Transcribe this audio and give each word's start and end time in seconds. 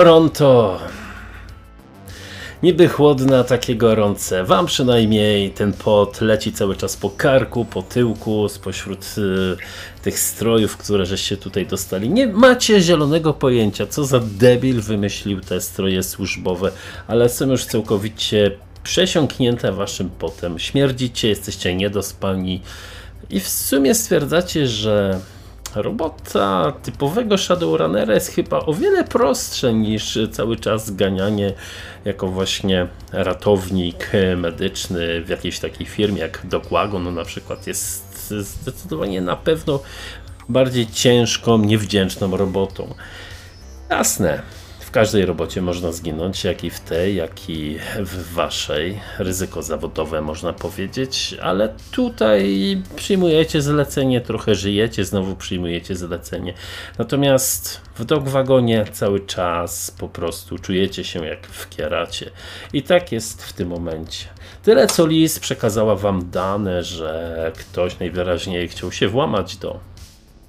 Toronto. 0.00 0.78
Niby 2.62 2.88
chłodne, 2.88 3.38
a 3.38 3.44
takie 3.44 3.76
gorące. 3.76 4.44
Wam 4.44 4.66
przynajmniej 4.66 5.50
ten 5.50 5.72
pot 5.72 6.20
leci 6.20 6.52
cały 6.52 6.76
czas 6.76 6.96
po 6.96 7.10
karku, 7.10 7.64
po 7.64 7.82
tyłku, 7.82 8.48
spośród 8.48 9.04
y, 9.18 9.56
tych 10.02 10.18
strojów, 10.18 10.76
które 10.76 11.06
żeście 11.06 11.36
tutaj 11.36 11.66
dostali. 11.66 12.10
Nie 12.10 12.26
macie 12.26 12.80
zielonego 12.80 13.32
pojęcia, 13.32 13.86
co 13.86 14.04
za 14.04 14.20
debil 14.20 14.80
wymyślił 14.80 15.40
te 15.40 15.60
stroje 15.60 16.02
służbowe, 16.02 16.70
ale 17.08 17.28
są 17.28 17.50
już 17.50 17.64
całkowicie 17.64 18.50
przesiąknięte 18.82 19.72
waszym 19.72 20.10
potem. 20.18 20.58
Śmierdzicie, 20.58 21.28
jesteście 21.28 21.74
niedospani 21.74 22.60
i 23.30 23.40
w 23.40 23.48
sumie 23.48 23.94
stwierdzacie, 23.94 24.66
że 24.66 25.20
Robota 25.74 26.72
typowego 26.82 27.38
Shadowrunnera 27.38 28.14
jest 28.14 28.28
chyba 28.28 28.58
o 28.58 28.74
wiele 28.74 29.04
prostsze 29.04 29.74
niż 29.74 30.18
cały 30.32 30.56
czas 30.56 30.90
ganianie 30.90 31.52
jako 32.04 32.28
właśnie 32.28 32.86
ratownik 33.12 34.10
medyczny 34.36 35.22
w 35.24 35.28
jakiejś 35.28 35.58
takiej 35.58 35.86
firmie 35.86 36.20
jak 36.20 36.46
Dogwagon 36.46 37.14
na 37.14 37.24
przykład 37.24 37.66
jest 37.66 38.30
zdecydowanie 38.30 39.20
na 39.20 39.36
pewno 39.36 39.80
bardziej 40.48 40.86
ciężką, 40.86 41.58
niewdzięczną 41.58 42.36
robotą. 42.36 42.94
Jasne, 43.90 44.42
w 44.90 44.92
każdej 44.92 45.26
robocie 45.26 45.62
można 45.62 45.92
zginąć, 45.92 46.44
jak 46.44 46.64
i 46.64 46.70
w 46.70 46.80
tej, 46.80 47.16
jak 47.16 47.50
i 47.50 47.78
w 47.98 48.32
waszej. 48.32 49.00
Ryzyko 49.18 49.62
zawodowe 49.62 50.20
można 50.20 50.52
powiedzieć, 50.52 51.36
ale 51.42 51.74
tutaj 51.90 52.82
przyjmujecie 52.96 53.62
zlecenie, 53.62 54.20
trochę 54.20 54.54
żyjecie, 54.54 55.04
znowu 55.04 55.36
przyjmujecie 55.36 55.96
zlecenie. 55.96 56.54
Natomiast 56.98 57.80
w 57.96 58.04
dogwagonie 58.04 58.84
cały 58.92 59.20
czas 59.20 59.90
po 59.90 60.08
prostu 60.08 60.58
czujecie 60.58 61.04
się 61.04 61.26
jak 61.26 61.46
w 61.46 61.68
kieracie. 61.68 62.30
I 62.72 62.82
tak 62.82 63.12
jest 63.12 63.44
w 63.44 63.52
tym 63.52 63.68
momencie. 63.68 64.24
Tyle 64.62 64.86
co 64.86 65.06
Liz 65.06 65.38
przekazała 65.38 65.96
wam 65.96 66.30
dane, 66.30 66.84
że 66.84 67.52
ktoś 67.58 67.98
najwyraźniej 67.98 68.68
chciał 68.68 68.92
się 68.92 69.08
włamać 69.08 69.56
do 69.56 69.80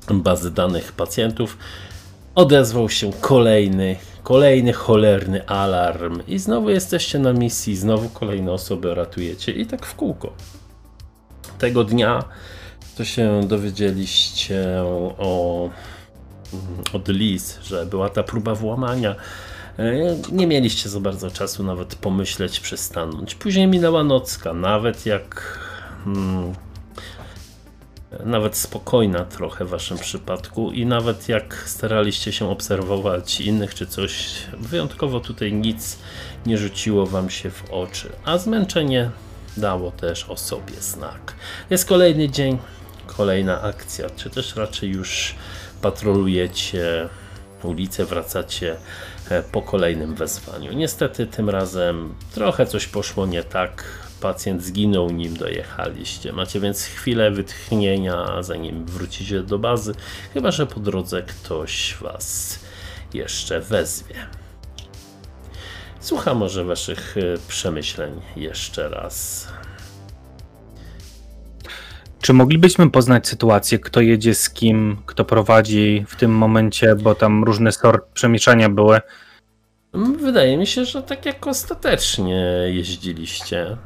bazy 0.09 0.51
danych 0.51 0.91
pacjentów. 0.91 1.57
Odezwał 2.35 2.89
się 2.89 3.11
kolejny 3.21 3.95
Kolejny 4.23 4.73
cholerny 4.73 5.47
alarm 5.47 6.21
i 6.27 6.39
znowu 6.39 6.69
jesteście 6.69 7.19
na 7.19 7.33
misji, 7.33 7.75
znowu 7.75 8.09
kolejne 8.09 8.51
osoby 8.51 8.95
ratujecie 8.95 9.51
i 9.51 9.65
tak 9.65 9.85
w 9.85 9.95
kółko. 9.95 10.33
Tego 11.57 11.83
dnia 11.83 12.23
to 12.97 13.05
się 13.05 13.41
dowiedzieliście 13.47 14.65
o, 15.17 15.69
od 16.93 17.07
Liz, 17.07 17.59
że 17.63 17.85
była 17.85 18.09
ta 18.09 18.23
próba 18.23 18.55
włamania. 18.55 19.15
E, 19.79 20.17
nie 20.31 20.47
mieliście 20.47 20.89
za 20.89 20.99
bardzo 20.99 21.31
czasu 21.31 21.63
nawet 21.63 21.95
pomyśleć, 21.95 22.59
przystanąć. 22.59 23.35
Później 23.35 23.67
minęła 23.67 24.03
nocka, 24.03 24.53
nawet 24.53 25.05
jak 25.05 25.59
hmm, 26.05 26.53
nawet 28.25 28.57
spokojna 28.57 29.25
trochę 29.25 29.65
w 29.65 29.69
waszym 29.69 29.97
przypadku 29.97 30.71
i 30.71 30.85
nawet 30.85 31.29
jak 31.29 31.63
staraliście 31.65 32.31
się 32.31 32.49
obserwować 32.49 33.41
innych 33.41 33.75
czy 33.75 33.87
coś, 33.87 34.33
wyjątkowo 34.57 35.19
tutaj 35.19 35.53
nic 35.53 35.97
nie 36.45 36.57
rzuciło 36.57 37.05
wam 37.05 37.29
się 37.29 37.49
w 37.49 37.71
oczy, 37.71 38.09
a 38.25 38.37
zmęczenie 38.37 39.11
dało 39.57 39.91
też 39.91 40.29
o 40.29 40.37
sobie 40.37 40.73
znak. 40.81 41.35
Jest 41.69 41.85
kolejny 41.85 42.29
dzień, 42.29 42.57
kolejna 43.07 43.61
akcja, 43.61 44.09
czy 44.09 44.29
też 44.29 44.55
raczej 44.55 44.89
już 44.89 45.35
patrolujecie 45.81 47.09
ulicę, 47.63 48.05
wracacie 48.05 48.75
e, 49.29 49.43
po 49.43 49.61
kolejnym 49.61 50.15
wezwaniu. 50.15 50.73
Niestety 50.73 51.27
tym 51.27 51.49
razem 51.49 52.13
trochę 52.33 52.65
coś 52.65 52.87
poszło 52.87 53.25
nie 53.25 53.43
tak, 53.43 53.83
pacjent 54.21 54.63
zginął 54.63 55.09
nim 55.09 55.37
dojechaliście. 55.37 56.33
Macie 56.33 56.59
więc 56.59 56.83
chwilę 56.83 57.31
wytchnienia, 57.31 58.43
zanim 58.43 58.85
wrócicie 58.85 59.43
do 59.43 59.59
bazy, 59.59 59.93
chyba 60.33 60.51
że 60.51 60.67
po 60.67 60.79
drodze 60.79 61.23
ktoś 61.23 61.97
was 62.01 62.59
jeszcze 63.13 63.61
wezwie. 63.61 64.15
Słucham 65.99 66.37
może 66.37 66.63
waszych 66.63 67.17
e, 67.17 67.21
przemyśleń 67.47 68.21
jeszcze 68.35 68.89
raz. 68.89 69.47
Czy 72.21 72.33
moglibyśmy 72.33 72.89
poznać 72.89 73.27
sytuację, 73.27 73.79
kto 73.79 74.01
jedzie 74.01 74.35
z 74.35 74.49
kim, 74.49 74.97
kto 75.05 75.25
prowadzi 75.25 76.05
w 76.07 76.15
tym 76.15 76.31
momencie, 76.31 76.95
bo 76.95 77.15
tam 77.15 77.43
różne 77.43 77.71
sort 77.71 78.05
przemieszania 78.13 78.69
były? 78.69 79.01
Wydaje 80.19 80.57
mi 80.57 80.67
się, 80.67 80.85
że 80.85 81.03
tak 81.03 81.25
jak 81.25 81.47
ostatecznie 81.47 82.63
jeździliście. 82.67 83.77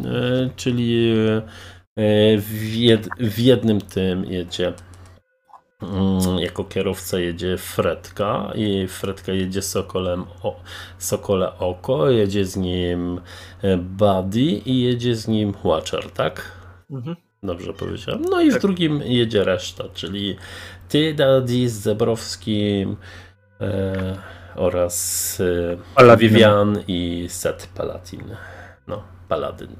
E, 0.00 0.50
czyli 0.56 1.14
e, 1.96 2.38
w, 2.38 2.74
jed, 2.74 3.08
w 3.20 3.38
jednym 3.38 3.80
tym 3.80 4.24
jedzie 4.24 4.72
mm, 5.82 6.38
jako 6.38 6.64
kierowca 6.64 7.18
jedzie 7.18 7.58
Fredka 7.58 8.52
i 8.54 8.88
Fredka 8.88 9.32
jedzie 9.32 9.62
Sokolem 9.62 10.24
o, 10.42 10.60
Sokole 10.98 11.58
Oko, 11.58 12.10
jedzie 12.10 12.44
z 12.44 12.56
nim 12.56 13.20
e, 13.62 13.76
Buddy 13.76 14.40
i 14.40 14.82
jedzie 14.82 15.16
z 15.16 15.28
nim 15.28 15.54
Watcher, 15.64 16.10
tak? 16.10 16.52
Mhm. 16.90 17.16
Dobrze 17.42 17.72
powiedziałem. 17.72 18.22
No 18.22 18.40
i 18.40 18.50
tak. 18.50 18.58
w 18.58 18.62
drugim 18.62 19.02
jedzie 19.02 19.44
reszta, 19.44 19.84
czyli 19.94 20.36
ty, 20.88 21.14
Daddy 21.14 21.68
z 21.68 21.72
Zebrowskim 21.72 22.96
e, 23.60 24.16
oraz 24.56 25.40
e, 25.96 26.16
Vivian 26.16 26.78
i 26.88 27.26
Set 27.28 27.68
Palatin. 27.74 28.36
Paladyn. 29.34 29.76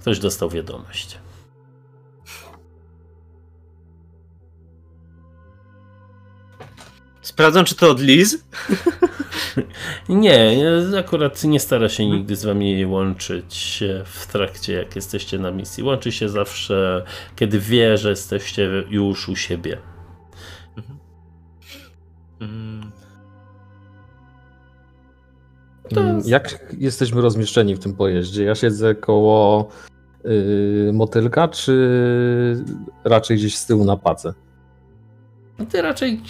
Ktoś 0.00 0.18
dostał 0.18 0.50
wiadomość. 0.50 1.18
Sprawdzam, 7.22 7.64
czy 7.64 7.74
to 7.74 7.90
od 7.90 8.00
Liz? 8.00 8.44
nie, 10.08 10.64
akurat 10.98 11.44
nie 11.44 11.60
stara 11.60 11.88
się 11.88 12.06
nigdy 12.06 12.36
z 12.36 12.44
wami 12.44 12.86
łączyć 12.86 13.82
w 14.04 14.26
trakcie, 14.26 14.72
jak 14.72 14.96
jesteście 14.96 15.38
na 15.38 15.50
misji. 15.50 15.82
Łączy 15.82 16.12
się 16.12 16.28
zawsze, 16.28 17.04
kiedy 17.36 17.60
wie, 17.60 17.98
że 17.98 18.10
jesteście 18.10 18.84
już 18.90 19.28
u 19.28 19.36
siebie. 19.36 19.78
Mhm. 20.76 20.98
Mm. 22.40 22.75
Mm, 25.96 26.22
jak 26.24 26.74
jesteśmy 26.78 27.20
rozmieszczeni 27.20 27.76
w 27.76 27.78
tym 27.78 27.94
pojeździe? 27.94 28.44
Ja 28.44 28.54
siedzę 28.54 28.94
koło 28.94 29.68
yy, 30.24 30.90
motylka, 30.92 31.48
czy 31.48 32.64
raczej 33.04 33.36
gdzieś 33.36 33.56
z 33.56 33.66
tyłu 33.66 33.84
na 33.84 33.96
pace? 33.96 34.34
No 35.58 35.66
ty 35.66 35.82
raczej 35.82 36.20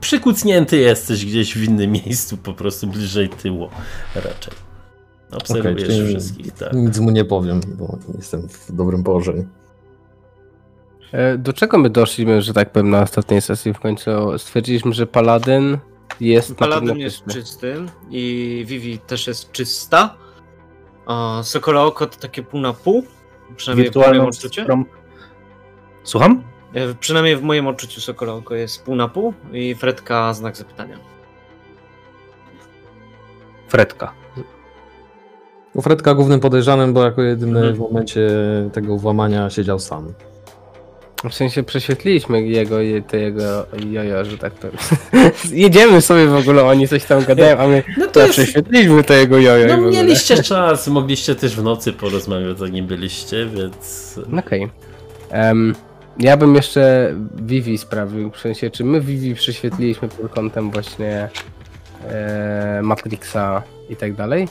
przykucnięty 0.00 0.76
jesteś 0.76 1.26
gdzieś 1.26 1.58
w 1.58 1.64
innym 1.64 1.92
miejscu, 1.92 2.36
po 2.36 2.54
prostu 2.54 2.86
bliżej 2.86 3.28
tyłu 3.28 3.68
raczej. 4.14 4.54
Obserwujesz 5.30 5.84
okay, 5.84 6.06
wszystkich, 6.06 6.52
tak. 6.52 6.72
Nic 6.72 6.98
mu 6.98 7.10
nie 7.10 7.24
powiem, 7.24 7.60
bo 7.78 7.98
jestem 8.16 8.48
w 8.48 8.72
dobrym 8.72 9.04
położeniu. 9.04 9.46
E, 11.12 11.38
do 11.38 11.52
czego 11.52 11.78
my 11.78 11.90
doszliśmy, 11.90 12.42
że 12.42 12.52
tak 12.52 12.72
powiem, 12.72 12.90
na 12.90 13.02
ostatniej 13.02 13.40
sesji 13.40 13.74
w 13.74 13.80
końcu? 13.80 14.10
Stwierdziliśmy, 14.38 14.92
że 14.92 15.06
Paladyn 15.06 15.78
jest 16.20 16.54
Paladyn 16.54 16.98
jest 16.98 17.24
czysty 17.26 17.76
i 18.10 18.64
Vivi 18.66 18.98
też 18.98 19.26
jest 19.26 19.52
czysta. 19.52 20.16
A 21.06 21.40
Sokola 21.42 21.82
Oko 21.82 22.06
to 22.06 22.20
takie 22.20 22.42
pół 22.42 22.60
na 22.60 22.72
pół. 22.72 23.04
Przynajmniej 23.56 23.90
w 23.90 23.96
moim 23.96 24.20
odczuciu. 24.20 24.62
Słucham? 26.04 26.42
E, 26.74 26.94
przynajmniej 26.94 27.36
w 27.36 27.42
moim 27.42 27.66
odczuciu 27.66 28.00
Sokola 28.00 28.32
Oko 28.32 28.54
jest 28.54 28.84
pół 28.84 28.96
na 28.96 29.08
pół 29.08 29.34
i 29.52 29.74
Fredka 29.74 30.34
znak 30.34 30.56
zapytania. 30.56 30.98
Fredka. 33.68 34.12
Fredka 35.82 36.14
głównym 36.14 36.40
podejrzanym, 36.40 36.92
bo 36.92 37.04
jako 37.04 37.22
jedyny 37.22 37.58
mhm. 37.58 37.74
w 37.74 37.78
momencie 37.78 38.30
tego 38.72 38.96
włamania 38.96 39.50
siedział 39.50 39.78
sam. 39.78 40.12
W 41.30 41.34
sensie 41.34 41.62
prześwietliliśmy 41.62 42.42
jego, 42.42 42.76
te 43.08 43.18
jego 43.18 43.66
jojo, 43.90 44.24
że 44.24 44.38
tak 44.38 44.54
to... 44.54 44.68
Jedziemy 45.52 46.00
sobie 46.00 46.26
w 46.26 46.36
ogóle, 46.36 46.64
oni 46.64 46.88
coś 46.88 47.04
tam 47.04 47.24
gadają, 47.24 47.58
a 47.58 47.66
my 47.66 47.82
no 47.98 48.06
to 48.06 48.20
jest... 48.20 48.32
prześwietliliśmy 48.32 49.04
to 49.04 49.14
jego 49.14 49.38
jojo. 49.38 49.76
No 49.76 49.90
mieliście 49.90 50.42
czas, 50.42 50.88
mogliście 50.88 51.34
też 51.34 51.56
w 51.56 51.62
nocy 51.62 51.92
porozmawiać, 51.92 52.58
zanim 52.58 52.86
byliście, 52.86 53.46
więc... 53.46 54.14
Okej. 54.38 54.64
Okay. 54.64 55.48
Um, 55.48 55.74
ja 56.18 56.36
bym 56.36 56.54
jeszcze 56.54 57.14
Vivi 57.36 57.78
sprawił, 57.78 58.30
w 58.30 58.38
sensie, 58.38 58.70
czy 58.70 58.84
my 58.84 59.00
Vivi 59.00 59.34
prześwietliliśmy 59.34 60.08
pod 60.08 60.32
kątem 60.32 60.70
właśnie 60.70 61.28
e, 62.08 62.80
Matrixa 62.82 63.62
i 63.88 63.96
tak 63.96 64.14
dalej? 64.14 64.48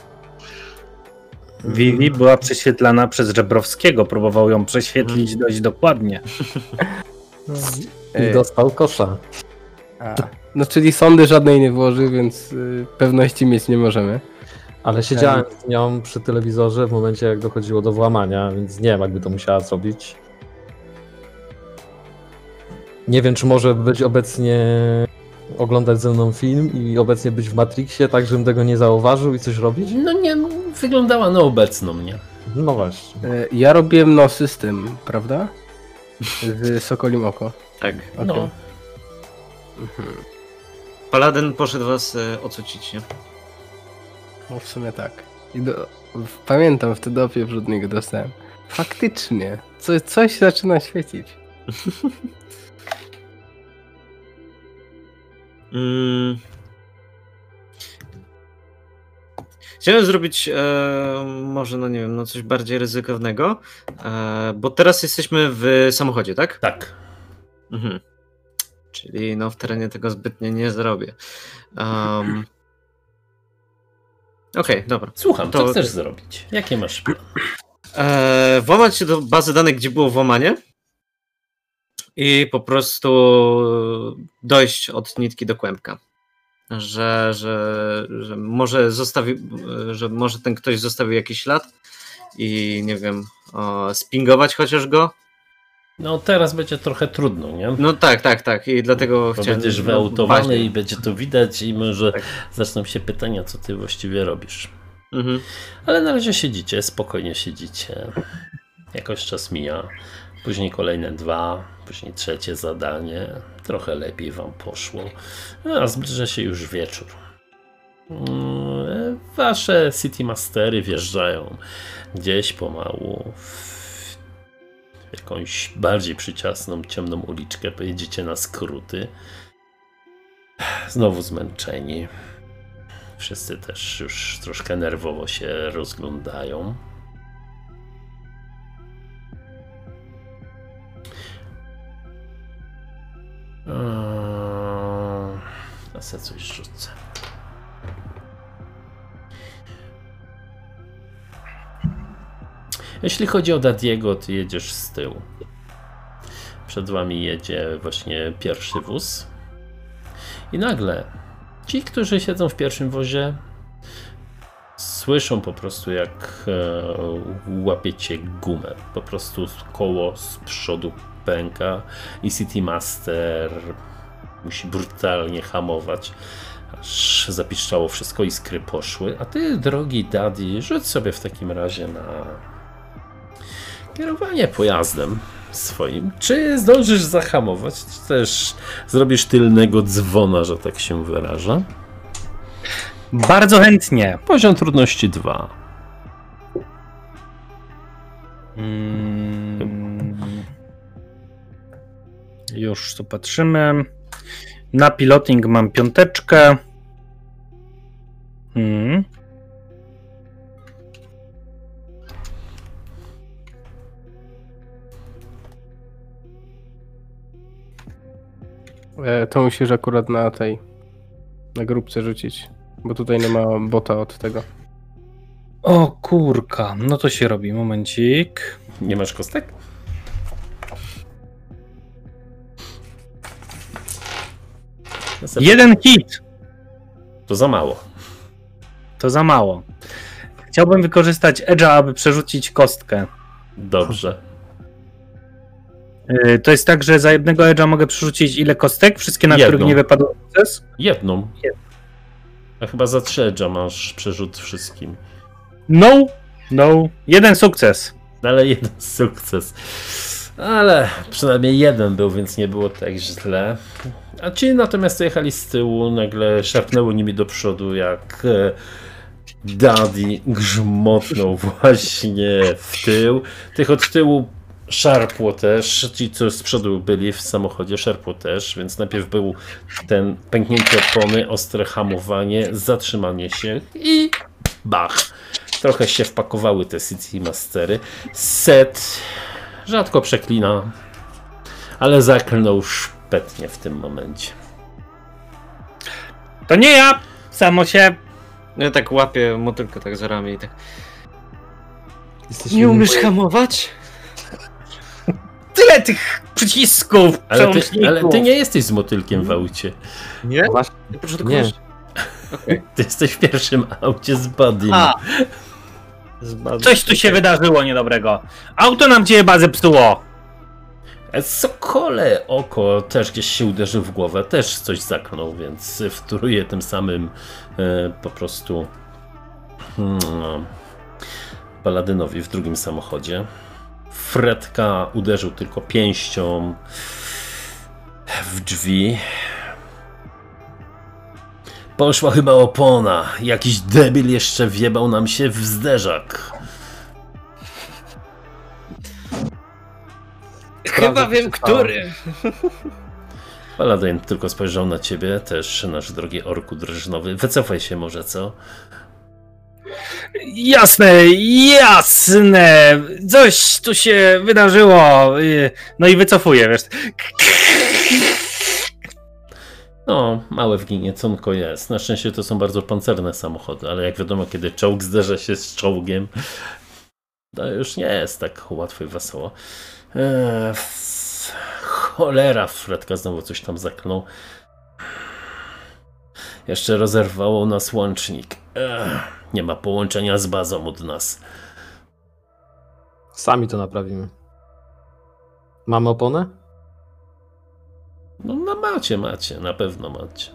Vivi 1.63 2.11
była 2.11 2.37
prześwietlana 2.37 3.07
przez 3.07 3.29
Żebrowskiego, 3.29 4.05
próbował 4.05 4.49
ją 4.49 4.65
prześwietlić 4.65 5.31
mhm. 5.31 5.39
dość 5.39 5.61
dokładnie. 5.61 6.21
I 8.29 8.33
dostał 8.33 8.69
kosza. 8.69 9.17
A, 9.99 10.15
no 10.55 10.65
czyli 10.65 10.91
sądy 10.91 11.27
żadnej 11.27 11.59
nie 11.59 11.71
włoży, 11.71 12.09
więc 12.09 12.53
y, 12.53 12.85
pewności 12.97 13.45
mieć 13.45 13.67
nie 13.67 13.77
możemy. 13.77 14.19
Ale 14.83 15.03
siedziałem 15.03 15.43
z 15.65 15.67
nią 15.67 16.01
przy 16.01 16.19
telewizorze 16.19 16.87
w 16.87 16.91
momencie, 16.91 17.25
jak 17.25 17.39
dochodziło 17.39 17.81
do 17.81 17.91
włamania, 17.91 18.51
więc 18.51 18.79
nie 18.79 18.89
wiem, 18.89 19.01
jakby 19.01 19.19
to 19.19 19.29
musiała 19.29 19.59
zrobić. 19.59 20.15
Nie 23.07 23.21
wiem, 23.21 23.35
czy 23.35 23.45
może 23.45 23.75
być 23.75 24.01
obecnie 24.01 24.59
oglądać 25.57 26.01
ze 26.01 26.09
mną 26.09 26.31
film 26.31 26.73
i 26.73 26.97
obecnie 26.97 27.31
być 27.31 27.49
w 27.49 27.55
Matrixie, 27.55 28.09
tak 28.09 28.25
żebym 28.25 28.45
tego 28.45 28.63
nie 28.63 28.77
zauważył 28.77 29.33
i 29.33 29.39
coś 29.39 29.57
robić? 29.57 29.89
No 30.03 30.11
nie, 30.11 30.35
wyglądała 30.81 31.29
na 31.29 31.39
obecną 31.39 31.93
mnie. 31.93 32.19
No 32.55 32.73
właśnie. 32.73 33.29
E, 33.29 33.47
Ja 33.51 33.73
robiłem 33.73 34.15
nosy 34.15 34.47
z 34.47 34.57
tym, 34.57 34.97
prawda? 35.05 35.47
Z 36.41 36.83
Sokolim 36.83 37.25
Oko. 37.25 37.51
Tak. 37.79 37.95
Okej. 38.15 38.25
No, 38.25 38.49
Paladyn 41.11 41.53
poszedł 41.53 41.85
was 41.85 42.15
e, 42.15 42.41
ocucić, 42.41 42.93
nie? 42.93 43.01
No 44.49 44.59
w 44.59 44.67
sumie 44.67 44.91
tak. 44.91 45.11
I 45.55 45.61
do, 45.61 45.87
w, 46.15 46.37
pamiętam 46.37 46.95
wtedy 46.95 47.23
opiew 47.23 47.53
od 47.57 47.67
niego 47.67 47.87
dostałem. 47.87 48.29
Faktycznie. 48.69 49.57
Co, 49.79 49.99
coś 49.99 50.37
zaczyna 50.37 50.79
świecić. 50.79 51.27
Mm. 55.73 56.37
Chciałem 59.79 60.05
zrobić 60.05 60.49
e, 60.49 61.25
może, 61.43 61.77
no 61.77 61.87
nie 61.87 61.99
wiem, 61.99 62.15
no 62.15 62.25
coś 62.25 62.41
bardziej 62.41 62.77
ryzykownego, 62.77 63.59
e, 64.05 64.53
bo 64.55 64.69
teraz 64.69 65.03
jesteśmy 65.03 65.49
w 65.51 65.87
samochodzie, 65.91 66.35
tak? 66.35 66.59
tak. 66.59 66.93
Mhm. 67.71 67.99
Czyli 68.91 69.37
no 69.37 69.49
w 69.49 69.55
terenie 69.55 69.89
tego 69.89 70.09
zbytnio 70.09 70.49
nie 70.49 70.71
zrobię. 70.71 71.13
Um, 71.77 72.45
Okej, 74.57 74.83
dobra. 74.87 75.11
Słucham, 75.15 75.51
co 75.51 75.59
To- 75.59 75.71
chcesz 75.71 75.87
zrobić? 75.87 76.47
Jakie 76.51 76.77
masz 76.77 77.01
plan? 77.01 77.17
E, 77.95 78.61
włamać 78.65 78.97
się 78.97 79.05
do 79.05 79.21
bazy 79.21 79.53
danych, 79.53 79.75
gdzie 79.75 79.91
było 79.91 80.09
włamanie 80.09 80.57
i 82.15 82.47
po 82.51 82.59
prostu 82.59 83.09
dojść 84.43 84.89
od 84.89 85.19
nitki 85.19 85.45
do 85.45 85.55
kłębka. 85.55 85.97
Że, 86.69 87.33
że, 87.33 88.07
że 88.19 88.35
może 88.35 88.91
zostawił, 88.91 89.37
że 89.91 90.09
może 90.09 90.39
ten 90.39 90.55
ktoś 90.55 90.79
zostawił 90.79 91.13
jakiś 91.13 91.41
ślad 91.41 91.73
i 92.37 92.81
nie 92.85 92.95
wiem, 92.95 93.23
o, 93.53 93.93
spingować 93.93 94.55
chociaż 94.55 94.87
go. 94.87 95.13
No 95.99 96.17
teraz 96.17 96.53
będzie 96.53 96.77
trochę 96.77 97.07
trudno, 97.07 97.51
nie? 97.51 97.75
No 97.77 97.93
tak, 97.93 98.21
tak, 98.21 98.41
tak. 98.41 98.67
I 98.67 98.83
dlatego 98.83 99.19
Bo 99.19 99.33
chciałem. 99.33 99.61
będziesz 99.61 99.77
no, 99.77 99.83
wyautowany 99.83 100.57
i 100.57 100.69
będzie 100.69 100.95
to 100.95 101.15
widać 101.15 101.61
i 101.61 101.73
może 101.73 102.11
Tak. 102.11 102.21
zaczną 102.53 102.85
się 102.85 102.99
pytania, 102.99 103.43
co 103.43 103.57
ty 103.57 103.75
właściwie 103.75 104.25
robisz. 104.25 104.69
Mhm. 105.13 105.39
Ale 105.85 106.01
na 106.01 106.11
razie 106.11 106.33
siedzicie, 106.33 106.81
spokojnie 106.81 107.35
siedzicie. 107.35 108.11
Jakoś 108.93 109.25
czas 109.25 109.51
mija. 109.51 109.87
Później 110.43 110.71
kolejne 110.71 111.11
dwa, 111.11 111.63
później 111.87 112.13
trzecie 112.13 112.55
zadanie. 112.55 113.27
Trochę 113.65 113.95
lepiej 113.95 114.31
wam 114.31 114.53
poszło. 114.53 115.03
A 115.81 115.87
zbliża 115.87 116.25
się 116.27 116.41
już 116.41 116.67
wieczór. 116.67 117.07
Mm, 118.09 119.19
Wasze 119.35 119.91
City 120.01 120.23
Mastery 120.23 120.81
wjeżdżają 120.81 121.57
gdzieś 122.15 122.53
pomału 122.53 123.33
w 123.35 123.75
jakąś 125.13 125.73
bardziej 125.75 126.15
przyciasną, 126.15 126.81
ciemną 126.83 127.21
uliczkę. 127.21 127.71
Pojedziecie 127.71 128.23
na 128.23 128.35
skróty. 128.35 129.07
Znowu 130.87 131.21
zmęczeni. 131.21 132.07
Wszyscy 133.17 133.57
też 133.57 133.99
już 133.99 134.39
troszkę 134.43 134.75
nerwowo 134.75 135.27
się 135.27 135.69
rozglądają. 135.69 136.75
Ja 145.93 146.01
sobie 146.01 146.23
coś 146.23 146.41
rzucę. 146.41 146.89
Jeśli 153.03 153.27
chodzi 153.27 153.53
o 153.53 153.59
Dadiego, 153.59 154.15
ty 154.15 154.33
jedziesz 154.33 154.73
z 154.73 154.91
tyłu. 154.91 155.21
Przed 156.67 156.89
wami 156.89 157.23
jedzie 157.23 157.79
właśnie 157.81 158.33
pierwszy 158.39 158.81
wóz. 158.81 159.27
I 160.51 160.59
nagle 160.59 161.03
ci, 161.65 161.81
którzy 161.81 162.19
siedzą 162.19 162.49
w 162.49 162.55
pierwszym 162.55 162.89
wozie, 162.89 163.33
słyszą 164.77 165.41
po 165.41 165.53
prostu 165.53 165.91
jak 165.91 166.45
e, 166.47 167.63
łapiecie 167.63 168.17
gumę. 168.17 168.75
Po 168.93 169.01
prostu 169.01 169.45
koło 169.73 170.17
z 170.17 170.37
przodu 170.37 170.91
pęka 171.25 171.81
i 172.23 172.31
City 172.31 172.61
Master 172.61 173.51
musi 174.45 174.67
brutalnie 174.67 175.41
hamować. 175.41 176.11
Aż 176.81 177.25
zapiszczało 177.29 177.87
wszystko, 177.87 178.23
iskry 178.23 178.59
poszły. 178.59 179.17
A 179.19 179.25
ty, 179.25 179.57
drogi 179.57 180.05
Daddy, 180.05 180.61
rzuć 180.61 180.87
sobie 180.87 181.11
w 181.11 181.19
takim 181.19 181.51
razie 181.51 181.87
na 181.87 182.25
kierowanie 183.93 184.47
pojazdem 184.47 185.19
swoim. 185.51 186.11
Czy 186.19 186.59
zdążysz 186.59 187.01
zahamować, 187.01 187.73
czy 187.75 188.07
też 188.07 188.53
zrobisz 188.87 189.25
tylnego 189.25 189.81
dzwona, 189.81 190.43
że 190.43 190.57
tak 190.57 190.79
się 190.79 191.03
wyraża? 191.03 191.61
Bardzo 193.13 193.59
chętnie. 193.59 194.19
Poziom 194.25 194.55
trudności 194.55 195.09
2. 195.09 195.49
Mm. 198.57 199.04
Już 202.55 202.95
tu 202.95 203.03
patrzymy. 203.03 203.85
Na 204.73 204.91
piloting 204.91 205.45
mam 205.45 205.71
piąteczkę. 205.71 206.57
Mm. 208.55 209.03
E, 219.05 219.27
to 219.27 219.43
musisz 219.43 219.71
akurat 219.71 220.09
na 220.09 220.31
tej, 220.31 220.59
na 221.55 221.65
grupce 221.65 222.01
rzucić. 222.01 222.49
Bo 222.83 222.93
tutaj 222.93 223.17
nie 223.19 223.29
ma 223.29 223.45
bota 223.59 223.97
od 223.97 224.17
tego. 224.17 224.43
O 225.63 225.97
kurka, 226.01 226.75
no 226.77 226.97
to 226.97 227.09
się 227.09 227.27
robi. 227.27 227.53
Momencik. 227.53 228.59
Nie 228.81 228.95
masz 228.95 229.13
kostek? 229.13 229.53
Jeden 235.39 235.75
hit. 235.81 236.21
To 237.27 237.35
za 237.35 237.47
mało. 237.47 237.83
To 238.99 239.09
za 239.09 239.23
mało. 239.23 239.63
Chciałbym 240.47 240.81
wykorzystać 240.81 241.41
Edge'a, 241.41 241.65
aby 241.69 241.93
przerzucić 241.93 242.51
kostkę. 242.51 243.05
Dobrze. 243.57 244.17
Yy, 246.09 246.39
To 246.39 246.51
jest 246.51 246.67
tak, 246.67 246.83
że 246.83 246.99
za 246.99 247.11
jednego 247.11 247.43
Edge'a 247.43 247.67
mogę 247.67 247.87
przerzucić 247.87 248.37
ile 248.37 248.55
kostek? 248.55 248.99
Wszystkie, 248.99 249.27
na 249.27 249.35
Jedną. 249.37 249.49
których 249.49 249.67
nie 249.67 249.75
wypadł 249.75 250.05
sukces? 250.23 250.63
Jedną. 250.79 251.27
Jedną. 251.43 251.59
A 252.59 252.67
chyba 252.67 252.85
za 252.87 253.01
trzecza 253.01 253.49
masz 253.49 253.93
przerzut 253.93 254.37
wszystkim. 254.37 254.95
No, 255.69 256.05
no. 256.51 256.89
Jeden 257.07 257.35
sukces. 257.35 257.93
Ale 258.23 258.47
jeden 258.47 258.69
sukces. 258.77 259.53
Ale 260.37 260.89
przynajmniej 261.09 261.59
jeden 261.59 261.95
był, 261.95 262.11
więc 262.11 262.37
nie 262.37 262.47
było 262.47 262.69
tak 262.69 262.93
źle. 262.97 263.57
A 264.21 264.31
ci 264.31 264.53
natomiast 264.53 264.99
jechali 264.99 265.31
z 265.31 265.47
tyłu, 265.47 265.91
nagle 265.91 266.43
szarpnęło 266.43 266.91
nimi 266.91 267.13
do 267.13 267.25
przodu, 267.25 267.75
jak 267.75 268.25
e, 268.25 268.51
Daddy 269.45 270.21
grzmotnął 270.27 271.37
właśnie 271.61 272.41
w 272.57 272.85
tył. 272.85 273.21
Tych 273.55 273.69
od 273.69 273.89
tyłu 273.89 274.27
szarpło 274.67 275.33
też. 275.33 275.91
Ci, 275.93 276.11
co 276.11 276.31
z 276.31 276.43
przodu 276.43 276.79
byli 276.79 277.11
w 277.11 277.21
samochodzie, 277.21 277.77
szarpło 277.77 278.13
też, 278.13 278.55
więc 278.57 278.77
najpierw 278.77 279.09
był 279.09 279.35
ten 279.87 280.15
pęknięcie 280.31 280.77
opony, 280.77 281.29
ostre 281.29 281.65
hamowanie, 281.65 282.47
zatrzymanie 282.51 283.29
się 283.29 283.61
i 283.75 284.09
bach. 284.65 284.97
Trochę 285.61 285.87
się 285.87 286.03
wpakowały 286.03 286.65
te 286.65 286.81
City 286.81 287.19
Mastery. 287.19 287.79
Set 288.13 289.01
rzadko 289.65 290.01
przeklina, 290.01 290.71
ale 291.79 292.01
zaklnął 292.01 292.61
szpetnie 293.15 293.47
w 293.49 293.57
tym 293.57 293.79
momencie. 293.79 294.31
To 296.47 296.55
nie 296.55 296.71
ja! 296.71 296.99
Samo 297.31 297.65
się. 297.65 297.95
Ja 298.57 298.71
tak 298.71 298.91
łapię 298.91 299.37
motylkę 299.37 299.79
tak 299.79 299.97
za 299.97 300.07
ramię 300.07 300.33
i 300.33 300.37
tak. 300.37 300.49
Jesteśmy 302.29 302.57
Nie 302.57 302.69
umiesz 302.69 302.95
hamować? 303.01 303.69
Tyle 305.53 305.81
tych 305.81 306.21
przycisków, 306.35 307.17
Ale 307.29 307.53
ty, 307.53 307.87
ale 307.87 308.09
ty 308.09 308.21
nie 308.21 308.31
jesteś 308.31 308.63
z 308.63 308.71
motylkiem 308.71 309.23
w 309.23 309.31
aucie. 309.31 309.71
Nie? 310.23 310.43
Proszę 311.01 311.17
nie. 311.23 311.43
Ty 312.75 312.83
jesteś 312.83 313.11
w 313.11 313.19
pierwszym 313.19 313.65
aucie 313.81 314.15
z 314.15 314.27
Badim. 314.27 314.73
Coś 316.61 316.83
tu 316.83 316.95
się 316.95 317.11
wydarzyło 317.11 317.63
niedobrego. 317.63 318.21
Auto 318.55 318.87
nam 318.87 319.05
dzieje 319.05 319.23
bazę 319.23 319.49
psuło. 319.49 320.03
Sokole 321.21 322.27
oko 322.27 322.81
też 322.81 323.11
gdzieś 323.11 323.25
się 323.25 323.45
uderzył 323.45 323.81
w 323.81 323.91
głowę, 323.91 324.23
też 324.23 324.59
coś 324.59 324.79
zaknął, 324.79 325.35
więc 325.35 325.83
wtóruje 325.89 326.45
tym 326.45 326.61
samym 326.61 327.09
e, 327.59 327.93
po 328.01 328.09
prostu 328.09 328.67
hmm, 329.77 330.45
w 332.21 332.27
drugim 332.27 332.55
samochodzie. 332.55 333.25
Fredka 333.91 334.89
uderzył 334.93 335.31
tylko 335.31 335.61
pięścią 335.61 336.55
w 338.33 338.39
drzwi. 338.39 338.97
Poszła 341.77 342.11
chyba 342.11 342.31
opona. 342.31 343.05
Jakiś 343.21 343.59
debil 343.59 344.09
jeszcze 344.09 344.47
wjebał 344.47 344.87
nam 344.87 345.07
się 345.07 345.29
w 345.29 345.45
zderzak. 345.45 346.34
Chyba 350.71 351.07
wiem, 351.07 351.31
który. 351.31 351.93
Paladin 353.57 353.99
tylko 353.99 354.29
spojrzał 354.29 354.65
na 354.65 354.79
ciebie, 354.79 355.19
też 355.19 355.63
nasz 355.71 355.91
drogi 355.91 356.23
orku 356.23 356.55
drżnowy. 356.55 357.15
Wycofaj 357.15 357.59
się 357.59 357.75
może, 357.75 358.03
co? 358.03 358.31
Jasne, 360.35 361.05
jasne. 361.59 362.81
Coś 363.09 363.59
tu 363.61 363.73
się 363.73 364.21
wydarzyło. 364.23 365.21
Y, 365.21 365.51
No 365.79 365.87
i 365.87 365.95
wycofuję, 365.97 366.49
wiesz. 366.49 366.61
No, 369.87 370.23
małe 370.29 370.57
wgnieconko 370.57 371.33
jest. 371.33 371.69
Na 371.69 371.79
szczęście 371.79 372.11
to 372.11 372.23
są 372.23 372.37
bardzo 372.37 372.61
pancerne 372.61 373.13
samochody, 373.13 373.69
ale 373.69 373.83
jak 373.83 373.97
wiadomo, 373.97 374.25
kiedy 374.25 374.51
czołg 374.51 374.83
zderza 374.83 375.17
się 375.17 375.35
z 375.35 375.55
czołgiem, 375.55 376.07
to 377.35 377.47
już 377.47 377.77
nie 377.77 377.85
jest 377.85 378.19
tak 378.19 378.45
łatwo 378.49 378.83
i 378.83 378.87
wesoło. 378.87 379.31
Eee, 379.95 380.53
cholera, 381.63 382.47
Fredka 382.47 382.95
znowu 382.95 383.21
coś 383.21 383.41
tam 383.41 383.57
zaklnął. 383.57 384.03
Jeszcze 386.47 386.77
rozerwało 386.77 387.45
nas 387.45 387.73
łącznik. 387.73 388.35
Eee, 388.55 388.99
nie 389.33 389.43
ma 389.43 389.55
połączenia 389.55 390.17
z 390.17 390.27
bazą 390.27 390.67
od 390.67 390.79
nas. 390.79 391.19
Sami 393.13 393.47
to 393.47 393.57
naprawimy. 393.57 394.07
Mamy 395.65 395.89
oponę? 395.89 396.25
No, 398.19 398.35
no 398.35 398.55
macie, 398.55 398.97
macie, 398.97 399.39
na 399.39 399.53
pewno 399.53 399.89
macie. 399.89 400.31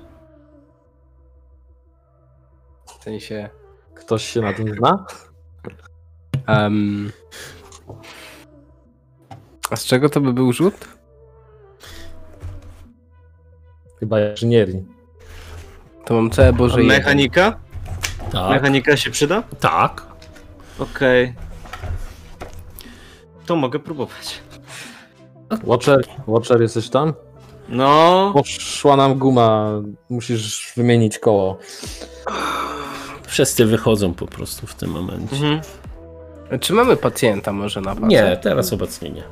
W 2.87 3.05
sensie... 3.05 3.51
Ktoś 3.95 4.25
się 4.25 4.41
na 4.41 4.53
tym 4.53 4.75
zna? 4.75 5.07
Em, 6.51 7.13
a 9.71 9.77
z 9.77 9.85
czego 9.85 10.09
to 10.09 10.21
by 10.21 10.33
był 10.33 10.53
rzut? 10.53 10.75
Chyba 14.01 14.21
inżynierii. 14.21 14.85
To 16.05 16.15
mam 16.15 16.31
całe 16.31 16.53
Boże. 16.53 16.83
Mechanika? 16.83 17.59
Tak, 18.33 18.51
Mechanika 18.51 18.97
się 18.97 19.11
przyda? 19.11 19.43
tak. 19.61 20.07
Okej. 20.79 21.35
To 23.47 23.57
mogę 23.57 23.79
próbować. 23.79 24.41
Watcher, 25.65 26.01
Watcher 26.27 26.61
jesteś 26.63 26.89
tam? 26.89 27.13
No, 27.69 28.31
Poszła 28.35 28.97
nam 28.97 29.15
guma, 29.15 29.71
musisz 30.11 30.73
wymienić 30.77 31.19
koło. 31.19 31.59
Wszyscy 33.27 33.67
wychodzą 33.67 34.15
po 34.15 34.27
prostu 34.27 34.67
w 34.67 34.75
tym 34.75 34.91
momencie. 34.91 35.37
mhm. 35.37 35.61
Czy 36.61 36.73
mamy 36.73 36.97
pacjenta 36.97 37.53
może 37.53 37.81
na 37.81 37.95
was? 37.95 38.11
Nie, 38.11 38.39
teraz 38.43 38.73
obecnie 38.73 39.11
nie. 39.11 39.23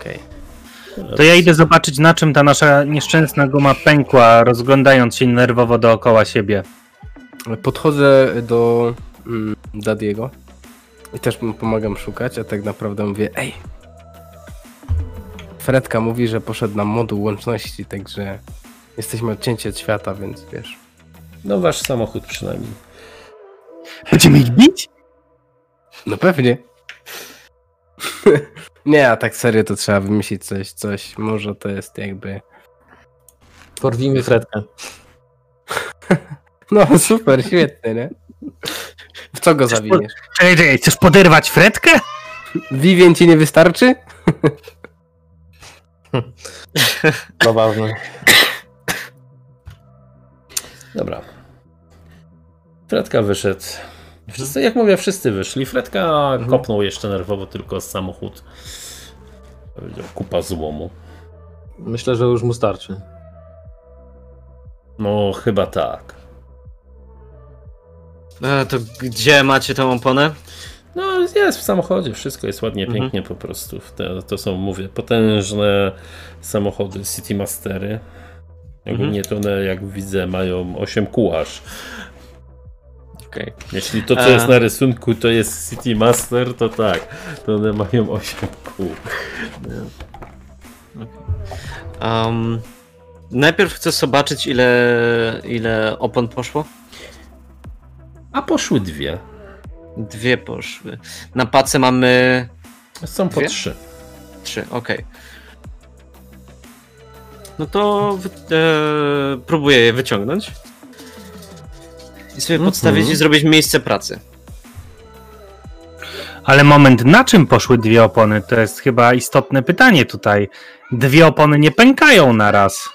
Okej. 0.00 0.18
To 1.16 1.22
ja 1.22 1.34
idę 1.34 1.54
zobaczyć, 1.54 1.98
na 1.98 2.14
czym 2.14 2.32
ta 2.32 2.42
nasza 2.42 2.84
nieszczęsna 2.84 3.46
guma 3.48 3.74
pękła, 3.74 4.44
rozglądając 4.44 5.16
się 5.16 5.26
nerwowo 5.26 5.78
dookoła 5.78 6.24
siebie. 6.24 6.62
Podchodzę 7.62 8.28
do 8.42 8.94
mm, 9.26 9.56
Dadiego 9.74 10.30
i 11.14 11.18
też 11.18 11.42
mu 11.42 11.54
pomagam 11.54 11.96
szukać, 11.96 12.38
a 12.38 12.44
tak 12.44 12.64
naprawdę 12.64 13.04
mówię, 13.04 13.30
ej, 13.34 13.54
Fredka 15.58 16.00
mówi, 16.00 16.28
że 16.28 16.40
poszedł 16.40 16.76
na 16.76 16.84
moduł 16.84 17.22
łączności, 17.22 17.84
także 17.84 18.38
jesteśmy 18.96 19.32
odcięci 19.32 19.68
od 19.68 19.78
świata, 19.78 20.14
więc 20.14 20.44
wiesz. 20.52 20.78
No 21.44 21.60
wasz 21.60 21.78
samochód 21.78 22.24
przynajmniej. 22.26 22.72
Będziemy 24.10 24.38
ich 24.38 24.50
bić? 24.50 24.88
No 26.06 26.16
pewnie. 26.16 26.56
Nie, 28.86 29.10
a 29.10 29.16
tak 29.16 29.36
serio 29.36 29.64
to 29.64 29.76
trzeba 29.76 30.00
wymyślić 30.00 30.44
coś, 30.44 30.72
coś, 30.72 31.18
może 31.18 31.54
to 31.54 31.68
jest 31.68 31.98
jakby... 31.98 32.40
Porwijmy 33.80 34.22
Fredkę. 34.22 34.62
No 36.72 36.98
super, 36.98 37.46
świetnie, 37.46 37.94
nie? 37.94 38.10
W 39.34 39.40
co 39.40 39.54
go 39.54 39.68
zawiniesz? 39.68 40.12
Czekaj, 40.38 40.56
czekaj, 40.56 40.78
chcesz 40.78 40.96
poderwać 40.96 41.50
Fredkę? 41.50 41.90
Vivien 42.70 43.14
ci 43.14 43.26
nie 43.26 43.36
wystarczy? 43.36 43.94
To 47.38 47.52
ważne. 47.52 47.94
Dobra. 50.94 51.20
Fredka 52.88 53.22
wyszedł. 53.22 53.64
Wszyscy, 54.30 54.60
jak 54.62 54.74
mówię, 54.74 54.96
wszyscy 54.96 55.30
wyszli. 55.32 55.66
Fredka 55.66 56.30
kopnął 56.48 56.82
jeszcze 56.82 57.08
nerwowo 57.08 57.46
tylko 57.46 57.80
samochód. 57.80 58.42
Kupa 60.14 60.42
złomu. 60.42 60.90
Myślę, 61.78 62.16
że 62.16 62.24
już 62.24 62.42
mu 62.42 62.54
starczy. 62.54 63.00
No, 64.98 65.32
chyba 65.32 65.66
tak. 65.66 66.14
E, 68.42 68.66
to 68.66 68.76
gdzie 69.00 69.42
macie 69.44 69.74
tę 69.74 69.86
oponę? 69.90 70.30
No, 70.94 71.20
jest 71.34 71.58
w 71.58 71.62
samochodzie, 71.62 72.12
wszystko 72.12 72.46
jest 72.46 72.62
ładnie, 72.62 72.84
Mhm. 72.86 73.00
pięknie 73.02 73.22
po 73.22 73.34
prostu. 73.34 73.78
Te, 73.96 74.22
to 74.22 74.38
są, 74.38 74.54
mówię, 74.54 74.88
potężne 74.88 75.92
samochody 76.40 77.00
City 77.04 77.34
Mastery. 77.34 78.00
Ogólnie 78.94 79.22
to 79.22 79.36
one, 79.36 79.50
jak 79.50 79.86
widzę, 79.88 80.26
mają 80.26 80.74
8 80.78 81.06
kół 81.06 81.36
aż. 81.36 81.62
Okej. 83.30 83.52
Jeśli 83.72 84.02
to, 84.02 84.16
co 84.16 84.26
E. 84.26 84.30
jest 84.30 84.48
na 84.48 84.58
rysunku, 84.58 85.14
to 85.14 85.28
jest 85.28 85.70
City 85.70 85.96
Master, 85.96 86.54
to 86.54 86.68
tak, 86.68 87.08
to 87.46 87.54
one 87.54 87.72
mają 87.72 88.10
8 88.10 88.48
kół. 88.76 88.90
Um, 92.02 92.60
najpierw 93.30 93.72
chcę 93.72 93.92
zobaczyć, 93.92 94.46
ile, 94.46 95.40
ile 95.44 95.98
opon 95.98 96.28
poszło. 96.28 96.64
A 98.32 98.42
poszły 98.42 98.80
dwie. 98.80 99.18
Dwie 99.96 100.38
poszły. 100.38 100.98
Na 101.34 101.46
pace 101.46 101.78
mamy 101.78 102.48
Są 103.04 103.28
po 103.28 103.40
Dwie? 103.40 103.48
trzy. 103.48 103.74
trzy, 104.44 104.64
okej. 104.70 105.04
No 107.58 107.66
to 107.66 108.18
e, 108.50 108.56
próbuję 109.46 109.78
je 109.78 109.92
wyciągnąć. 109.92 110.52
I 112.36 112.40
sobie 112.40 112.54
Mhm. 112.56 112.70
podstawić 112.70 113.08
i 113.08 113.16
zrobić 113.16 113.44
miejsce 113.44 113.80
pracy. 113.80 114.20
Ale 116.44 116.64
moment, 116.64 117.04
na 117.04 117.24
czym 117.24 117.46
poszły 117.46 117.78
dwie 117.78 118.04
opony? 118.04 118.42
To 118.42 118.60
jest 118.60 118.78
chyba 118.80 119.14
istotne 119.14 119.62
pytanie 119.62 120.04
tutaj. 120.06 120.48
Dwie 120.92 121.26
opony 121.26 121.58
nie 121.58 121.70
pękają 121.70 122.32
na 122.32 122.50
raz. 122.50 122.88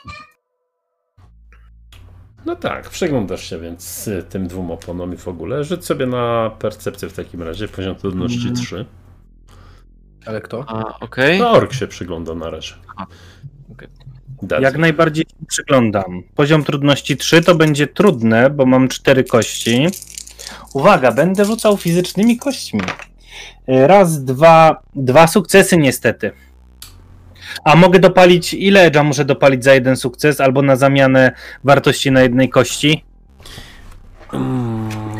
No 2.45 2.55
tak, 2.55 2.89
przeglądasz 2.89 3.49
się 3.49 3.59
więc 3.59 3.83
z 3.83 4.29
tym 4.29 4.47
dwóm 4.47 4.71
oponom 4.71 5.13
i 5.13 5.17
w 5.17 5.27
ogóle. 5.27 5.63
Rzuć 5.63 5.85
sobie 5.85 6.05
na 6.05 6.51
percepcję 6.59 7.09
w 7.09 7.13
takim 7.13 7.41
razie, 7.43 7.67
poziom 7.67 7.95
trudności 7.95 8.37
Mhm. 8.47 8.55
3. 8.55 8.85
Ale 10.25 10.41
kto? 10.41 10.63
A, 10.67 10.99
okej. 10.99 11.39
No, 11.39 11.51
ork 11.51 11.73
się 11.73 11.87
przygląda 11.87 12.35
na 12.35 12.49
razie. 12.49 12.73
Aha, 12.95 13.07
okej. 13.71 13.87
Jak 14.61 14.77
najbardziej 14.77 15.23
się 15.29 15.45
przyglądam. 15.47 16.23
Poziom 16.35 16.63
trudności 16.63 17.17
3 17.17 17.41
to 17.41 17.55
będzie 17.55 17.87
trudne, 17.87 18.49
bo 18.49 18.65
mam 18.65 18.87
cztery 18.87 19.23
kości. 19.23 19.87
Uwaga, 20.73 21.11
będę 21.11 21.45
rzucał 21.45 21.77
fizycznymi 21.77 22.37
kośćmi. 22.37 22.81
Raz, 23.67 24.23
dwa, 24.23 24.81
dwa 24.95 25.27
sukcesy 25.27 25.77
niestety. 25.77 26.31
A 27.63 27.75
mogę 27.75 27.99
dopalić, 27.99 28.53
ile 28.53 28.91
edge'a 28.91 29.03
muszę 29.03 29.25
dopalić 29.25 29.63
za 29.63 29.73
jeden 29.73 29.95
sukces, 29.95 30.41
albo 30.41 30.61
na 30.61 30.75
zamianę 30.75 31.31
wartości 31.63 32.11
na 32.11 32.21
jednej 32.21 32.49
kości? 32.49 33.03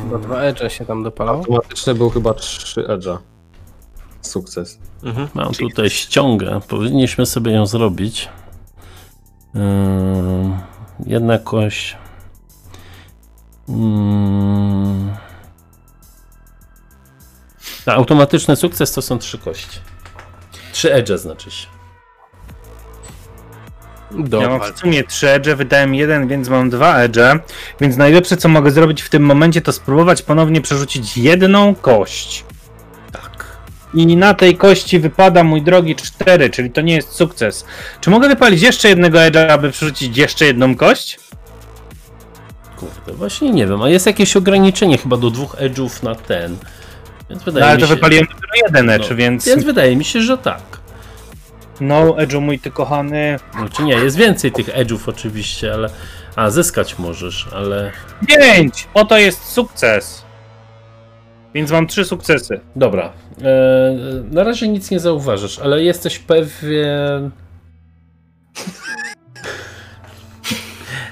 Bo 0.10 0.18
dwa 0.18 0.42
edge 0.42 0.72
się 0.72 0.86
tam 0.86 1.04
dopalało. 1.04 1.38
Automatyczny 1.38 1.96
był 1.96 2.10
chyba 2.10 2.34
3 2.34 2.82
edge'a. 2.82 3.18
sukces. 4.22 4.80
Mhm. 5.04 5.28
Mam 5.34 5.54
tutaj 5.54 5.90
ściągę. 5.90 6.60
Powinniśmy 6.68 7.26
sobie 7.26 7.52
ją 7.52 7.66
zrobić. 7.66 8.30
Ym, 9.56 10.58
jedna 11.06 11.40
kość. 11.40 11.98
Ym. 13.70 15.12
A 17.86 17.92
automatyczny 17.92 18.56
sukces 18.56 18.92
to 18.92 19.02
są 19.02 19.18
trzy 19.18 19.38
kości. 19.38 19.80
Trzy 20.72 20.94
edge 20.94 21.12
znaczy 21.12 21.52
się. 21.52 21.68
Ja 24.12 24.24
Dobra. 24.24 24.50
mam 24.50 24.74
w 24.74 24.80
sumie 24.80 25.04
trzy 25.04 25.30
edge, 25.30 25.50
wydałem 25.50 25.96
jeden, 25.96 26.28
więc 26.28 26.50
mam 26.50 26.70
dwa 26.70 26.98
edge. 26.98 27.20
Więc 27.82 27.98
najlepsze, 27.98 28.38
co 28.38 28.50
mogę 28.50 28.72
zrobić 28.72 29.02
w 29.02 29.10
tym 29.10 29.24
momencie, 29.24 29.62
to 29.62 29.72
spróbować 29.72 30.22
ponownie 30.22 30.62
przerzucić 30.62 31.18
jedną 31.18 31.76
kość. 31.76 32.46
I 33.96 34.18
na 34.18 34.34
tej 34.34 34.58
kości 34.58 35.00
wypada 35.00 35.44
mój 35.44 35.62
drogi 35.62 35.96
cztery, 35.96 36.50
czyli 36.50 36.72
to 36.72 36.82
nie 36.82 36.96
jest 36.96 37.12
sukces. 37.12 37.66
Czy 38.02 38.10
mogę 38.10 38.28
wypalić 38.28 38.62
jeszcze 38.62 38.90
jednego 38.90 39.18
edge'a, 39.20 39.52
aby 39.52 39.72
przerzucić 39.72 40.18
jeszcze 40.18 40.46
jedną 40.46 40.76
kość? 40.76 41.20
Kurde, 42.78 43.14
właśnie 43.14 43.50
nie 43.50 43.68
wiem. 43.68 43.82
A 43.82 43.90
jest 43.90 44.06
jakieś 44.06 44.36
ograniczenie 44.36 44.98
chyba 44.98 45.18
do 45.18 45.30
dwóch 45.30 45.56
edge'ów 45.56 46.04
na 46.04 46.16
ten. 46.16 46.58
Więc 47.30 47.46
No, 47.46 47.52
wydaje 47.52 47.66
ale 47.66 47.76
mi 47.76 47.82
to 47.82 47.88
się... 47.88 47.96
wypaliłem 47.96 48.26
dopiero 48.26 48.68
jeden 48.68 48.90
edge, 48.90 49.10
No, 49.10 49.16
więc... 49.16 49.46
Więc 49.46 49.64
wydaje 49.64 49.96
mi 49.96 50.06
się, 50.06 50.22
że 50.22 50.38
tak. 50.38 50.62
No, 51.82 52.02
edge'u 52.06 52.42
mój 52.42 52.60
ty 52.60 52.72
kochany. 52.72 53.40
Znaczy 53.58 53.84
nie, 53.84 53.94
jest 53.94 54.18
więcej 54.18 54.52
tych 54.52 54.68
edge'ów 54.68 55.00
oczywiście, 55.08 55.74
ale... 55.74 55.90
A, 56.36 56.50
zyskać 56.50 57.00
możesz, 57.00 57.48
ale... 57.56 57.92
Pięć! 58.28 58.88
Oto 58.94 59.18
jest 59.18 59.44
sukces. 59.44 60.26
Więc 61.54 61.72
mam 61.72 61.88
trzy 61.88 62.06
sukcesy. 62.06 62.60
Dobra. 62.76 63.14
E, 63.42 63.94
na 64.32 64.44
razie 64.44 64.68
nic 64.68 64.92
nie 64.92 65.00
zauważysz, 65.00 65.60
ale 65.60 65.84
jesteś 65.84 66.20
pewien. 66.20 67.32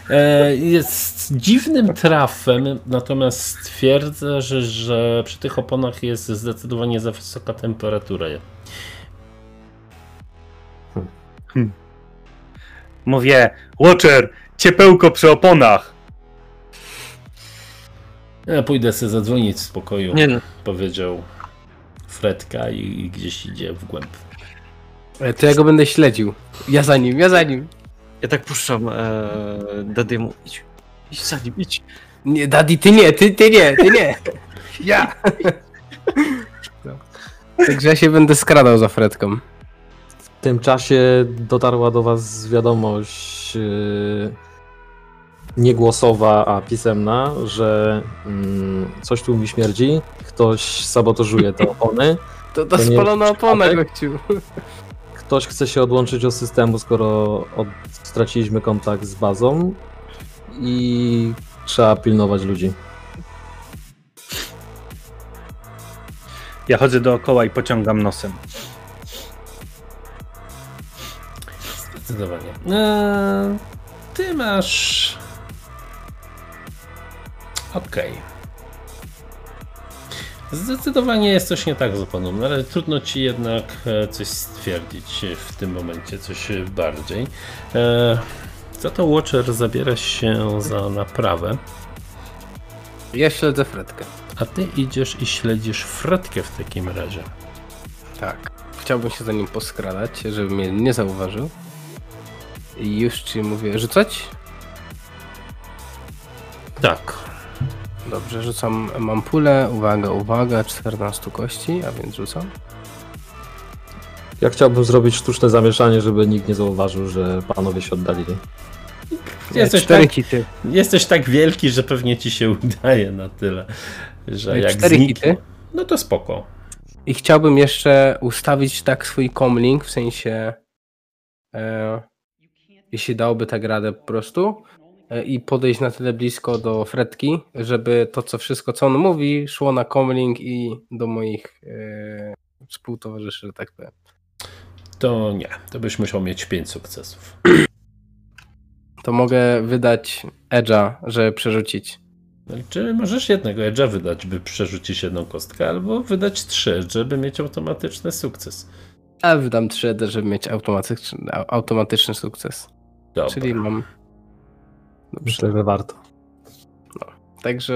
E, 0.10 0.56
jest 0.56 1.38
dziwnym 1.38 1.94
trafem, 1.94 2.80
natomiast 2.86 3.40
stwierdzę, 3.42 4.42
że, 4.42 4.62
że 4.62 5.24
przy 5.26 5.40
tych 5.40 5.60
oponach 5.60 6.04
jest 6.04 6.28
zdecydowanie 6.28 7.00
za 7.00 7.12
wysoka 7.12 7.54
temperatura. 7.54 8.28
Mówię, 13.06 13.50
Watcher, 13.80 14.30
ciepełko 14.58 15.12
przy 15.12 15.32
oponach. 15.32 15.94
Ja 18.48 18.64
pójdę 18.64 18.94
sobie 18.94 19.10
zadzwonić 19.10 19.58
w 19.58 19.60
spokoju, 19.60 20.14
Nie 20.14 20.28
no, 20.28 20.40
powiedział 20.64 21.24
Fredka 22.14 22.70
i, 22.70 22.80
i 22.80 23.10
gdzieś 23.10 23.46
idzie 23.46 23.74
w 23.74 23.86
głęb. 23.86 24.08
E, 25.20 25.34
To 25.34 25.46
ja 25.46 25.54
go 25.54 25.64
będę 25.64 25.86
śledził. 25.86 26.34
Ja 26.70 26.84
za 26.84 26.98
nim, 26.98 27.20
ja 27.20 27.30
za 27.30 27.44
nim. 27.44 27.68
ja 28.22 28.28
tak 28.28 28.46
puszczam 28.46 28.90
e, 28.90 28.94
Daddymu. 29.84 30.34
Idź, 30.46 30.64
idź 31.12 31.24
za 31.24 31.38
nim, 31.46 31.54
idź. 31.58 31.84
Nie, 32.26 32.48
Daddy, 32.48 32.78
ty 32.78 32.92
nie, 32.92 33.14
ty, 33.14 33.32
ty 33.32 33.50
nie, 33.50 33.76
ty 33.78 33.90
nie. 33.92 34.16
Ja. 34.84 35.16
No. 36.86 36.98
Także 37.68 37.88
ja 37.88 37.96
się 37.96 38.10
będę 38.10 38.36
skradał 38.36 38.78
za 38.78 38.88
Fredką. 38.88 39.38
W 40.18 40.42
tym 40.42 40.60
czasie 40.60 41.26
dotarła 41.30 41.92
do 41.92 42.04
was 42.04 42.48
wiadomość 42.50 43.56
yy, 43.56 44.34
niegłosowa, 45.58 46.46
a 46.46 46.62
pisemna, 46.62 47.32
że 47.44 48.02
mm, 48.26 48.92
coś 49.02 49.22
tu 49.22 49.36
mi 49.38 49.48
śmierdzi, 49.48 50.02
ktoś 50.28 50.86
sabotażuje 50.86 51.54
te 51.54 51.70
opony, 51.72 52.18
To, 52.54 52.66
to 52.66 52.78
To 52.78 52.84
spalona 52.84 53.28
opona, 53.30 53.74
gościu. 53.74 54.20
ktoś 55.16 55.48
chce 55.48 55.68
się 55.68 55.82
odłączyć 55.82 56.26
od 56.26 56.34
systemu, 56.34 56.80
skoro 56.80 57.24
od, 57.58 57.68
straciliśmy 58.04 58.62
kontakt 58.62 59.04
z 59.06 59.16
bazą 59.16 59.74
i 60.62 61.34
trzeba 61.66 61.96
pilnować 61.96 62.44
ludzi. 62.44 62.74
Ja 66.68 66.78
chodzę 66.78 67.00
dookoła 67.00 67.46
i 67.46 67.50
pociągam 67.50 68.02
nosem. 68.04 68.34
Zdecydowanie. 71.96 72.54
Eee, 72.72 73.58
ty 74.14 74.34
masz. 74.34 75.18
Okej. 77.74 78.12
Zdecydowanie 80.52 81.30
jest 81.30 81.48
coś 81.48 81.66
nie 81.66 81.76
tak 81.76 81.98
z 81.98 82.02
oponą, 82.02 82.32
no 82.32 82.46
ale 82.46 82.64
trudno 82.64 83.00
ci 83.00 83.22
jednak 83.24 83.64
e, 83.86 84.08
coś 84.08 84.28
stwierdzić 84.28 85.26
w 85.38 85.56
tym 85.56 85.74
momencie, 85.74 86.20
coś 86.20 86.48
bardziej. 86.76 87.28
Eee, 87.76 88.18
za 88.80 88.90
to 88.90 89.08
Watcher 89.08 89.54
zabiera 89.54 89.96
się 89.96 90.62
za 90.62 90.90
naprawę, 90.90 91.58
Ja 93.14 93.30
śledzę 93.30 93.66
Fredkę. 93.66 94.06
a 94.40 94.46
ty 94.46 94.68
idziesz 94.78 95.18
i 95.22 95.26
śledzisz 95.26 95.84
Fredkę 95.84 96.44
w 96.44 96.58
takim 96.58 96.90
razie. 96.90 97.24
Tak. 98.20 98.52
Chciałbym 98.78 99.12
się 99.12 99.24
za 99.24 99.32
nim 99.32 99.48
poskradać, 99.48 100.20
żeby 100.20 100.56
mnie 100.56 100.72
nie 100.72 100.94
zauważył. 100.94 101.50
I 102.78 103.00
już 103.00 103.22
ci 103.22 103.42
mówię, 103.42 103.80
rzucać? 103.80 104.28
Tak. 106.82 107.14
Dobrze, 108.14 108.44
rzucam, 108.44 108.90
mam 109.00 109.22
pulę, 109.22 109.70
uwaga, 109.72 110.12
uwaga, 110.12 110.64
14 110.64 111.32
kości, 111.32 111.82
a 111.88 111.92
więc 111.92 112.16
rzucam. 112.16 112.52
Ja 114.42 114.50
chciałbym 114.50 114.84
zrobić 114.84 115.16
sztuczne 115.16 115.50
zamieszanie, 115.50 116.02
żeby 116.02 116.28
nikt 116.28 116.48
nie 116.48 116.56
zauważył, 116.56 117.08
że 117.08 117.42
panowie 117.56 117.82
się 117.82 117.92
oddalili. 117.92 118.36
Jesteś 119.56 119.86
tak, 119.86 120.12
hity. 120.12 120.46
jesteś 120.66 121.06
tak 121.06 121.30
wielki, 121.30 121.70
że 121.70 121.84
pewnie 121.84 122.18
ci 122.18 122.32
się 122.32 122.50
udaje 122.50 123.12
na 123.12 123.30
tyle, 123.30 123.66
że 124.28 124.60
jak 124.60 124.72
cztery 124.72 124.96
zniknie, 124.96 125.32
hity. 125.32 125.38
no 125.74 125.86
to 125.86 125.98
spoko. 125.98 126.48
I 127.06 127.14
chciałbym 127.14 127.58
jeszcze 127.58 128.18
ustawić 128.22 128.82
tak 128.82 129.08
swój 129.08 129.30
comlink, 129.30 129.86
w 129.86 129.92
sensie 129.92 130.54
e, 131.56 132.02
jeśli 132.92 133.16
dałoby 133.16 133.46
tak 133.46 133.64
radę 133.64 133.94
po 133.94 134.06
prostu 134.06 134.64
i 135.26 135.40
podejść 135.40 135.80
na 135.80 135.92
tyle 135.92 136.14
blisko 136.14 136.58
do 136.58 136.86
Fredki, 136.86 137.40
żeby 137.56 138.08
to 138.12 138.24
co 138.24 138.38
wszystko 138.38 138.74
co 138.74 138.86
on 138.86 138.94
mówi 138.94 139.48
szło 139.48 139.72
na 139.72 139.86
comlink 139.86 140.40
i 140.40 140.72
do 140.92 141.08
moich 141.08 141.62
e, 141.64 142.34
współtowarzyszy, 142.68 143.48
że 143.48 143.54
tak 143.54 143.72
powiem. 143.72 143.92
To 145.00 145.32
nie, 145.32 145.50
to 145.72 145.80
byś 145.80 146.00
musiał 146.00 146.22
mieć 146.22 146.46
5 146.46 146.70
sukcesów. 146.70 147.38
To 149.04 149.12
mogę 149.12 149.62
wydać 149.62 150.26
Edge'a, 150.50 150.94
żeby 151.04 151.32
przerzucić. 151.32 152.00
Czy 152.70 152.94
możesz 152.94 153.30
jednego 153.30 153.62
edge'a 153.62 153.90
wydać, 153.90 154.26
by 154.26 154.40
przerzucić 154.40 155.04
jedną 155.04 155.26
kostkę, 155.26 155.70
albo 155.70 156.00
wydać 156.00 156.46
trzy, 156.46 156.84
żeby 156.90 157.18
mieć 157.18 157.40
automatyczny 157.40 158.12
sukces. 158.12 158.70
A 159.22 159.36
wydam 159.36 159.70
3 159.70 159.90
Edge, 159.90 160.04
żeby 160.04 160.30
mieć 160.30 160.48
automatyczny, 160.48 161.32
automatyczny 161.48 162.14
sukces. 162.14 162.70
Dobra. 163.16 163.30
Czyli 163.34 163.54
mam. 163.54 163.84
Dobrze. 165.14 165.26
Myślę, 165.26 165.52
że 165.52 165.64
warto. 165.64 165.96
Także 167.44 167.74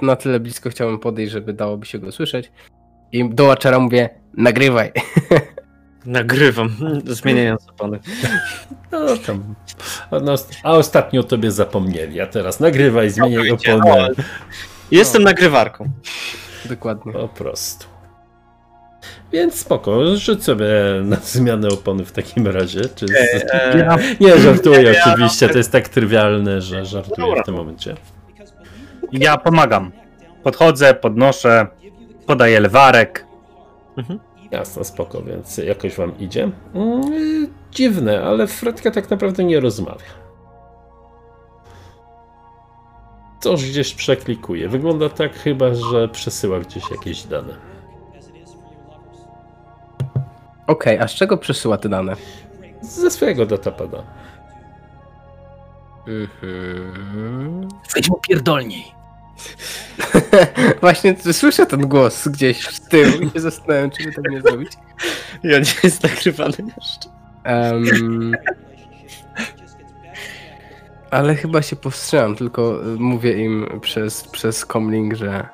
y, 0.00 0.04
na 0.04 0.16
tyle 0.16 0.40
blisko 0.40 0.70
chciałem 0.70 0.98
podejść, 0.98 1.32
żeby 1.32 1.52
dałoby 1.52 1.86
się 1.86 1.98
go 1.98 2.12
słyszeć. 2.12 2.52
I 3.12 3.30
do 3.30 3.44
Watchera 3.44 3.78
mówię, 3.78 4.08
nagrywaj. 4.36 4.92
Nagrywam, 6.06 6.76
zmieniając 7.04 7.68
opony. 7.68 7.98
No 8.92 9.16
tam. 9.26 9.54
No, 10.22 10.34
a 10.62 10.72
ostatnio 10.72 11.20
o 11.20 11.24
tobie 11.24 11.50
zapomnieli, 11.50 12.20
a 12.20 12.26
teraz 12.26 12.60
nagrywaj, 12.60 13.10
zmieniaj 13.10 13.50
oponę. 13.50 14.08
Jestem 14.90 15.22
nagrywarką. 15.22 15.90
Dokładnie. 16.64 17.12
Po 17.12 17.28
prostu. 17.28 17.86
Więc 19.32 19.54
spoko, 19.54 20.16
rzuć 20.16 20.44
sobie 20.44 20.66
na 21.04 21.16
zmianę 21.16 21.68
opony 21.68 22.04
w 22.04 22.12
takim 22.12 22.46
razie. 22.46 22.80
Czy. 22.94 23.06
Eee, 23.52 24.16
Nie, 24.20 24.38
żartuję 24.38 24.94
oczywiście, 25.06 25.48
to 25.48 25.58
jest 25.58 25.72
tak 25.72 25.88
trywialne, 25.88 26.60
że 26.60 26.84
żartuję 26.84 27.26
Dobra. 27.26 27.42
w 27.42 27.46
tym 27.46 27.54
momencie. 27.54 27.94
Ja 29.12 29.36
pomagam. 29.38 29.92
Podchodzę, 30.42 30.94
podnoszę, 30.94 31.66
podaję 32.26 32.60
lewarek. 32.60 33.26
Jasne, 34.50 34.84
spoko, 34.84 35.22
więc 35.22 35.58
jakoś 35.58 35.96
wam 35.96 36.18
idzie. 36.18 36.50
Mm, 36.74 37.02
dziwne, 37.72 38.22
ale 38.22 38.46
Fredka 38.46 38.90
tak 38.90 39.10
naprawdę 39.10 39.44
nie 39.44 39.60
rozmawia. 39.60 40.20
Coś 43.40 43.70
gdzieś 43.70 43.94
przeklikuje. 43.94 44.68
Wygląda 44.68 45.08
tak 45.08 45.32
chyba, 45.34 45.74
że 45.74 46.08
przesyła 46.08 46.60
gdzieś 46.60 46.90
jakieś 46.90 47.22
dane. 47.22 47.69
Okej, 50.70 50.98
a 50.98 51.08
z 51.08 51.14
czego 51.14 51.36
przesyła 51.36 51.78
te 51.78 51.88
dane? 51.88 52.16
Ze 52.82 53.10
swojego 53.10 53.46
datapada. 53.46 54.02
Mhm. 56.08 57.68
Weź 57.94 58.08
mu 58.08 58.16
pierdolniej. 58.28 58.84
Właśnie 60.80 61.16
słyszę 61.32 61.66
ten 61.66 61.88
głos 61.88 62.28
gdzieś 62.28 62.68
z 62.68 62.80
tyłu 62.80 63.20
i 63.20 63.30
się 63.30 63.40
zastanawiam, 63.40 63.90
czy 63.90 64.04
by 64.04 64.12
tak 64.12 64.30
nie 64.30 64.40
zrobić. 64.40 64.72
Ja 65.42 65.58
nie 65.58 65.74
jest 65.84 66.02
nagrywany 66.02 66.56
jeszcze. 66.58 67.10
Em, 67.44 68.36
ale 71.10 71.34
chyba 71.34 71.62
się 71.62 71.76
powstrzymam, 71.76 72.36
tylko 72.36 72.80
mówię 72.98 73.44
im 73.44 73.80
przez, 73.80 74.28
przez 74.28 74.66
comlink, 74.66 75.14
że 75.14 75.48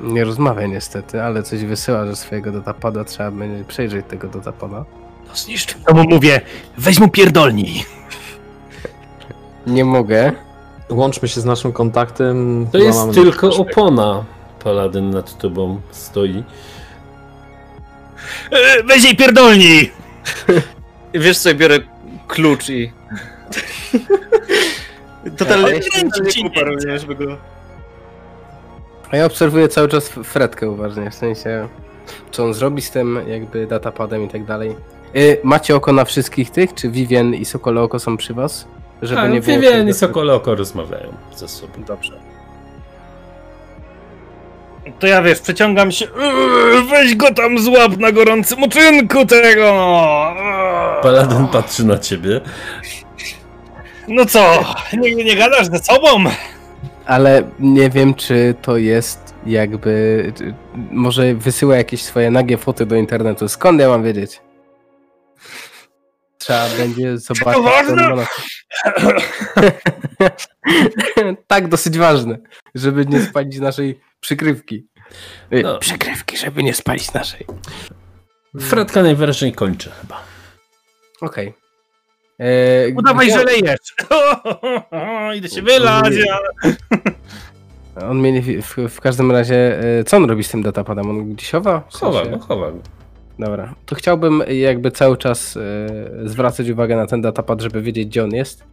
nie 0.00 0.24
rozmawia 0.24 0.66
niestety, 0.66 1.22
ale 1.22 1.42
coś 1.42 1.64
wysyła 1.64 2.06
ze 2.06 2.16
swojego 2.16 2.52
datapada, 2.52 3.04
trzeba 3.04 3.30
będzie 3.30 3.64
przejrzeć 3.64 4.06
tego 4.08 4.28
datapada. 4.28 4.84
No 5.28 5.34
zniszcz. 5.34 5.74
To 5.86 5.94
mu 5.94 6.04
mówię, 6.04 6.40
weź 6.78 7.00
mu 7.00 7.08
pierdolni. 7.08 7.84
Nie 9.66 9.84
mogę. 9.84 10.32
Łączmy 10.90 11.28
się 11.28 11.40
z 11.40 11.44
naszym 11.44 11.72
kontaktem. 11.72 12.66
To 12.72 12.78
jest 12.78 13.14
tylko 13.14 13.56
opona. 13.56 14.24
Paladyn 14.64 15.10
nad 15.10 15.38
tobą 15.38 15.80
stoi. 15.90 16.44
E, 18.50 18.82
Weź 18.82 19.04
jej 19.04 19.16
pierdolni! 19.16 19.90
Wiesz 21.14 21.38
co, 21.38 21.48
ja 21.48 21.54
biorę 21.54 21.78
klucz 22.28 22.68
i... 22.70 22.92
Totalnie 25.38 25.68
Ja 25.68 25.74
jestem 25.74 26.08
nie 26.24 26.48
kupa, 26.48 26.60
rozumiesz, 26.60 27.06
by 27.06 27.14
go... 27.14 27.36
A 29.14 29.16
ja 29.16 29.24
obserwuję 29.26 29.68
cały 29.68 29.88
czas 29.88 30.08
Fredkę 30.08 30.70
uważnie, 30.70 31.10
w 31.10 31.14
sensie 31.14 31.68
co 32.30 32.44
on 32.44 32.54
zrobi 32.54 32.82
z 32.82 32.90
tym 32.90 33.20
jakby 33.28 33.66
datapadem 33.66 34.24
i 34.24 34.28
tak 34.28 34.44
dalej. 34.44 34.76
Y, 35.16 35.40
macie 35.44 35.76
oko 35.76 35.92
na 35.92 36.04
wszystkich 36.04 36.50
tych? 36.50 36.74
Czy 36.74 36.88
Vivien 36.90 37.34
i 37.34 37.44
Sokole 37.44 37.80
Oko 37.82 37.98
są 37.98 38.16
przy 38.16 38.34
was? 38.34 38.66
Żeby 39.02 39.20
A, 39.20 39.26
nie 39.28 39.40
było 39.40 39.56
Vivien 39.56 39.74
i 39.74 39.78
tego- 39.86 39.94
Sokole 39.94 40.34
Oko 40.34 40.54
rozmawiają 40.54 41.12
ze 41.36 41.48
sobą. 41.48 41.72
Dobrze. 41.86 42.12
To 44.98 45.06
ja 45.06 45.22
wiesz, 45.22 45.40
przeciągam 45.40 45.92
się. 45.92 46.06
"Eee, 46.06 46.86
Weź 46.90 47.16
go 47.16 47.34
tam 47.34 47.58
złap 47.58 47.96
na 47.96 48.12
gorącym 48.12 48.62
uczynku 48.62 49.26
tego! 49.26 49.64
Eee. 50.36 51.02
Paladyn 51.02 51.46
patrzy 51.48 51.84
na 51.86 51.98
ciebie. 51.98 52.40
No 54.08 54.26
co? 54.26 54.64
Nie, 54.92 55.14
nie 55.14 55.36
gadasz 55.36 55.66
ze 55.66 55.78
sobą? 55.78 56.24
Ale 57.06 57.50
nie 57.58 57.90
wiem, 57.90 58.14
czy 58.14 58.54
to 58.62 58.76
jest 58.76 59.34
jakby. 59.46 60.32
Może 60.90 61.34
wysyła 61.34 61.76
jakieś 61.76 62.02
swoje 62.02 62.30
nagie 62.30 62.58
foty 62.58 62.86
do 62.86 62.96
internetu. 62.96 63.48
Skąd 63.48 63.80
ja 63.80 63.88
mam 63.88 64.02
wiedzieć? 64.04 64.40
Trzeba 66.38 66.68
będzie 66.78 67.18
zobaczyć. 67.18 67.62
ważne? 67.64 68.08
ma 68.08 68.16
na- 68.16 68.26
tak, 71.46 71.68
dosyć 71.68 71.98
ważne, 71.98 72.38
żeby 72.74 73.06
nie 73.06 73.22
spalić 73.22 73.58
naszej 73.58 74.00
przykrywki. 74.20 74.86
No. 75.62 75.78
Przykrywki, 75.78 76.36
żeby 76.36 76.62
nie 76.62 76.74
spalić 76.74 77.12
naszej. 77.12 77.46
Fredka 78.60 79.02
najwyraźniej 79.02 79.52
kończy 79.52 79.90
chyba. 80.00 80.22
Okej. 81.20 81.54
E, 82.38 82.88
Udawaj, 82.96 83.26
gdzie- 83.26 83.38
że 83.38 83.44
lejesz. 83.44 83.94
Idę 85.38 85.48
się 85.48 85.62
wylać. 85.62 86.14
On 88.10 88.20
mieli 88.22 88.62
w, 88.62 88.76
w 88.88 89.00
każdym 89.00 89.30
razie. 89.32 89.80
e, 90.00 90.04
Co 90.04 90.16
on 90.16 90.24
robi 90.24 90.44
z 90.44 90.48
tym 90.50 90.62
datapadem? 90.62 91.10
On 91.10 91.32
gdzieś 91.34 91.50
chowa? 91.50 91.80
W 91.90 91.94
Chowa 91.94 92.26
go, 92.26 92.38
chowa 92.38 92.70
go. 92.70 92.78
Dobra. 93.38 93.74
To 93.86 93.94
chciałbym 93.94 94.42
jakby 94.48 94.90
cały 94.90 95.16
czas 95.16 95.56
e, 95.56 95.60
zwracać 96.28 96.68
uwagę 96.68 96.96
na 96.96 97.06
ten 97.06 97.22
datapad, 97.22 97.60
żeby 97.60 97.82
wiedzieć, 97.82 98.08
gdzie 98.08 98.24
on 98.24 98.30
jest. 98.30 98.64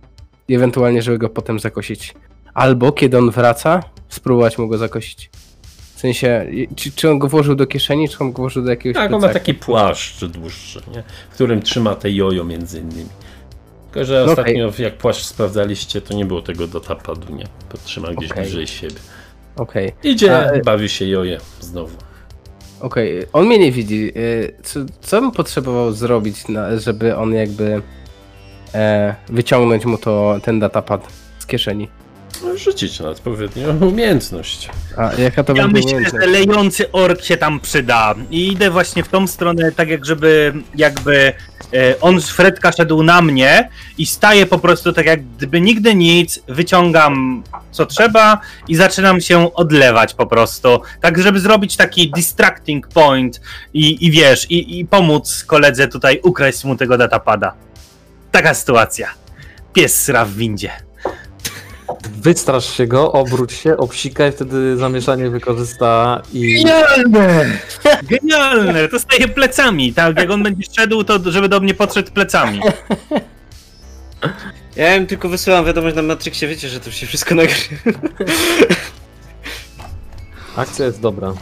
I 0.47 0.55
ewentualnie, 0.55 1.01
żeby 1.01 1.17
go 1.17 1.29
potem 1.29 1.59
zakosić. 1.59 2.13
Albo 2.53 2.91
kiedy 2.91 3.17
on 3.17 3.31
wraca, 3.31 3.83
spróbować 4.09 4.57
mu 4.57 4.67
go 4.67 4.77
zakosić. 4.77 5.29
W 5.95 5.99
sensie, 6.01 6.45
czy, 6.75 6.91
czy 6.91 7.09
on 7.09 7.19
go 7.19 7.27
włożył 7.27 7.55
do 7.55 7.67
kieszeni, 7.67 8.09
czy 8.09 8.17
on 8.19 8.31
go 8.31 8.37
włożył 8.41 8.63
do 8.63 8.69
jakiegoś 8.69 8.95
Tak, 9.03 9.13
on 9.13 9.21
ma 9.21 9.29
taki 9.29 9.53
płaszcz 9.53 10.25
dłuższy, 10.25 10.81
nie? 10.95 11.03
w 11.29 11.33
którym 11.33 11.61
trzyma 11.61 11.95
te 11.95 12.11
jojo 12.11 12.43
między 12.43 12.79
innymi. 12.79 13.09
Tylko, 13.91 14.05
że 14.05 14.23
No 14.25 14.31
ostatnio 14.31 14.71
jak 14.77 14.97
płaszcz 14.97 15.23
sprawdzaliście, 15.23 16.01
to 16.01 16.13
nie 16.13 16.25
było 16.25 16.41
tego 16.41 16.67
dotapadu, 16.67 17.35
nie? 17.35 17.45
Podtrzyma 17.69 18.11
gdzieś 18.13 18.31
Okej. 18.31 18.43
bliżej 18.43 18.67
siebie. 18.67 18.95
Okej. 19.55 19.91
Idzie, 20.03 20.37
A, 20.37 20.51
e- 20.51 20.61
bawi 20.61 20.89
się 20.89 21.05
joje 21.07 21.37
znowu. 21.59 21.97
Okej, 22.79 23.25
on 23.33 23.45
mnie 23.45 23.59
nie 23.59 23.71
widzi. 23.71 24.11
Y, 24.17 24.55
Co, 24.63 24.79
co 25.01 25.21
bym 25.21 25.31
potrzebował 25.31 25.91
zrobić, 25.91 26.37
żeby 26.77 27.15
on 27.15 27.33
jakby 27.33 27.81
e, 28.73 29.15
wyciągnąć 29.29 29.85
mu 29.85 29.97
to, 29.97 30.37
ten 30.43 30.59
datapad 30.59 31.07
z 31.39 31.45
kieszeni? 31.45 31.87
No, 32.43 32.57
Rzucić 32.57 32.99
na 32.99 33.09
odpowiednią 33.09 33.77
umiejętność. 33.87 34.69
A 34.97 35.13
jaka 35.13 35.43
to 35.43 35.53
Ja 35.55 35.63
będzie 35.67 35.73
myślę, 35.73 35.91
umiejętność? 35.97 36.25
że 36.25 36.31
lejący 36.31 36.91
ork 36.91 37.21
się 37.23 37.37
tam 37.37 37.59
przyda. 37.59 38.15
I 38.31 38.47
idę 38.51 38.69
właśnie 38.71 39.03
w 39.03 39.07
tą 39.07 39.27
stronę, 39.27 39.71
tak 39.71 39.89
jak 39.89 40.05
żeby 40.05 40.53
jakby 40.75 41.17
e, 41.17 41.33
on 42.01 42.21
z 42.21 42.29
Fredka 42.29 42.71
szedł 42.71 43.03
na 43.03 43.21
mnie 43.21 43.69
i 43.97 44.05
staję 44.05 44.45
po 44.45 44.59
prostu 44.59 44.93
tak 44.93 45.05
jak 45.05 45.25
gdyby 45.25 45.61
nigdy 45.61 45.95
nic, 45.95 46.39
wyciągam 46.47 47.43
co 47.71 47.85
trzeba 47.85 48.39
i 48.67 48.75
zaczynam 48.75 49.21
się 49.21 49.53
odlewać 49.53 50.13
po 50.13 50.25
prostu. 50.25 50.81
Tak, 51.01 51.21
żeby 51.21 51.39
zrobić 51.39 51.75
taki 51.75 52.11
distracting 52.11 52.87
point 52.87 53.41
i, 53.73 54.05
i 54.05 54.11
wiesz, 54.11 54.51
i, 54.51 54.79
i 54.79 54.85
pomóc 54.85 55.43
koledze 55.43 55.87
tutaj 55.87 56.19
ukraść 56.23 56.63
mu 56.63 56.75
tego 56.75 56.97
datapada. 56.97 57.53
Taka 58.31 58.53
sytuacja. 58.53 59.07
Pies 59.73 60.03
sra 60.03 60.25
w 60.25 60.33
windzie. 60.33 60.90
Wystrasz 62.21 62.77
się 62.77 62.87
go, 62.87 63.11
obróć 63.11 63.53
się, 63.53 63.77
obsikaj, 63.77 64.31
wtedy 64.31 64.77
zamieszanie 64.77 65.29
wykorzysta 65.29 66.21
i... 66.33 66.63
Genialne! 66.63 67.57
Genialne! 68.03 68.87
To 68.87 68.99
staje 68.99 69.27
plecami, 69.27 69.93
tak? 69.93 70.19
Jak 70.19 70.29
on 70.31 70.43
będzie 70.43 70.63
szedł, 70.75 71.03
to 71.03 71.31
żeby 71.31 71.49
do 71.49 71.59
mnie 71.59 71.73
podszedł 71.73 72.11
plecami. 72.11 72.59
Ja 74.75 74.95
im 74.95 75.07
tylko 75.07 75.29
wysyłam 75.29 75.65
wiadomość 75.65 75.95
na 75.95 76.01
Matrixie, 76.01 76.47
wiecie, 76.47 76.69
że 76.69 76.79
to 76.79 76.91
się 76.91 77.07
wszystko 77.07 77.35
nagrywa. 77.35 77.99
Akcja 80.55 80.85
jest 80.85 81.01
dobra. 81.01 81.33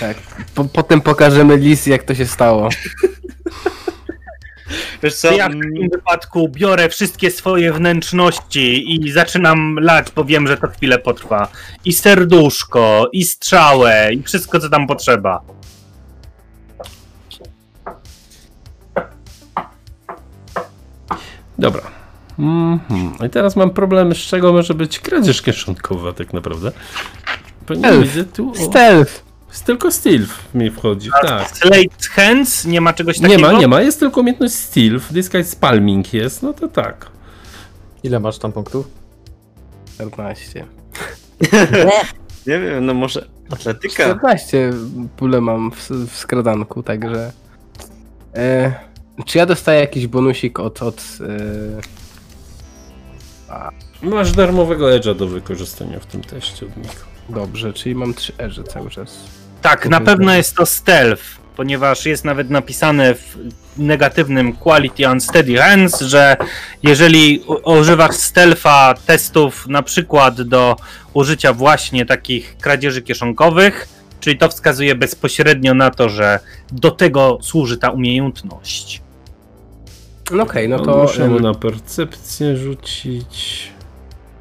Tak. 0.00 0.16
Po, 0.54 0.64
potem 0.64 1.00
pokażemy 1.00 1.56
Lis, 1.56 1.86
jak 1.86 2.02
to 2.02 2.14
się 2.14 2.26
stało. 2.26 2.68
Wiesz 5.02 5.14
co? 5.14 5.32
Ja 5.32 5.48
w 5.48 5.52
mm, 5.52 5.72
takim 5.72 5.88
wypadku 5.90 6.48
biorę 6.48 6.88
wszystkie 6.88 7.30
swoje 7.30 7.72
wnętrzności 7.72 8.94
i 8.94 9.12
zaczynam 9.12 9.78
lać, 9.80 10.06
bo 10.16 10.24
wiem, 10.24 10.46
że 10.46 10.56
to 10.56 10.68
chwilę 10.68 10.98
potrwa. 10.98 11.48
I 11.84 11.92
serduszko, 11.92 13.08
i 13.12 13.24
strzałę, 13.24 14.12
i 14.12 14.22
wszystko, 14.22 14.60
co 14.60 14.68
tam 14.68 14.86
potrzeba. 14.86 15.40
Dobra. 21.58 21.82
Mhm. 22.38 23.26
I 23.26 23.30
teraz 23.30 23.56
mam 23.56 23.70
problem, 23.70 24.14
z 24.14 24.18
czego 24.18 24.52
może 24.52 24.74
być 24.74 24.98
kradzież 24.98 25.42
kieszonkowa 25.42 26.12
tak 26.12 26.32
naprawdę. 26.32 26.72
Bo 27.68 27.74
nie 27.74 27.86
Elf. 27.86 28.02
widzę 28.02 28.24
tu... 28.24 28.50
O, 28.50 28.54
Stealth! 28.54 29.27
Jest 29.48 29.64
tylko 29.64 29.90
stealth 29.90 30.54
mi 30.54 30.70
wchodzi, 30.70 31.10
tak. 31.22 31.50
Slate 31.56 32.08
Hands, 32.10 32.64
nie 32.64 32.80
ma 32.80 32.92
czegoś 32.92 33.20
Nie 33.20 33.28
takiego? 33.28 33.52
ma, 33.52 33.58
nie 33.58 33.68
ma, 33.68 33.80
jest 33.80 34.00
tylko 34.00 34.20
umiejętność 34.20 34.54
stealth, 34.54 35.12
disguise 35.12 35.50
spalming 35.50 36.14
jest, 36.14 36.42
no 36.42 36.52
to 36.52 36.68
tak. 36.68 37.06
Ile 38.02 38.20
masz 38.20 38.38
tam 38.38 38.52
punktów? 38.52 38.88
14. 39.94 40.66
Nie 42.46 42.58
wiem, 42.60 42.86
no 42.86 42.94
może 42.94 43.28
atletyka. 43.50 44.04
14 44.04 44.72
pule 45.16 45.40
mam 45.40 45.70
w, 45.70 45.90
w 45.90 46.16
skradanku, 46.16 46.82
także... 46.82 47.32
E, 48.34 48.72
czy 49.26 49.38
ja 49.38 49.46
dostaję 49.46 49.80
jakiś 49.80 50.06
bonusik 50.06 50.60
od... 50.60 50.82
od 50.82 51.02
e, 53.50 53.78
Masz 54.02 54.32
darmowego 54.32 54.86
edge'a 54.86 55.14
do 55.16 55.26
wykorzystania 55.26 56.00
w 56.00 56.06
tym 56.06 56.20
teście 56.20 56.66
od 56.66 56.76
nich. 56.76 57.06
Dobrze, 57.28 57.72
czyli 57.72 57.94
mam 57.94 58.14
3 58.14 58.32
erze 58.38 58.64
cały 58.64 58.90
czas. 58.90 59.18
Tak, 59.62 59.88
na 59.88 60.00
pewno 60.00 60.34
jest 60.34 60.56
to 60.56 60.66
stealth, 60.66 61.24
ponieważ 61.56 62.06
jest 62.06 62.24
nawet 62.24 62.50
napisane 62.50 63.14
w 63.14 63.36
negatywnym 63.76 64.52
quality 64.52 65.08
unsteady 65.10 65.56
hands, 65.56 66.00
że 66.00 66.36
jeżeli 66.82 67.42
używasz 67.64 68.14
stealtha 68.14 68.94
testów 69.06 69.66
na 69.66 69.82
przykład 69.82 70.42
do 70.42 70.76
użycia 71.14 71.52
właśnie 71.52 72.06
takich 72.06 72.56
kradzieży 72.56 73.02
kieszonkowych, 73.02 73.88
czyli 74.20 74.38
to 74.38 74.48
wskazuje 74.48 74.94
bezpośrednio 74.94 75.74
na 75.74 75.90
to, 75.90 76.08
że 76.08 76.40
do 76.72 76.90
tego 76.90 77.38
służy 77.42 77.78
ta 77.78 77.90
umiejętność. 77.90 79.02
No 80.30 80.42
okej, 80.42 80.68
no 80.68 80.76
No 80.76 80.84
to... 80.84 80.98
Muszę 80.98 81.28
mu 81.28 81.40
na 81.40 81.54
percepcję 81.54 82.56
rzucić. 82.56 83.72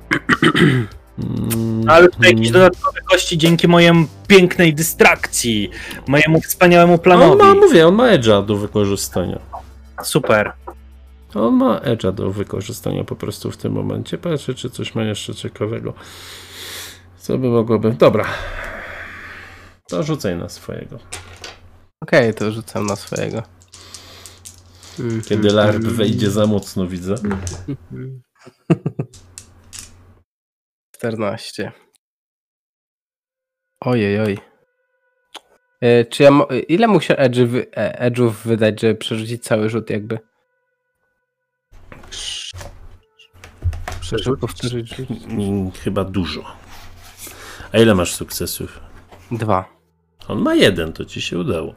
Mm, 1.19 1.89
Ale 1.89 2.10
tutaj 2.10 2.32
jakieś 2.32 2.51
dodatkowe 2.51 3.01
kości 3.01 3.38
dzięki 3.38 3.67
mojej 3.67 3.91
pięknej 4.27 4.73
dystrakcji, 4.73 5.69
mojemu 6.08 6.41
wspaniałemu 6.41 6.93
On 6.93 6.99
planowi. 6.99 7.38
ma, 7.43 7.53
mówię, 7.56 7.88
on 7.88 7.95
ma 7.95 8.08
edge'a 8.08 8.45
do 8.45 8.56
wykorzystania. 8.56 9.39
Super. 10.03 10.53
On 11.36 11.53
ma 11.53 11.80
edge'a 11.80 12.13
do 12.13 12.32
wykorzystania 12.32 13.03
po 13.03 13.15
prostu 13.15 13.51
w 13.51 13.58
tym 13.58 13.73
momencie. 13.73 14.17
Patrzę, 14.17 14.53
czy 14.53 14.69
coś 14.69 14.95
ma 14.95 15.03
jeszcze 15.03 15.36
ciekawego. 15.36 15.93
Co 17.17 17.38
by 17.38 17.47
mogłoby... 17.47 17.91
Dobra. 17.91 18.25
To 19.88 20.03
rzucaj 20.03 20.36
na 20.38 20.49
swojego. 20.49 20.99
Okej, 22.01 22.34
to 22.34 22.51
rzucam 22.51 22.86
na 22.86 22.95
swojego. 22.95 23.43
Kiedy 25.30 25.51
larp 25.51 25.84
wejdzie 25.84 26.32
za 26.32 26.45
mocno, 26.45 26.88
widzę. 26.88 27.15
14. 30.98 31.72
Ojej, 33.80 34.20
oj. 34.22 34.38
E, 35.82 36.06
czy 36.06 36.24
ja 36.24 36.32
mo- 36.32 36.48
ile 36.68 36.88
wy- 37.46 37.66
e, 37.78 38.10
edge'ów 38.12 38.32
wydać, 38.32 38.82
żeby 38.82 38.96
przerzucić 38.96 39.44
cały 39.44 39.70
rzut 39.70 39.90
jakby? 39.90 40.20
Żeby 44.02 44.38
powtórzyć 44.38 44.96
rzut? 44.96 45.10
Mm, 45.28 45.72
Chyba 45.72 46.04
dużo. 46.04 46.44
A 47.74 47.78
ile 47.78 47.96
masz 47.96 48.16
sukcesów? 48.16 48.80
Dwa. 49.32 49.66
On 50.28 50.40
ma 50.42 50.56
jeden, 50.56 50.94
to 50.94 51.06
ci 51.06 51.22
się 51.22 51.38
udało. 51.38 51.76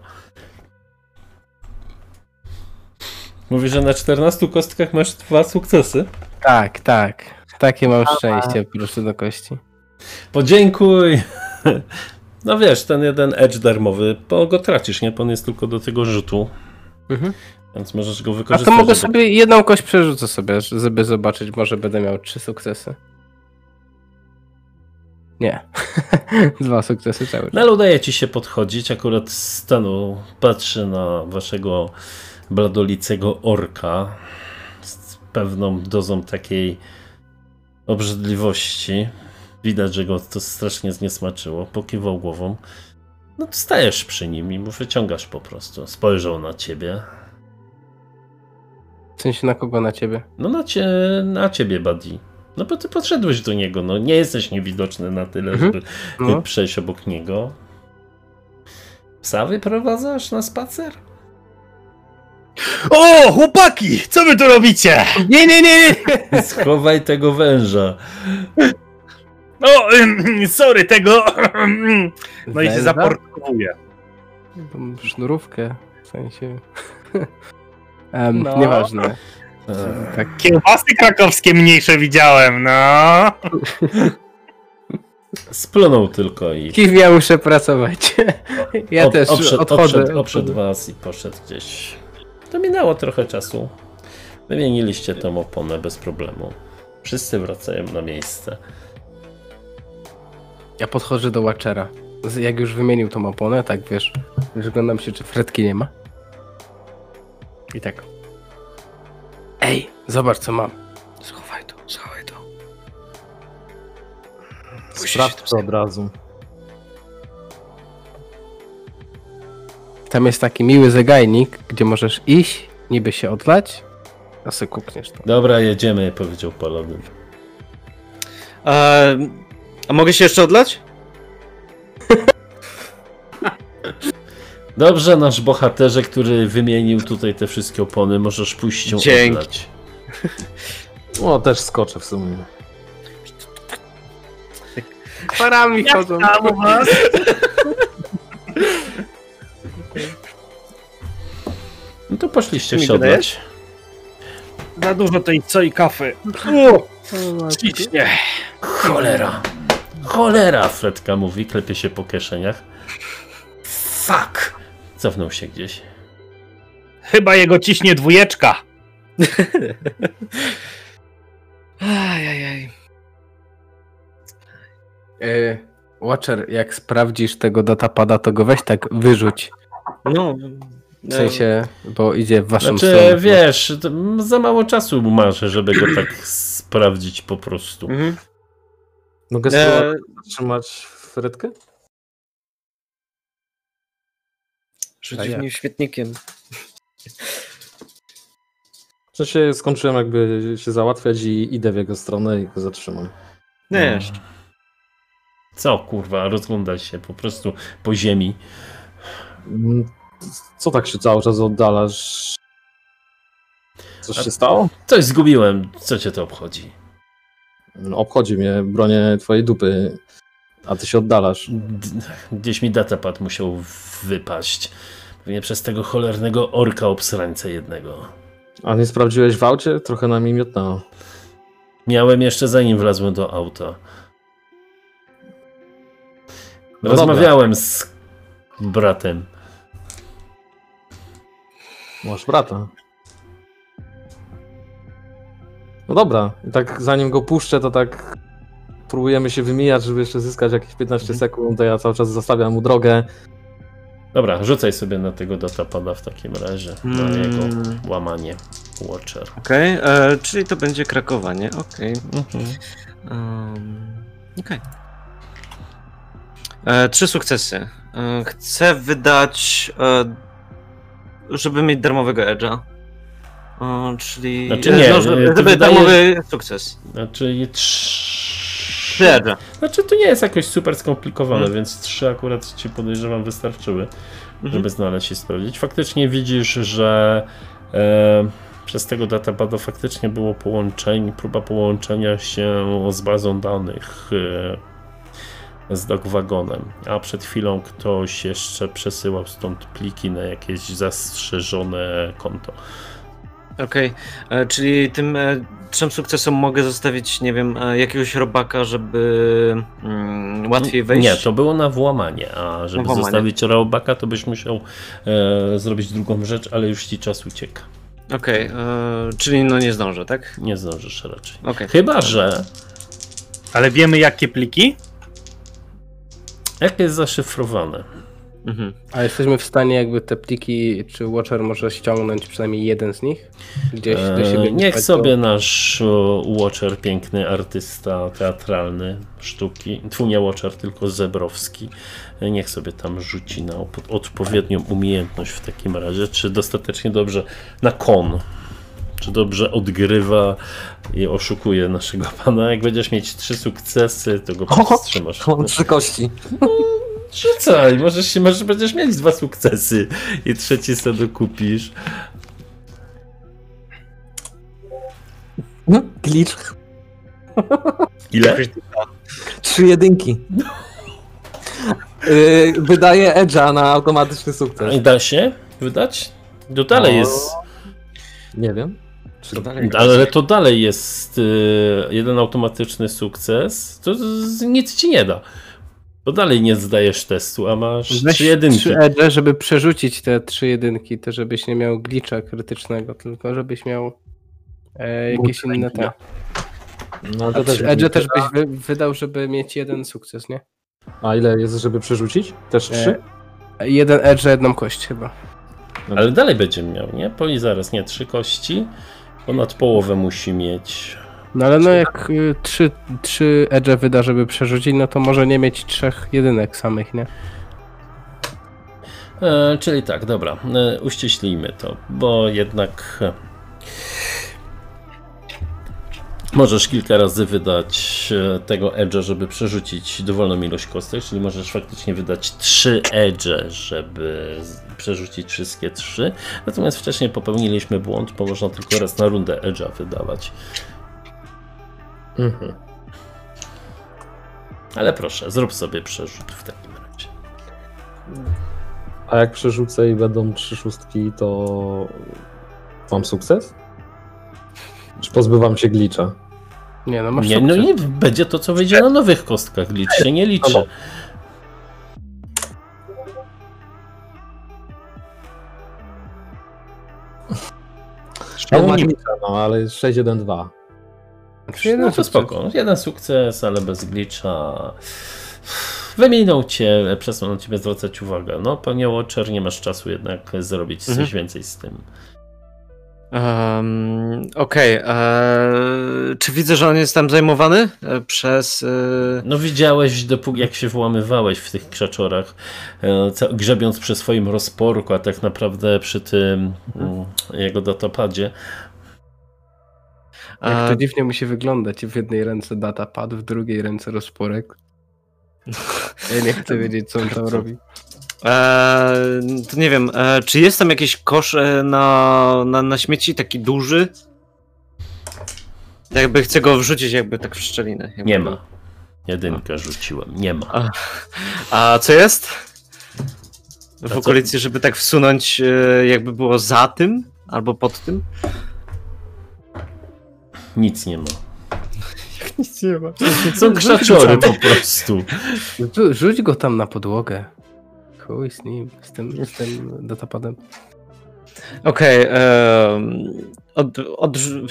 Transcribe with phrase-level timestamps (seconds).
[3.51, 6.05] Mówi, że na 14 kostkach masz dwa sukcesy.
[6.43, 7.40] Tak, tak.
[7.61, 9.57] Takie mam szczęście, proszę do kości.
[10.33, 11.23] Podziękuj!
[12.45, 15.13] No wiesz, ten jeden edge darmowy, bo go tracisz, nie?
[15.13, 16.51] Bo on jest tylko do tego rzutu,
[17.11, 17.33] Mhm.
[17.77, 18.65] więc możesz go A wykorzystać.
[18.75, 22.95] to mogę żeby- sobie jedną kość przerzucę sobie, żeby zobaczyć, może będę miał trzy sukcesy.
[25.41, 25.61] Nie.
[26.61, 27.53] Dwa sukcesy cały czas.
[27.53, 31.91] No ale udaje ci się podchodzić, akurat stanu patrzy na waszego
[32.51, 34.09] bladolicego orka
[34.81, 36.77] z pewną dozą takiej
[37.93, 39.09] obrzydliwości.
[39.65, 41.67] Widać, że go to strasznie zniesmaczyło.
[41.67, 42.57] Pokiwał głową.
[43.39, 45.87] No stajesz przy nim i mu wyciągasz po prostu.
[45.87, 47.03] Spojrzał na ciebie.
[49.17, 50.23] W sensie na kogo na ciebie?
[50.39, 50.87] No na, cie,
[51.25, 52.19] na ciebie, Buddy.
[52.57, 55.73] No bo ty podszedłeś do niego, no nie jesteś niewidoczny na tyle, Mhm.
[55.73, 55.87] żeby
[56.21, 56.43] No.
[56.43, 57.53] przejść obok niego.
[59.23, 60.93] Psa wyprowadzasz na spacer?
[62.91, 64.01] O, chłopaki!
[64.09, 65.05] Co wy tu robicie?
[65.29, 65.79] Nie, nie, nie,
[66.33, 66.43] nie!
[66.43, 67.97] Schowaj tego węża.
[69.63, 69.89] O,
[70.49, 71.25] sorry, tego.
[72.47, 72.83] No i się Węża?
[72.83, 73.69] zaportkowuje.
[74.73, 76.59] Tą Sznurówkę, w sensie...
[78.13, 78.59] Em, No.
[78.59, 79.17] Nieważne.
[79.69, 80.37] E, Tak.
[80.37, 82.71] Kiełbasy krakowskie mniejsze widziałem, no.
[85.51, 88.15] Splunął tylko i Kim ja muszę pracować?
[88.91, 89.83] Ja ob- też obszedł, odchodzę.
[90.01, 91.95] obszedł, obszedł was i poszedł gdzieś.
[92.51, 93.69] To minęło trochę czasu.
[94.49, 96.53] Wymieniliście tą oponę bez problemu.
[97.03, 98.57] Wszyscy wracają na miejsce.
[100.81, 101.89] Ja podchodzę do Watchera.
[102.39, 104.13] Jak już wymienił tą oponę, tak wiesz,
[104.57, 105.89] wyglądam się, czy fretki nie ma.
[107.75, 108.03] I tak.
[109.61, 110.71] Ej, zobacz co mam.
[111.21, 112.35] Schowaj to, schowaj to.
[114.95, 116.11] Sprawdź to od razu.
[120.11, 123.85] Tam jest taki miły zegajnik, gdzie możesz iść, niby się odlać,
[124.45, 125.19] a sobie kukniesz to.
[125.27, 127.01] Dobra, jedziemy, powiedział Paladin.
[128.65, 129.03] A,
[129.89, 130.81] a mogę się jeszcze odlać?
[134.77, 139.31] Dobrze, nasz bohaterze, który wymienił tutaj te wszystkie opony, możesz pójść się Dzięki.
[139.39, 139.67] odlać.
[141.25, 142.37] O, też skoczę w sumie.
[145.39, 146.19] Parami chodzą.
[146.19, 146.89] Tam u was?
[152.11, 153.41] No to poszliście się odlać.
[154.83, 156.17] Za dużo tej co i kafy.
[157.61, 158.09] Ślicznie.
[158.61, 159.43] Cholera!
[160.03, 160.69] Cholera!
[160.69, 162.63] Fredka mówi, klepie się po kieszeniach.
[163.65, 164.61] Fuck!
[164.97, 165.83] Cofnął się gdzieś.
[167.03, 168.63] Chyba jego ciśnie dwójeczka.
[171.81, 172.71] Ajajaj.
[175.23, 175.59] E,
[176.01, 179.51] Watcher, jak sprawdzisz tego datapada, to go weź tak wyrzuć.
[180.05, 180.37] No.
[181.05, 183.17] W sensie, bo idzie w waszą Znaczy, stronę.
[183.19, 183.73] wiesz,
[184.19, 187.91] za mało czasu masz, żeby go tak sprawdzić po prostu.
[187.91, 188.17] Mhm.
[189.31, 189.93] Mogę E,
[190.25, 190.87] spróbować trzymać
[195.31, 195.39] jak?
[195.39, 196.13] w nim świetnikiem.
[199.13, 203.09] W sensie skończyłem jakby się załatwiać i idę w jego stronę i go zatrzymam.
[203.71, 203.99] Nie,
[205.57, 208.37] Co kurwa, rozgląda się po prostu po ziemi.
[210.59, 212.35] Co tak się cały czas oddalasz?
[214.01, 214.69] Coś A- się stało?
[214.87, 216.73] Coś zgubiłem, co cię to obchodzi?
[217.77, 219.99] No, Obchodzi mnie bronię twojej dupy,
[220.67, 221.51] a ty się oddalasz.
[222.33, 223.57] Gdzieś mi datapad musiał
[224.03, 224.71] wypaść.
[225.25, 228.09] Pewnie przez tego cholernego orka obsrańca jednego.
[228.63, 229.81] A nie sprawdziłeś w aucie?
[229.81, 230.81] Trochę na mi miotnęło.
[231.87, 233.75] Miałem jeszcze zanim wlazłem do auta.
[236.83, 237.93] No Rozmawiałem z
[238.61, 239.27] bratem.
[242.05, 242.67] Masz brata.
[245.89, 248.17] No dobra, i tak zanim go puszczę, to tak
[248.89, 252.61] próbujemy się wymijać, żeby jeszcze zyskać jakieś 15 sekund, to ja cały czas zostawiam mu
[252.61, 253.05] drogę.
[254.15, 256.75] Dobra, rzucaj sobie na tego datapada w takim razie.
[256.85, 257.23] Na Mm.
[257.23, 257.43] jego
[257.89, 258.35] łamanie.
[258.89, 259.25] Watcher.
[259.39, 261.51] Okej, e, czyli to będzie Krakowa, nie?
[261.51, 261.93] Okej.
[262.15, 262.45] Mhm.
[263.11, 263.91] Um,
[264.41, 264.61] Okej.
[266.65, 267.69] E, trzy sukcesy.
[267.95, 270.15] E, chcę wydać, e,
[271.31, 272.59] żeby mieć darmowego edge'a.
[273.61, 274.47] E, czyli.
[274.47, 276.79] Znaczy nie, no, żeby, ty żeby wydajesz- darmowy sukces.
[276.93, 279.37] Znaczy Trzy edge'a.
[279.59, 281.55] Znaczy to nie jest jakoś super skomplikowane, Mhm.
[281.55, 283.83] więc trzy akurat ci podejrzewam wystarczyły,
[284.35, 284.53] Mhm.
[284.53, 285.59] żeby znaleźć i sprawdzić.
[285.59, 287.23] Faktycznie widzisz, że
[287.75, 288.29] e,
[288.67, 294.57] przez tego databada faktycznie było połączenie, próba połączenia się z bazą danych e,
[295.71, 302.53] z Dogwagonem, a przed chwilą ktoś jeszcze przesyłał stąd pliki na jakieś zastrzeżone konto.
[303.59, 303.93] Okej,
[304.31, 309.55] e, czyli tym e, trzem sukcesom mogę zostawić, nie wiem, e, jakiegoś robaka, żeby
[309.85, 311.05] mm, łatwiej wejść.
[311.05, 313.05] Nie, to było na włamanie, a żeby włamanie.
[313.05, 314.61] zostawić robaka, to byś musiał
[315.07, 317.63] e, zrobić drugą rzecz, ale już ci czas ucieka.
[318.15, 318.51] Okej, e,
[319.19, 320.39] czyli no nie zdążę, tak?
[320.39, 321.39] Nie zdążysz raczej.
[321.45, 321.69] Okej.
[321.69, 322.45] Chyba, że
[323.53, 324.77] Ale wiemy jakie pliki?
[326.61, 327.85] Jak jest zaszyfrowane.
[328.47, 328.73] Mhm.
[328.93, 333.31] A jesteśmy w stanie jakby te pliki, czy Watcher może ściągnąć przynajmniej jeden z nich?
[333.73, 335.83] Gdzieś do siebie E, niech sobie to- nasz
[336.39, 341.69] Watcher, piękny artysta teatralny sztuki, twój nie Watcher, tylko Zebrowski,
[342.21, 343.55] e, niech sobie tam rzuci na
[343.89, 347.23] odpowiednią umiejętność w takim razie, czy dostatecznie dobrze
[347.63, 348.19] na kon.
[349.01, 350.37] Czy dobrze odgrywa
[350.95, 352.51] i oszukuje naszego pana?
[352.51, 355.27] Jak będziesz mieć trzy sukcesy, to go powstrzymasz.
[355.27, 356.11] Mam trzy kości.
[357.13, 359.87] Rzucaj, możesz się, może będziesz mieć dwa sukcesy
[360.25, 361.73] i trzeci sobie kupisz.
[366.03, 366.55] Glitch.
[368.13, 368.37] Ile?
[369.43, 370.21] Trzy jedynki.
[372.07, 374.75] Yy, wydaje Edge'a na automatyczny sukces.
[374.75, 376.13] I da się wydać?
[376.57, 376.99] To dalej No.
[376.99, 377.31] jest.
[378.35, 378.77] Nie wiem.
[379.35, 381.23] To dalej Ale to dalej jest y,
[381.91, 383.81] jeden automatyczny sukces.
[383.81, 383.95] To
[384.47, 385.21] nic ci nie da.
[386.05, 388.59] Bo dalej nie zdajesz testu, a masz Weź trzy jedynki.
[388.59, 393.65] trzy edge, żeby przerzucić te trzy jedynki, to żebyś nie miał glitcha krytycznego, tylko żebyś
[393.65, 393.93] miał
[394.77, 395.91] e, jakieś inne te.
[397.19, 400.41] No, to też trzy edge też byś wy, wydał, żeby mieć jeden sukces, nie?
[401.03, 402.35] A ile jest, żeby przerzucić?
[402.51, 403.03] Też trzy?
[403.59, 405.11] E, jeden edge jedną kość chyba.
[405.97, 407.11] Ale dalej będzie miał, nie?
[407.11, 408.67] Poli zaraz, nie, trzy kości.
[409.31, 410.97] Ponad połowę musi mieć.
[411.35, 412.71] No ale no jak y, trzy,
[413.03, 417.07] trzy edge wyda, żeby przerzucić, no to może nie mieć trzech jedynek samych, nie?
[419.23, 423.13] E, czyli tak, dobra, e, uściślijmy to, bo jednak e,
[426.33, 431.95] możesz kilka razy wydać e, tego edge'a, żeby przerzucić dowolną ilość kostek, czyli możesz faktycznie
[431.95, 436.13] wydać trzy edge'e, żeby z- przerzucić wszystkie trzy.
[436.47, 440.33] Natomiast wcześniej popełniliśmy błąd, bo można tylko raz na rundę edge'a wydawać.
[442.19, 442.55] Mhm.
[444.77, 447.09] Ale proszę, zrób sobie przerzut w takim razie.
[449.09, 451.47] A jak przerzucę i będą trzy szóstki, to
[452.93, 453.55] mam sukces?
[455.01, 456.13] Czy pozbywam się glitcha?
[456.87, 457.67] Nie, no masz Nie, no sukces.
[457.67, 459.71] nie będzie to, co wyjdzie na nowych kostkach.
[459.71, 460.67] Licz się nie liczy.
[468.53, 470.49] No, ma glitcha, no ale 6-1-2.
[471.45, 472.07] Znaczy, jeden No to sukces.
[472.07, 472.49] spoko.
[472.55, 474.73] Jeden sukces, ale bez glitcha.
[475.97, 478.39] Wyminął cię, przestał na ciebie zwracać uwagę.
[478.43, 481.09] No, panie Watcher, nie masz czasu jednak zrobić coś Mhm.
[481.09, 481.79] więcej z tym.
[483.13, 488.63] Um, Okej, eee, czy widzę, że on jest tam zajmowany e, przez...
[488.63, 492.35] e, No widziałeś, dopóki jak się włamywałeś w tych krzaczorach,
[492.83, 498.31] e, grzebiąc przy swoim rozporku, a tak naprawdę przy tym mm, jego datapadzie.
[500.43, 501.87] Jak to dziwnie musi wyglądać.
[501.87, 504.55] W jednej ręce datapad, w drugiej ręce rozporek.
[506.15, 507.57] Ja nie chcę wiedzieć, co on tam robi.
[508.25, 513.15] Eee, to nie wiem, e, czy jest tam jakiś kosz e, na, na, na śmieci,
[513.15, 513.89] taki duży?
[515.91, 517.85] Jakby chcę go wrzucić jakby tak w szczelinę.
[517.85, 518.45] Jakby Nie ma.
[519.07, 520.15] Jedynkę rzuciłem.
[520.17, 520.47] Nie ma.
[520.53, 522.29] A, a co jest?
[523.83, 523.99] W co?
[523.99, 528.03] okolicy, żeby tak wsunąć, e, jakby było za tym albo pod tym?
[530.57, 531.05] Nic nie ma.
[532.39, 532.93] Nic nie ma.
[533.37, 534.99] Są krzaczory po prostu.
[535.59, 537.25] Rzu- Rzuć go tam na podłogę.
[538.11, 540.37] Chuj z nim, z tym, z tym datapadem.
[541.65, 543.13] Okej, em,
[543.55, 544.47] od, odrzu-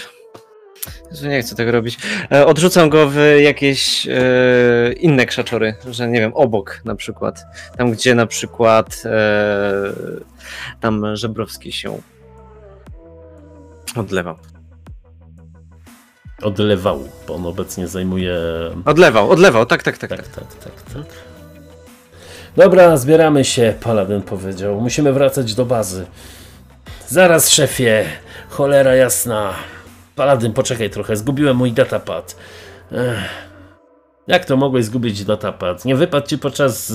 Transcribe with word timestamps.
Jezu, 1.11 1.27
nie 1.27 1.41
chcę 1.41 1.55
tego 1.55 1.71
robić. 1.71 1.99
E, 2.31 2.45
odrzucam 2.45 2.89
go 2.89 3.09
w 3.09 3.15
jakieś 3.41 4.07
e, 4.07 4.93
inne 4.93 5.25
krzaczory, 5.25 5.75
że 5.89 6.07
nie 6.07 6.19
wiem, 6.19 6.31
obok 6.33 6.81
na 6.85 6.95
przykład. 6.95 7.45
Tam, 7.77 7.91
gdzie 7.91 8.15
na 8.15 8.25
przykład 8.25 9.03
e, 9.05 9.71
tam 10.79 11.15
Żebrowski 11.15 11.71
się 11.71 12.01
odlewał. 13.95 14.35
Odlewał, 16.41 17.09
bo 17.27 17.35
on 17.35 17.45
obecnie 17.45 17.87
zajmuje. 17.87 18.35
Odlewał, 18.85 19.31
odlewał, 19.31 19.65
tak, 19.65 19.83
tak, 19.83 19.97
tak. 19.97 20.09
Tak, 20.09 20.27
tak. 20.27 20.55
tak, 20.55 20.73
tak, 20.73 20.93
tak. 20.93 21.28
Dobra, 22.57 22.97
zbieramy 22.97 23.45
się, 23.45 23.73
Paladin 23.81 24.21
powiedział. 24.21 24.81
Musimy 24.81 25.13
wracać 25.13 25.55
do 25.55 25.65
bazy. 25.65 26.05
Zaraz, 27.07 27.49
szefie. 27.49 28.05
Cholera 28.49 28.95
jasna. 28.95 29.53
Paladin, 30.15 30.53
poczekaj 30.53 30.89
trochę, 30.89 31.15
zgubiłem 31.15 31.57
mój 31.57 31.71
datapad. 31.71 32.35
Ech. 32.91 33.49
Jak 34.27 34.45
to 34.45 34.57
mogłeś 34.57 34.85
zgubić 34.85 35.25
datapad? 35.25 35.85
Nie 35.85 35.95
wypadł 35.95 36.27
ci 36.27 36.37
podczas 36.37 36.93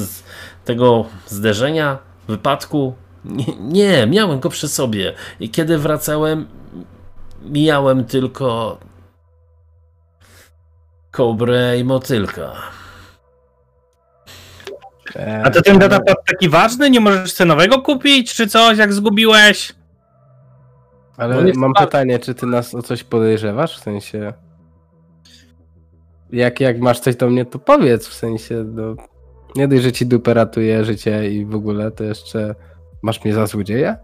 tego 0.65 1.05
zderzenia? 1.27 1.99
Wypadku? 2.29 2.95
Nie, 3.25 3.57
nie, 3.61 4.07
miałem 4.07 4.41
go 4.41 4.51
przy 4.51 4.69
sobie. 4.69 5.13
I 5.41 5.51
kiedy 5.51 5.79
wracałem, 5.79 6.47
mijałem 7.43 8.05
tylko 8.05 8.79
kobrę 11.11 11.79
i 11.79 11.85
motylka. 11.85 12.53
A 15.45 15.51
to 15.51 15.63
ten 15.63 15.79
datapad 15.79 16.17
taki 16.27 16.49
ważny? 16.49 16.91
Nie 16.91 17.01
możesz 17.01 17.33
sobie 17.33 17.49
nowego 17.49 17.83
kupić, 17.83 18.35
czy 18.35 18.47
coś, 18.49 18.79
jak 18.79 18.93
zgubiłeś? 18.93 19.75
Ale 21.17 21.35
No 21.45 21.53
mam 21.57 21.71
spadł. 21.71 21.87
pytanie, 21.87 22.19
czy 22.19 22.35
ty 22.35 22.47
nas 22.47 22.75
o 22.75 22.83
coś 22.83 23.05
podejrzewasz? 23.05 23.79
W 23.79 23.83
sensie. 23.83 24.33
Jak, 26.33 26.61
jak 26.61 26.81
masz 26.81 27.01
coś 27.01 27.17
do 27.17 27.31
mnie, 27.31 27.45
to 27.45 27.59
powiedz. 27.59 28.09
W 28.09 28.15
sensie, 28.15 28.65
no, 28.69 28.95
nie 29.57 29.69
dość, 29.69 29.83
że 29.83 29.93
ci 29.93 30.07
dupę 30.07 30.35
ratuje 30.35 30.85
życie 30.85 31.31
i 31.31 31.45
w 31.47 31.55
ogóle, 31.55 31.91
to 31.91 32.05
jeszcze 32.05 32.55
masz 33.03 33.25
mnie 33.25 33.35
za 33.35 33.47
złodzieja? 33.47 33.97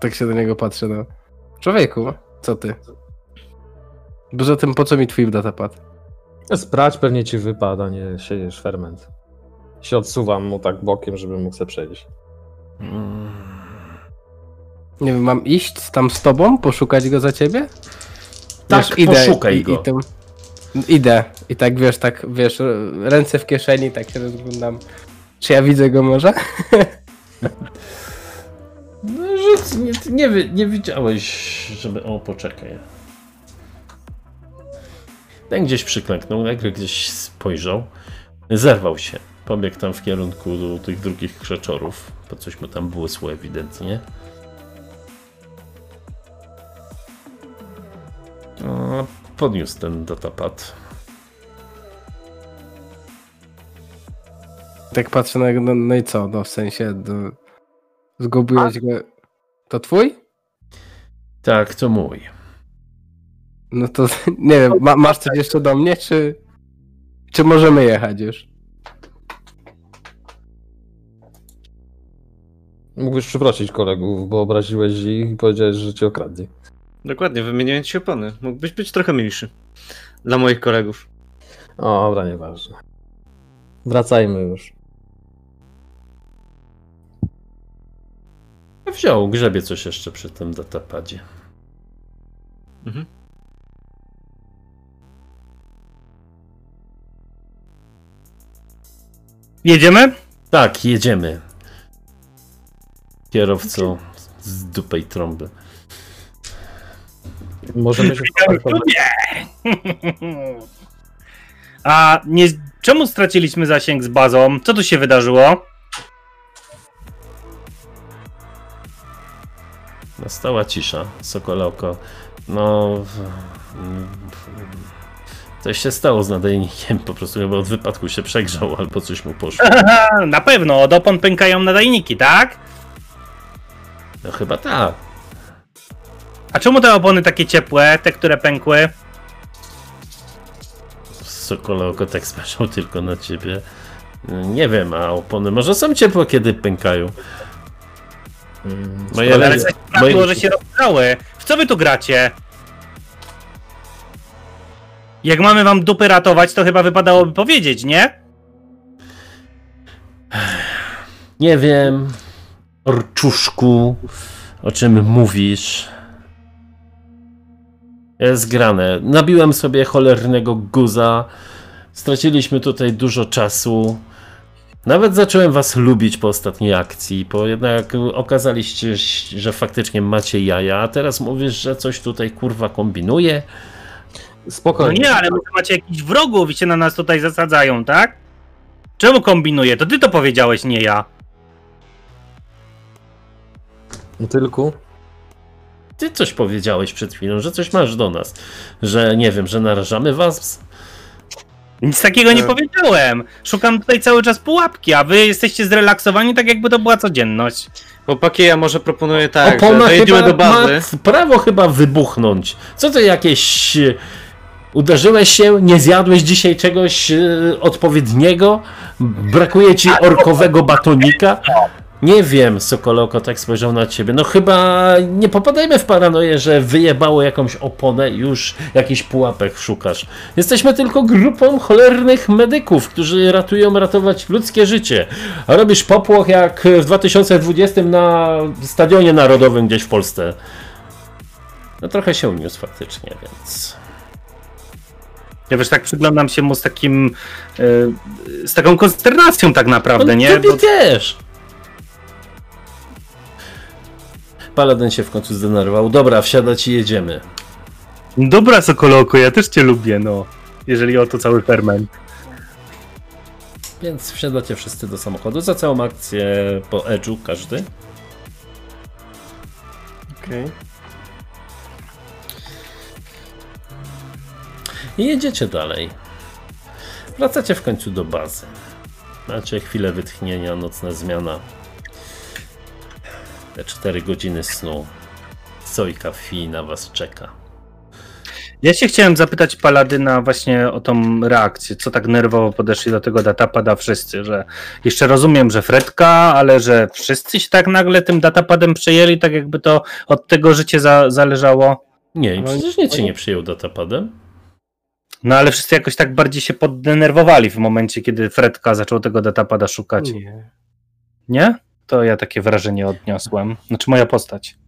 Tak 0.00 0.14
się 0.14 0.26
do 0.26 0.32
niego 0.32 0.56
patrzę, 0.56 0.88
no. 0.88 1.04
Człowieku, 1.60 2.12
co 2.42 2.56
ty? 2.56 2.74
Poza 4.38 4.56
tym, 4.56 4.74
po 4.74 4.84
co 4.84 4.96
mi 4.96 5.06
twój 5.06 5.30
datapad? 5.30 5.89
Sprać 6.56 6.98
pewnie 6.98 7.24
ci 7.24 7.38
wypada, 7.38 7.88
nie 7.88 8.18
siedzisz 8.18 8.60
ferment. 8.60 9.08
Się 9.80 9.98
odsuwam 9.98 10.44
mu 10.44 10.58
tak 10.58 10.84
bokiem, 10.84 11.16
żeby 11.16 11.38
mógł 11.38 11.56
sobie 11.56 11.68
przejść. 11.68 12.06
Mm. 12.80 13.30
Nie 15.00 15.12
wiem, 15.12 15.22
mam 15.22 15.44
iść 15.44 15.90
tam 15.90 16.10
z 16.10 16.22
tobą, 16.22 16.58
poszukać 16.58 17.08
go 17.08 17.20
za 17.20 17.32
ciebie? 17.32 17.66
Tak, 18.68 18.86
poszukaj 19.06 19.58
i, 19.58 19.62
go. 19.62 19.74
I 19.74 19.82
tym, 19.82 19.98
idę. 20.88 21.24
I 21.48 21.56
tak 21.56 21.78
wiesz, 21.78 21.98
tak 21.98 22.26
wiesz, 22.28 22.62
ręce 23.02 23.38
w 23.38 23.46
kieszeni, 23.46 23.90
tak 23.90 24.10
się 24.10 24.20
rozglądam. 24.20 24.78
Czy 25.40 25.52
ja 25.52 25.62
widzę 25.62 25.90
go 25.90 26.02
może? 26.02 26.32
No, 29.02 29.24
że 29.36 29.78
nie, 29.78 29.92
nie, 30.28 30.48
nie 30.48 30.66
widziałeś, 30.66 31.24
żeby... 31.80 32.02
O, 32.02 32.20
poczekaj. 32.20 32.78
Ten 35.50 35.64
gdzieś 35.64 35.84
przyklęknął, 35.84 36.42
nagle 36.42 36.72
gdzieś 36.72 37.10
spojrzał. 37.10 37.82
Zerwał 38.50 38.98
się. 38.98 39.18
Pobiegł 39.44 39.76
tam 39.76 39.92
w 39.92 40.02
kierunku 40.02 40.56
do 40.56 40.78
tych 40.78 41.00
drugich 41.00 41.38
krzeczorów. 41.38 42.12
Po 42.28 42.36
coś 42.36 42.60
mu 42.60 42.68
tam 42.68 42.88
błysło 42.88 43.32
ewidentnie. 43.32 44.00
A, 48.64 49.04
Podniósł 49.36 49.80
ten 49.80 50.04
datapad. 50.04 50.74
Tak 54.94 55.10
patrzę 55.10 55.38
na 55.38 55.60
no, 55.60 55.74
no 55.74 55.94
i 55.94 56.02
co, 56.02 56.28
no 56.28 56.44
w 56.44 56.48
sensie, 56.48 56.94
do, 56.94 57.12
zgubiłeś 58.18 58.80
go. 58.80 59.00
To 59.68 59.80
twój? 59.80 60.14
Tak, 61.42 61.74
to 61.74 61.88
mój. 61.88 62.39
No 63.72 63.88
to 63.88 64.06
nie 64.38 64.60
wiem, 64.60 64.72
ma, 64.80 64.96
masz 64.96 65.18
coś 65.18 65.36
jeszcze 65.36 65.60
do 65.60 65.74
mnie, 65.76 65.96
czy, 65.96 66.34
czy 67.32 67.44
możemy 67.44 67.84
jechać 67.84 68.20
już? 68.20 68.48
Mógłbyś 72.96 73.26
przeprosić 73.26 73.72
kolegów, 73.72 74.28
bo 74.28 74.40
obraziłeś 74.40 74.92
ich 74.92 75.30
i 75.30 75.36
powiedziałeś, 75.36 75.76
że 75.76 75.94
cię 75.94 76.06
okradli. 76.06 76.48
Dokładnie, 77.04 77.42
wymieniając 77.42 77.86
ci 77.86 77.98
opony. 77.98 78.32
Mógłbyś 78.40 78.72
być 78.72 78.92
trochę 78.92 79.12
milszy. 79.12 79.50
Dla 80.24 80.38
moich 80.38 80.60
kolegów. 80.60 81.08
O, 81.78 82.08
dobra, 82.08 82.28
nieważne. 82.28 82.76
Wracajmy 83.86 84.40
już. 84.40 84.72
Wziął, 88.92 89.28
grzebie 89.28 89.62
coś 89.62 89.86
jeszcze 89.86 90.12
przy 90.12 90.30
tym 90.30 90.54
datapadzie. 90.54 91.20
Mhm. 92.86 93.06
Jedziemy? 99.64 100.12
Tak, 100.50 100.84
jedziemy. 100.84 101.40
Kierowco 103.30 103.98
z 104.40 104.64
dupej 104.64 105.04
trąby. 105.04 105.48
Możemy 107.76 108.16
się 108.16 108.22
poparkować. 108.38 108.82
A 111.84 112.20
nie, 112.26 112.46
czemu 112.82 113.06
straciliśmy 113.06 113.66
zasięg 113.66 114.02
z 114.02 114.08
bazą? 114.08 114.60
Co 114.64 114.74
tu 114.74 114.82
się 114.82 114.98
wydarzyło? 114.98 115.66
Nastała 120.18 120.64
cisza. 120.64 121.04
Sokole 121.20 121.64
oko. 121.66 121.96
No. 122.48 122.96
w- 122.96 123.08
w- 123.08 124.99
Coś 125.64 125.78
się 125.78 125.90
stało 125.90 126.24
z 126.24 126.28
nadajnikiem. 126.28 126.98
Po 126.98 127.14
prostu 127.14 127.40
chyba 127.40 127.56
od 127.56 127.68
wypadku 127.68 128.08
się 128.08 128.22
przegrzał 128.22 128.76
albo 128.78 129.00
coś 129.00 129.24
mu 129.24 129.34
poszło. 129.34 129.66
Aha, 129.72 130.08
na 130.26 130.40
pewno, 130.40 130.82
od 130.82 130.92
opon 130.92 131.18
pękają 131.18 131.60
nadajniki, 131.60 132.16
tak? 132.16 132.56
No 134.24 134.32
chyba 134.32 134.56
tak. 134.56 134.94
A 136.52 136.58
czemu 136.58 136.80
te 136.80 136.94
opony 136.94 137.22
takie 137.22 137.46
ciepłe, 137.46 137.98
te, 138.02 138.12
które 138.12 138.36
pękły? 138.36 138.88
Sokole 141.22 141.86
oko 141.86 142.06
tak 142.06 142.26
spojrzał 142.26 142.68
tylko 142.74 143.02
na 143.02 143.16
ciebie. 143.16 143.60
Nie 144.28 144.68
wiem, 144.68 144.94
a 144.94 145.08
opony 145.08 145.50
może 145.50 145.74
są 145.74 145.94
ciepłe, 145.94 146.26
kiedy 146.26 146.54
pękają. 146.54 147.06
Mm, 148.64 149.06
Moje 149.14 149.34
Ale 149.34 149.60
sprawiło, 149.60 150.20
moje, 150.20 150.34
że 150.34 150.40
się 150.40 150.48
rozgrzały. 150.48 151.16
W 151.38 151.44
co 151.44 151.56
wy 151.56 151.66
tu 151.66 151.76
gracie? 151.76 152.30
Jak 155.24 155.40
mamy 155.40 155.64
wam 155.64 155.84
dupy 155.84 156.08
ratować, 156.08 156.54
to 156.54 156.64
chyba 156.64 156.82
wypadałoby 156.82 157.32
powiedzieć, 157.32 157.84
nie? 157.84 158.20
Nie 161.40 161.58
wiem, 161.58 162.08
Orczuszku, 162.84 163.96
o 164.62 164.72
czym 164.72 165.04
mówisz. 165.04 165.88
Jest 168.18 168.50
grane. 168.50 169.00
Nabiłem 169.02 169.52
sobie 169.52 169.84
cholernego 169.84 170.54
guza. 170.54 171.24
Straciliśmy 171.92 172.60
tutaj 172.60 172.92
dużo 172.92 173.24
czasu. 173.24 173.98
Nawet 174.86 175.14
zacząłem 175.14 175.52
was 175.52 175.76
lubić 175.76 176.16
po 176.16 176.28
ostatniej 176.28 176.74
akcji, 176.74 177.26
bo 177.32 177.46
jednak 177.46 177.92
okazaliście, 178.14 178.96
że 179.36 179.52
faktycznie 179.52 180.02
macie 180.02 180.44
jaja, 180.44 180.78
a 180.78 180.88
teraz 180.88 181.20
mówisz, 181.20 181.60
że 181.60 181.76
coś 181.76 182.00
tutaj 182.00 182.30
kurwa 182.30 182.68
kombinuje. 182.68 183.42
No 184.46 184.52
Spokojnie. 184.52 185.00
nie, 185.02 185.10
ale 185.10 185.30
może 185.30 185.42
macie 185.54 185.74
jakichś 185.74 186.02
wrogów 186.02 186.50
i 186.50 186.54
się 186.54 186.66
na 186.66 186.76
nas 186.76 186.94
tutaj 186.94 187.20
zasadzają, 187.20 187.84
tak? 187.84 188.16
Czemu 188.98 189.20
kombinuję? 189.20 189.76
To 189.76 189.86
ty 189.86 189.98
to 189.98 190.08
powiedziałeś, 190.08 190.64
nie 190.64 190.80
ja. 190.80 191.04
Tylko 194.30 194.72
Ty 195.96 196.10
coś 196.10 196.32
powiedziałeś 196.32 196.92
przed 196.92 197.14
chwilą, 197.14 197.40
że 197.40 197.52
coś 197.52 197.72
masz 197.72 197.96
do 197.96 198.10
nas. 198.10 198.34
Że 198.82 199.16
nie 199.16 199.32
wiem, 199.32 199.46
że 199.46 199.60
narażamy 199.60 200.14
was. 200.14 200.60
Nic 201.82 202.02
takiego 202.02 202.32
nie 202.32 202.42
powiedziałem. 202.42 203.24
Szukam 203.44 203.80
tutaj 203.80 204.00
cały 204.00 204.22
czas 204.22 204.38
pułapki, 204.38 204.94
a 204.94 205.04
wy 205.04 205.26
jesteście 205.26 205.66
zrelaksowani 205.66 206.34
tak 206.34 206.48
jakby 206.48 206.70
to 206.70 206.78
była 206.78 206.96
codzienność. 206.96 207.70
Chłopaki, 208.06 208.42
ja 208.42 208.56
może 208.56 208.80
proponuję 208.80 209.28
tak, 209.28 209.56
Opona 209.62 209.80
że 209.80 209.86
dojedziemy 209.86 210.18
chyba 210.18 210.28
do 210.28 210.34
bazy. 210.34 210.80
ma 210.92 210.98
prawo 211.02 211.38
chyba 211.38 211.68
wybuchnąć. 211.68 212.56
Co 212.76 212.90
to 212.90 213.00
jakieś... 213.00 213.76
Uderzyłeś 214.74 215.28
się, 215.28 215.62
nie 215.62 215.80
zjadłeś 215.80 216.22
dzisiaj 216.22 216.56
czegoś 216.56 217.10
e, 217.10 217.16
odpowiedniego? 217.60 218.60
Brakuje 219.32 219.74
ci 219.74 219.90
orkowego 220.00 220.62
batonika? 220.62 221.40
Nie 222.02 222.22
wiem, 222.22 222.60
Sokoloko 222.60 223.20
tak 223.20 223.40
spojrzał 223.40 223.72
na 223.72 223.86
ciebie. 223.86 224.12
No 224.12 224.24
chyba 224.24 224.94
nie 225.18 225.28
popadajmy 225.28 225.78
w 225.78 225.84
paranoję, 225.84 226.38
że 226.38 226.60
wyjebało 226.60 227.22
jakąś 227.22 227.56
oponę 227.56 228.10
już 228.10 228.54
jakiś 228.74 229.02
pułapek 229.02 229.58
szukasz. 229.58 230.06
Jesteśmy 230.36 230.74
tylko 230.74 231.02
grupą 231.02 231.58
cholernych 231.58 232.28
medyków, 232.28 232.88
którzy 232.88 233.32
ratują 233.32 233.78
ratować 233.78 234.28
ludzkie 234.28 234.66
życie. 234.66 235.06
A 235.46 235.56
robisz 235.56 235.84
popłoch 235.84 236.28
jak 236.28 236.62
w 236.80 236.84
2020 236.84 237.82
na 237.82 238.38
Stadionie 238.62 239.12
Narodowym 239.12 239.66
gdzieś 239.66 239.82
w 239.82 239.88
Polsce. 239.88 240.34
No 241.82 241.88
trochę 241.88 242.14
się 242.14 242.28
uniósł 242.28 242.60
faktycznie, 242.60 243.14
więc... 243.22 243.79
Ja 245.50 245.56
wiesz, 245.56 245.68
tak 245.68 245.82
przyglądam 245.82 246.28
się 246.28 246.42
mu 246.42 246.54
z 246.54 246.62
takim, 246.62 247.10
e, 247.58 247.62
z 248.46 248.54
taką 248.54 248.76
konsternacją 248.76 249.52
tak 249.52 249.66
naprawdę, 249.66 250.12
On 250.12 250.18
nie? 250.18 250.30
tobie 250.30 250.50
Bo, 250.50 250.56
też. 250.56 251.16
Paladin 254.54 254.90
się 254.90 255.02
w 255.04 255.10
końcu 255.10 255.34
zdenerwował. 255.34 255.90
Dobra, 255.90 256.22
wsiadać 256.22 256.68
i 256.68 256.72
jedziemy. 256.72 257.20
dobra, 258.16 258.62
Sokoloko, 258.62 259.18
ja 259.18 259.30
też 259.30 259.48
cię 259.48 259.62
lubię, 259.62 259.98
no. 259.98 260.26
Jeżeli 260.66 260.98
o 260.98 261.06
to 261.06 261.18
cały 261.18 261.42
ferment. 261.42 261.90
Więc 263.82 264.12
wsiadacie 264.12 264.56
wszyscy 264.56 264.88
do 264.88 264.98
samochodu. 264.98 265.40
Za 265.40 265.54
całą 265.54 265.82
akcję 265.84 266.24
po 266.70 266.78
edge'u 266.78 267.16
każdy. 267.24 267.64
Okej. 270.24 270.44
I 275.00 275.06
jedziecie 275.06 275.46
dalej. 275.46 275.90
Wracacie 277.18 277.54
w 277.54 277.62
końcu 277.62 277.90
do 277.90 278.04
bazy. 278.04 278.46
Macie 279.28 279.60
chwilę 279.60 279.92
wytchnienia, 279.92 280.56
nocna 280.56 280.92
zmiana. 280.92 281.38
Te 283.54 283.64
4 283.64 284.02
godziny 284.02 284.42
snu. 284.42 284.86
Sojka 285.64 286.12
Fi 286.12 286.48
na 286.48 286.62
was 286.62 286.92
czeka. 286.92 287.28
Ja 288.62 288.74
się 288.74 288.88
chciałem 288.88 289.16
zapytać 289.16 289.56
Paladyna 289.56 290.22
właśnie 290.22 290.70
o 290.70 290.80
tą 290.80 291.20
reakcję, 291.20 291.76
co 291.76 291.90
tak 291.90 292.06
nerwowo 292.06 292.52
podeszli 292.52 292.92
do 292.92 293.00
tego 293.00 293.22
datapada 293.22 293.76
wszyscy, 293.76 294.24
że 294.24 294.44
jeszcze 294.84 295.06
rozumiem, 295.06 295.50
że 295.50 295.62
Fredka, 295.62 296.08
ale 296.08 296.60
że 296.60 296.88
wszyscy 296.92 297.40
się 297.40 297.48
tak 297.50 297.66
nagle 297.66 298.02
tym 298.02 298.20
datapadem 298.20 298.74
przejęli, 298.74 299.18
tak 299.18 299.32
jakby 299.32 299.60
to 299.60 299.82
od 300.06 300.26
tego 300.26 300.54
życie 300.54 300.80
za, 300.80 301.10
zależało. 301.10 301.84
Nie, 302.14 302.32
Ale 302.32 302.42
przecież 302.42 302.76
nic 302.76 302.94
się 302.94 303.02
nie 303.02 303.12
przyjął 303.12 303.42
datapadem. 303.42 304.29
No 305.24 305.36
ale 305.36 305.52
wszyscy 305.52 305.74
jakoś 305.74 305.96
tak 305.96 306.14
bardziej 306.14 306.42
się 306.42 306.54
poddenerwowali 306.54 307.50
w 307.50 307.56
momencie, 307.56 308.02
kiedy 308.02 308.30
Fredka 308.30 308.74
zaczął 308.74 309.00
tego 309.00 309.22
datapada 309.22 309.68
szukać. 309.68 310.12
Nie. 310.12 310.50
Nie? 311.28 311.54
To 311.86 312.04
ja 312.04 312.16
takie 312.16 312.42
wrażenie 312.42 312.86
odniosłem. 312.86 313.56
Znaczy 313.68 313.90
moja 313.90 314.06
postać. 314.06 314.58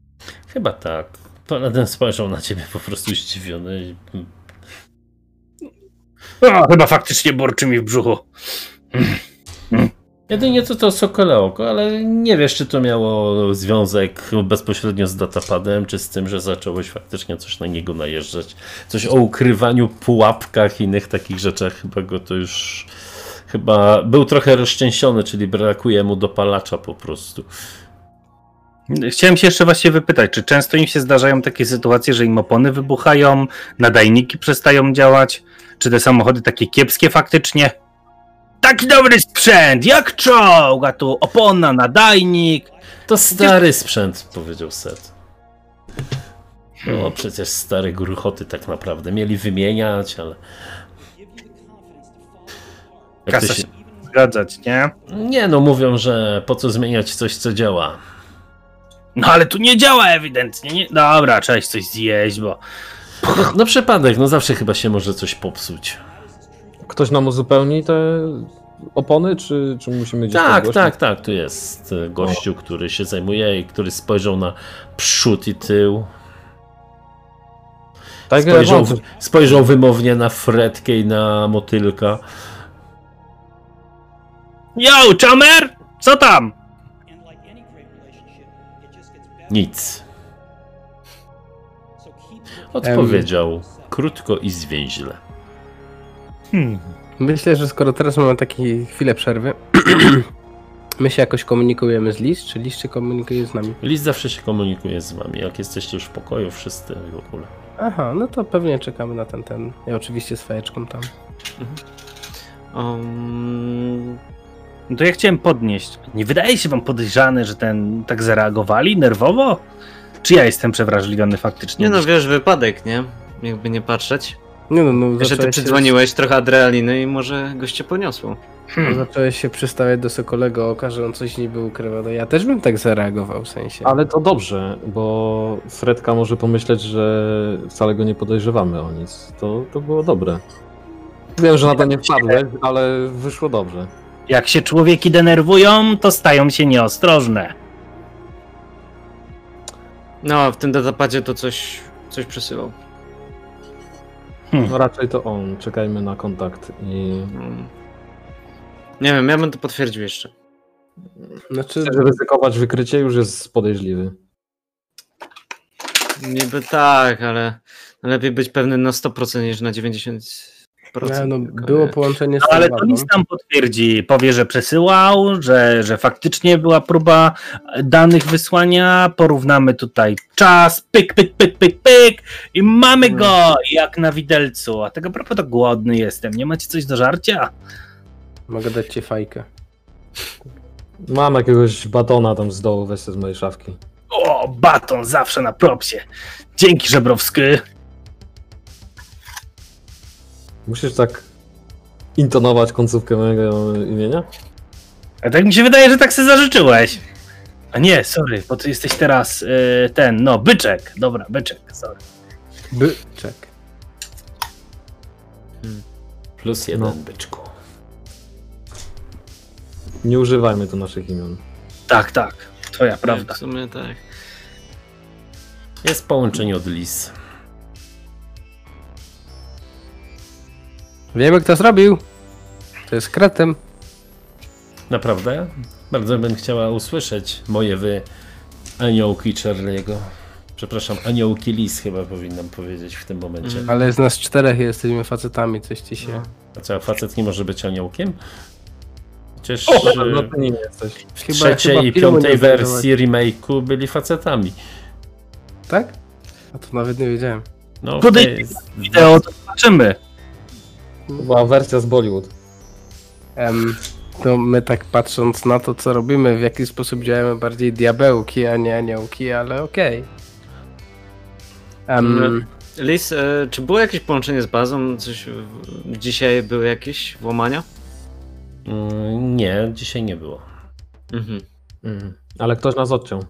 Chyba 0.49 0.73
tak. 0.73 1.07
Paladin 1.47 1.87
spojrzał 1.87 2.29
na 2.29 2.41
ciebie 2.41 2.63
po 2.73 2.81
prostu 2.81 3.15
zdziwiony. 3.15 3.95
O, 6.41 6.69
chyba 6.71 6.87
faktycznie 6.87 7.33
burczy 7.33 7.67
mi 7.67 7.79
w 7.79 7.83
brzuchu. 7.83 8.19
Jedynie 10.33 10.63
to 10.63 10.91
Sokole 10.91 11.39
Oko, 11.39 11.71
ale 11.71 12.05
nie 12.05 12.37
wiesz, 12.37 12.55
czy 12.55 12.67
to 12.67 12.81
miało 12.81 13.55
związek 13.55 14.31
bezpośrednio 14.45 15.07
z 15.07 15.17
datapadem, 15.17 15.87
czy 15.87 15.99
z 15.99 16.09
tym, 16.09 16.29
że 16.29 16.41
zacząłeś 16.41 16.91
faktycznie 16.91 17.37
coś 17.37 17.61
na 17.61 17.67
niego 17.67 17.95
najeżdżać. 17.95 18.57
Coś 18.89 19.07
o 19.07 19.15
ukrywaniu, 19.15 19.89
pułapkach 19.89 20.81
innych 20.81 21.09
takich 21.09 21.39
rzeczach. 21.39 21.75
Chyba 21.75 22.03
go 22.03 22.21
to 22.21 22.35
już. 22.35 22.87
Chyba 23.47 24.03
był 24.03 24.25
trochę 24.25 24.57
rozczęsiony, 24.57 25.25
czyli 25.25 25.47
brakuje 25.47 26.05
mu 26.05 26.17
dopalacza 26.17 26.79
po 26.79 26.95
prostu. 26.95 27.45
Chciałem 29.11 29.37
się 29.37 29.47
jeszcze 29.47 29.65
właśnie 29.65 29.91
wypytać, 29.91 30.31
czy 30.31 30.43
często 30.43 30.77
im 30.77 30.87
się 30.87 31.01
zdarzają 31.01 31.43
takie 31.43 31.67
sytuacje, 31.67 32.15
że 32.15 32.25
im 32.25 32.39
opony 32.39 32.73
wybuchają, 32.73 33.47
nadajniki 33.79 34.39
przestają 34.39 34.93
działać, 34.93 35.43
czy 35.79 35.91
te 35.91 36.01
samochody 36.01 36.43
takie 36.43 36.67
kiepskie 36.67 37.11
faktycznie? 37.11 37.71
Taki 38.63 38.87
dobry 38.87 39.21
sprzęt, 39.21 39.85
jak 39.85 40.17
czołg, 40.17 40.85
a 40.85 40.93
tu 40.93 41.19
opona, 41.21 41.73
nadajnik. 41.73 42.71
To 43.07 43.19
stary 43.19 43.73
sprzęt, 43.73 44.29
powiedział 44.35 44.71
Seth. 44.71 45.13
No 46.87 47.11
przecież 47.11 47.49
stare 47.49 47.93
gruchoty 47.93 48.45
tak 48.45 48.69
naprawdę. 48.69 49.13
Mieli 49.13 49.37
wymieniać, 49.37 50.21
ale. 50.21 50.35
Jak 53.27 53.41
Kasa 53.41 53.55
się... 53.55 53.63
się 53.63 53.69
zgadzać, 54.03 54.59
nie? 54.59 54.91
Nie 55.09 55.49
no, 55.49 55.61
mówią, 55.61 55.99
że 55.99 56.43
po 56.47 56.55
co 56.55 56.71
zmieniać 56.71 57.15
coś, 57.15 57.37
co 57.37 57.53
działa. 57.53 57.99
No 59.17 59.29
ale 59.29 59.47
tu 59.47 59.59
nie 59.59 59.77
działa 59.77 60.09
ewidentnie, 60.09 60.71
nie? 60.71 60.87
Dobra, 60.91 61.41
trzeba 61.41 61.61
coś 61.61 61.85
zjeść, 61.85 62.41
bo... 62.41 62.59
No, 63.23 63.53
no 63.57 63.65
przypadek, 63.65 64.19
no 64.19 64.29
zawsze 64.29 64.55
chyba 64.55 64.75
się 64.75 64.91
może 64.91 65.15
coś 65.15 65.35
popsuć. 65.35 65.97
Ktoś 66.93 67.11
nam 67.11 67.27
uzupełni 67.27 67.85
te 67.85 67.95
opony, 68.95 69.37
czy, 69.37 69.77
czy 69.81 69.91
musimy 69.91 70.27
gdzieś 70.27 70.43
Tak, 70.43 70.69
tak, 70.69 70.97
tak. 70.97 71.21
Tu 71.21 71.33
jest 71.33 71.93
e, 71.93 72.11
gościu, 72.11 72.55
który 72.55 72.91
się 72.91 73.05
zajmuje 73.05 73.61
i 73.61 73.65
który 73.65 73.91
spojrzał 73.91 74.37
na 74.37 74.53
przód 74.97 75.49
i 75.49 75.55
tył. 75.55 76.05
Tak, 78.29 78.43
Spojrzał, 78.43 78.85
spojrzał 79.19 79.65
wymownie 79.65 80.15
na 80.15 80.29
fretkę 80.29 80.97
i 80.97 81.05
na 81.05 81.49
motylka. 81.49 82.19
Yo, 84.77 84.91
Chomer! 85.23 85.77
Co 86.01 86.17
tam? 86.17 86.53
Nic. 89.51 90.05
Odpowiedział 92.73 93.61
krótko 93.91 94.37
i 94.37 94.51
zwięźle. 94.51 95.32
Hmm. 96.53 96.79
Myślę, 97.19 97.57
że 97.57 97.69
skoro 97.69 97.93
teraz 97.93 98.17
mamy 98.17 98.37
takie 98.37 98.85
chwilę 98.85 99.15
przerwy, 99.15 99.55
my 101.01 101.11
się 101.11 101.23
jakoś 101.23 101.45
komunikujemy 101.45 102.13
z 102.13 102.21
Liz, 102.21 102.45
czy 102.45 102.59
Liz 102.59 102.79
się 102.79 102.89
komunikuje 102.89 103.47
z 103.47 103.55
nami? 103.55 103.75
List 103.83 104.05
zawsze 104.05 104.31
się 104.31 104.43
komunikuje 104.43 105.01
z 105.01 105.13
wami, 105.13 105.41
jak 105.41 105.59
jesteście 105.59 105.97
już 105.97 106.05
w 106.05 106.09
pokoju, 106.09 106.51
wszyscy 106.51 106.95
w 106.95 107.27
ogóle. 107.27 107.47
Aha, 107.79 108.15
no 108.17 108.29
to 108.29 108.45
pewnie 108.45 108.79
czekamy 108.79 109.15
na 109.15 109.25
ten, 109.25 109.43
ten. 109.43 109.73
Ja 109.87 109.97
oczywiście 109.97 110.37
z 110.37 110.43
fajeczką 110.43 110.87
tam. 110.87 111.01
Um, 112.75 114.19
No 114.91 114.97
to 114.97 115.05
ja 115.05 115.13
chciałem 115.13 115.39
podnieść. 115.39 115.99
Nie 116.15 116.25
wydaje 116.25 116.59
się 116.59 116.69
wam 116.69 116.81
podejrzane, 116.81 117.45
że 117.45 117.57
ten 117.57 118.05
tak 118.07 118.23
zareagowali 118.23 118.97
nerwowo? 118.97 119.61
Czy 120.23 120.35
ja 120.35 120.45
jestem 120.45 120.73
przewrażliwiony 120.73 121.37
faktycznie? 121.37 121.87
nie 121.87 121.91
no, 121.91 122.03
wiesz, 122.03 122.27
wypadek, 122.27 122.87
nie? 122.87 123.05
Jakby 123.43 123.71
nie 123.71 123.81
patrzeć. 123.81 124.37
Nie 124.71 124.83
no, 124.83 124.93
no 124.93 125.07
Jeszcze 125.07 125.23
ty 125.23 125.29
zacząłeś 125.29 125.57
się, 125.57 125.63
przydzwoniłeś, 125.63 126.13
trochę 126.13 126.37
adrenaliny 126.37 127.03
i 127.03 127.07
może 127.07 127.53
goście 127.57 127.85
poniosło. 127.85 128.37
Hmm. 128.69 128.95
zacząłeś 128.95 129.41
się 129.41 129.51
przystawiać 129.51 130.01
do 130.01 130.11
Sokolego 130.11 130.71
oka, 130.71 130.91
że 130.91 131.07
on 131.07 131.13
coś 131.13 131.39
niby 131.39 131.61
ukrywa. 131.65 132.03
No 132.03 132.11
ja 132.11 132.27
też 132.27 132.45
bym 132.45 132.61
tak 132.61 132.79
zareagował 132.79 133.45
w 133.45 133.49
sensie. 133.49 133.87
Ale 133.87 134.07
to 134.07 134.21
dobrze, 134.21 134.79
bo 134.87 135.59
Fredka 135.69 136.15
może 136.15 136.37
pomyśleć, 136.37 136.81
że 136.81 137.59
wcale 137.71 137.95
go 137.95 138.05
nie 138.05 138.15
podejrzewamy 138.15 138.81
o 138.81 138.93
nic. 138.93 139.33
To, 139.41 139.65
to 139.73 139.81
było 139.81 140.03
dobre. 140.03 140.39
Wiem, 141.39 141.59
że 141.59 141.67
na 141.67 141.75
to 141.75 141.85
nie 141.85 141.99
wpadłeś, 141.99 142.43
ale 142.61 143.09
wyszło 143.09 143.49
dobrze. 143.49 143.87
Jak 144.29 144.49
się 144.49 144.63
człowieki 144.63 145.11
denerwują, 145.11 145.97
to 146.01 146.11
stają 146.11 146.51
się 146.51 146.67
nieostrożne. 146.67 147.55
No, 150.23 150.53
w 150.53 150.57
tym 150.57 150.73
datapadzie 150.73 151.23
to 151.23 151.35
coś, 151.35 151.81
coś 152.11 152.27
przesyłał. 152.27 152.73
No 154.53 154.79
raczej 154.79 155.09
to 155.09 155.25
on. 155.25 155.57
Czekajmy 155.57 156.03
na 156.03 156.17
kontakt 156.17 156.73
i 156.83 157.23
nie 159.01 159.13
wiem, 159.13 159.29
ja 159.29 159.39
bym 159.39 159.51
to 159.51 159.59
potwierdził 159.59 160.03
jeszcze. 160.03 160.29
Znaczy, 161.51 161.81
Chcesz 161.81 161.97
ryzykować 161.97 162.59
wykrycie 162.59 162.99
już 162.99 163.15
jest 163.15 163.53
podejrzliwy. 163.53 164.15
Niby 166.29 166.63
tak, 166.63 167.23
ale 167.23 167.61
lepiej 168.03 168.33
być 168.33 168.49
pewny 168.49 168.79
na 168.79 168.91
100% 168.91 169.43
niż 169.43 169.61
na 169.61 169.73
90%. 169.73 170.62
No, 171.27 171.39
no, 171.39 171.39
było 171.67 171.87
nie. 171.87 171.93
połączenie 171.93 172.41
z 172.41 172.43
No, 172.43 172.49
ale 172.51 172.69
to 172.69 172.85
nic 172.85 173.07
tam 173.07 173.27
potwierdzi. 173.27 174.03
Powie, 174.03 174.33
że 174.33 174.47
przesyłał, 174.47 175.43
że, 175.43 175.83
że 175.83 175.99
faktycznie 175.99 176.59
była 176.59 176.81
próba 176.81 177.33
danych 177.85 178.25
wysłania. 178.25 179.13
Porównamy 179.17 179.75
tutaj 179.75 180.17
czas, 180.35 180.81
pyk, 180.91 181.15
pyk, 181.15 181.35
pyk, 181.35 181.59
pyk, 181.59 181.81
pyk 181.81 182.23
i 182.55 182.63
mamy 182.63 183.11
go 183.11 183.55
jak 183.71 183.99
na 183.99 184.13
widelcu. 184.13 184.83
A 184.83 184.91
tego 184.91 185.11
propos 185.11 185.37
to 185.37 185.45
głodny 185.45 185.97
jestem. 185.97 186.33
Nie 186.33 186.47
macie 186.47 186.67
coś 186.67 186.85
do 186.85 186.97
żarcia? 186.97 187.51
Mogę 188.49 188.71
dać 188.71 188.87
ci 188.87 189.03
fajkę. 189.03 189.45
Mam 191.09 191.35
jakiegoś 191.35 191.89
batona 191.89 192.35
tam 192.35 192.53
z 192.53 192.61
dołu, 192.61 192.87
weź 192.87 193.01
z 193.01 193.17
mojej 193.17 193.37
szafki. 193.37 193.77
O, 194.11 194.49
baton 194.49 195.05
zawsze 195.05 195.43
na 195.43 195.53
propsie. 195.53 195.97
Dzięki, 196.57 196.89
Żebrowski. 196.89 197.41
Musisz 200.69 200.95
tak 200.95 201.23
intonować 202.17 202.73
końcówkę 202.73 203.17
mojego 203.17 203.75
imienia? 203.75 204.23
A 205.23 205.31
tak 205.31 205.45
mi 205.45 205.55
się 205.55 205.63
wydaje, 205.63 205.91
że 205.91 205.99
tak 205.99 206.13
sobie 206.13 206.29
zażyczyłeś. 206.29 207.01
A 207.73 207.79
nie, 207.79 208.05
sorry, 208.05 208.43
bo 208.49 208.57
ty 208.57 208.69
jesteś 208.69 208.95
teraz 208.95 209.43
y, 209.43 209.91
ten, 209.95 210.25
no, 210.25 210.39
byczek. 210.39 210.93
Dobra, 210.97 211.27
byczek, 211.29 211.59
sorry. 211.73 211.97
Byczek. 212.73 213.35
Plus 216.37 216.69
jeden 216.69 216.83
No. 216.89 216.93
byczku. 216.93 217.41
Nie 220.05 220.19
używajmy 220.21 220.67
tu 220.67 220.77
naszych 220.77 221.09
imion. 221.11 221.37
Tak, 221.89 222.13
tak, 222.13 222.35
twoja 222.73 222.97
prawda. 222.97 223.35
W 223.35 223.37
sumie 223.37 223.69
tak. 223.69 223.97
Jest 225.85 226.07
połączenie 226.09 226.57
od 226.57 226.67
lis. 226.67 227.11
Wiemy 231.15 231.41
kto 231.41 231.57
zrobił. 231.57 231.99
To 232.91 232.95
jest 232.95 233.09
kretem. 233.09 233.55
Naprawdę? 234.91 235.47
Bardzo 235.93 236.19
bym 236.19 236.35
chciała 236.35 236.71
usłyszeć 236.71 237.43
moje 237.49 237.77
wy 237.77 238.03
aniołki 238.79 239.35
Charlie'ego. 239.35 239.95
Przepraszam, 240.57 240.97
aniołki 241.07 241.53
Lis 241.53 241.81
chyba 241.81 242.03
powinnam 242.05 242.49
powiedzieć 242.49 242.95
w 242.97 243.05
tym 243.05 243.19
momencie. 243.21 243.57
Mm. 243.59 243.71
Ale 243.71 243.93
z 243.93 243.99
nas 243.99 244.19
czterech 244.19 244.59
jesteśmy 244.59 245.05
facetami, 245.05 245.61
coś 245.61 245.81
ci 245.81 245.97
się... 245.97 246.23
A 246.57 246.61
co, 246.61 246.81
facet 246.81 247.17
nie 247.17 247.25
może 247.25 247.45
być 247.45 247.65
aniołkiem? 247.65 248.13
Przecież 249.43 249.69
O, 249.69 250.03
e, 250.03 250.07
no 250.07 250.23
to 250.23 250.37
nie 250.37 250.49
jesteś. 250.49 250.93
w 251.15 251.21
Chyba- 251.23 251.35
trzeciej 251.39 251.73
chyba 251.77 251.87
i 251.87 251.93
piątej 251.93 252.37
wersji 252.39 252.97
remake'u 252.97 253.63
byli 253.63 253.87
facetami. 253.87 254.53
Tak? 255.69 255.93
A 256.55 256.59
to 256.59 256.67
nawet 256.73 256.99
nie 256.99 257.09
wiedziałem. 257.09 257.43
No, 257.83 258.01
tej- 258.01 258.47
Wideo 258.79 259.21
to 259.21 259.31
zobaczymy. 259.31 259.95
To 261.19 261.23
była 261.23 261.45
wersja 261.45 261.81
z 261.81 261.87
Bollywood. 261.87 262.29
Em, 263.37 263.77
to 264.23 264.37
my 264.39 264.63
tak 264.63 264.85
patrząc 264.85 265.45
na 265.45 265.61
to, 265.61 265.75
co 265.75 265.93
robimy, 265.93 266.37
w 266.37 266.41
jaki 266.41 266.67
sposób 266.67 267.03
działamy 267.03 267.37
bardziej 267.41 267.73
diabełki, 267.73 268.47
a 268.47 268.57
nie 268.57 268.77
aniołki, 268.77 269.33
ale 269.33 269.63
okej. 269.63 270.05
Em, 271.87 272.47
Lis, 272.79 273.13
e, 273.13 273.47
czy 273.51 273.63
było 273.63 273.79
jakieś 273.79 274.01
połączenie 274.01 274.43
z 274.43 274.47
bazą? 274.47 274.97
Coś 274.97 275.27
dzisiaj 275.87 276.43
były 276.43 276.67
jakieś 276.67 277.17
włamania? 277.21 277.63
Mm, 278.67 279.37
Nie, 279.37 279.71
dzisiaj 279.75 280.03
nie 280.03 280.17
było. 280.17 280.43
Mhm. 281.13 281.41
Mhm. 281.85 282.15
Ale 282.39 282.57
ktoś 282.57 282.77
nas 282.77 282.93
odciął. 282.93 283.25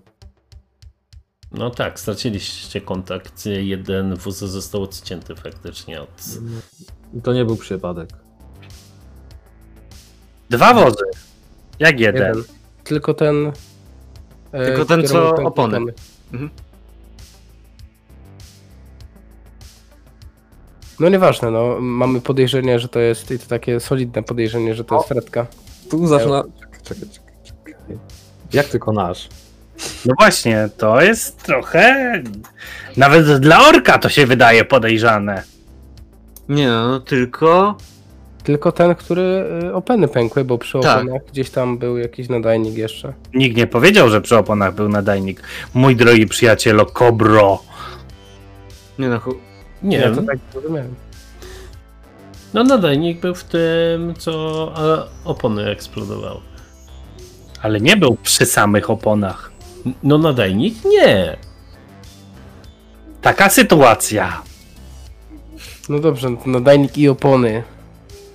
No 1.55 1.71
tak, 1.71 2.01
straciliście 2.01 2.81
kontakt. 2.81 3.47
Jeden 3.47 4.17
wóz 4.17 4.39
został 4.39 4.83
odcięty 4.83 5.35
faktycznie 5.35 6.01
od. 6.03 6.25
To 7.23 7.33
nie 7.33 7.45
był 7.45 7.57
przypadek. 7.57 8.09
Dwa 10.51 10.75
wozy. 10.75 11.05
Jak 11.79 12.01
jeden? 12.01 12.27
jeden. 12.27 12.45
Tylko 12.85 13.15
ten... 13.15 13.53
e, 14.53 14.67
Tylko 14.67 14.85
ten, 14.85 15.07
co 15.07 15.27
pękły 15.27 15.47
opony. 15.47 15.77
Mhm. 16.33 16.51
No 21.01 21.09
nieważne, 21.09 21.51
no. 21.51 21.81
Mamy 21.81 22.21
podejrzenie, 22.21 22.79
że 22.79 22.89
to 22.89 22.99
jest, 23.01 23.31
i 23.31 23.39
to 23.39 23.47
takie 23.47 23.81
solidne 23.81 24.23
podejrzenie, 24.23 24.75
że 24.75 24.85
to 24.85 24.95
jest 24.97 25.09
Fredka. 25.09 25.47
Tu 25.91 26.07
zaczyna... 26.07 26.43
Czekaj, 26.61 26.81
czekaj, 26.83 27.09
czekaj, 27.09 27.35
czekaj. 27.45 27.99
Jak 28.53 28.67
tylko 28.67 28.93
nasz. 28.93 29.29
No 30.05 30.15
właśnie, 30.19 30.69
to 30.79 31.03
jest 31.03 31.43
trochę. 31.43 32.13
Nawet 32.97 33.39
dla 33.39 33.69
orka 33.69 33.99
to 33.99 34.09
się 34.09 34.27
wydaje 34.27 34.65
podejrzane. 34.65 35.43
Nie, 36.49 36.69
no 36.69 37.01
tylko. 37.01 37.77
Tylko 38.45 38.73
ten, 38.73 38.95
który 38.95 39.23
y, 39.65 39.75
openy 39.75 40.09
pękły, 40.09 40.45
bo 40.45 40.59
przy 40.59 40.81
Tak. 40.81 40.97
oponach 41.03 41.23
gdzieś 41.33 41.51
tam 41.51 41.79
był 41.79 41.99
jakiś 41.99 42.29
nadajnik 42.29 42.75
jeszcze. 42.77 43.13
Nikt 43.35 43.57
nie 43.57 43.67
powiedział, 43.67 44.09
że 44.11 44.21
przy 44.21 44.37
oponach 44.37 44.75
był 44.75 44.89
nadajnik. 44.89 45.43
Mój 45.75 45.97
drogi 45.97 46.27
przyjacielu, 46.27 46.87
Kobro. 46.87 47.63
Nie 48.99 49.09
no, 49.09 49.19
chu- 49.19 49.35
Nie, 49.83 49.97
Ja 49.99 50.11
to 50.15 50.23
tak 50.23 50.39
rozumiałem. 50.55 50.95
no 52.55 52.65
nadajnik 52.65 53.21
był 53.21 53.35
w 53.35 53.45
tym, 53.45 54.15
co 54.19 54.73
a, 54.77 55.07
opony 55.29 55.65
eksplodowały. 55.71 56.41
Ale 57.63 57.81
nie 57.81 57.97
był 57.97 58.17
przy 58.23 58.47
samych 58.47 58.91
oponach. 58.91 59.52
No 60.03 60.19
nadajnik? 60.19 60.85
Nie. 60.85 61.37
Taka 63.23 63.51
sytuacja. 63.51 64.43
No 65.89 65.99
dobrze, 65.99 66.31
no 66.31 66.37
to 66.37 66.51
nadajnik 66.51 66.99
i 66.99 67.09
opony 67.09 67.63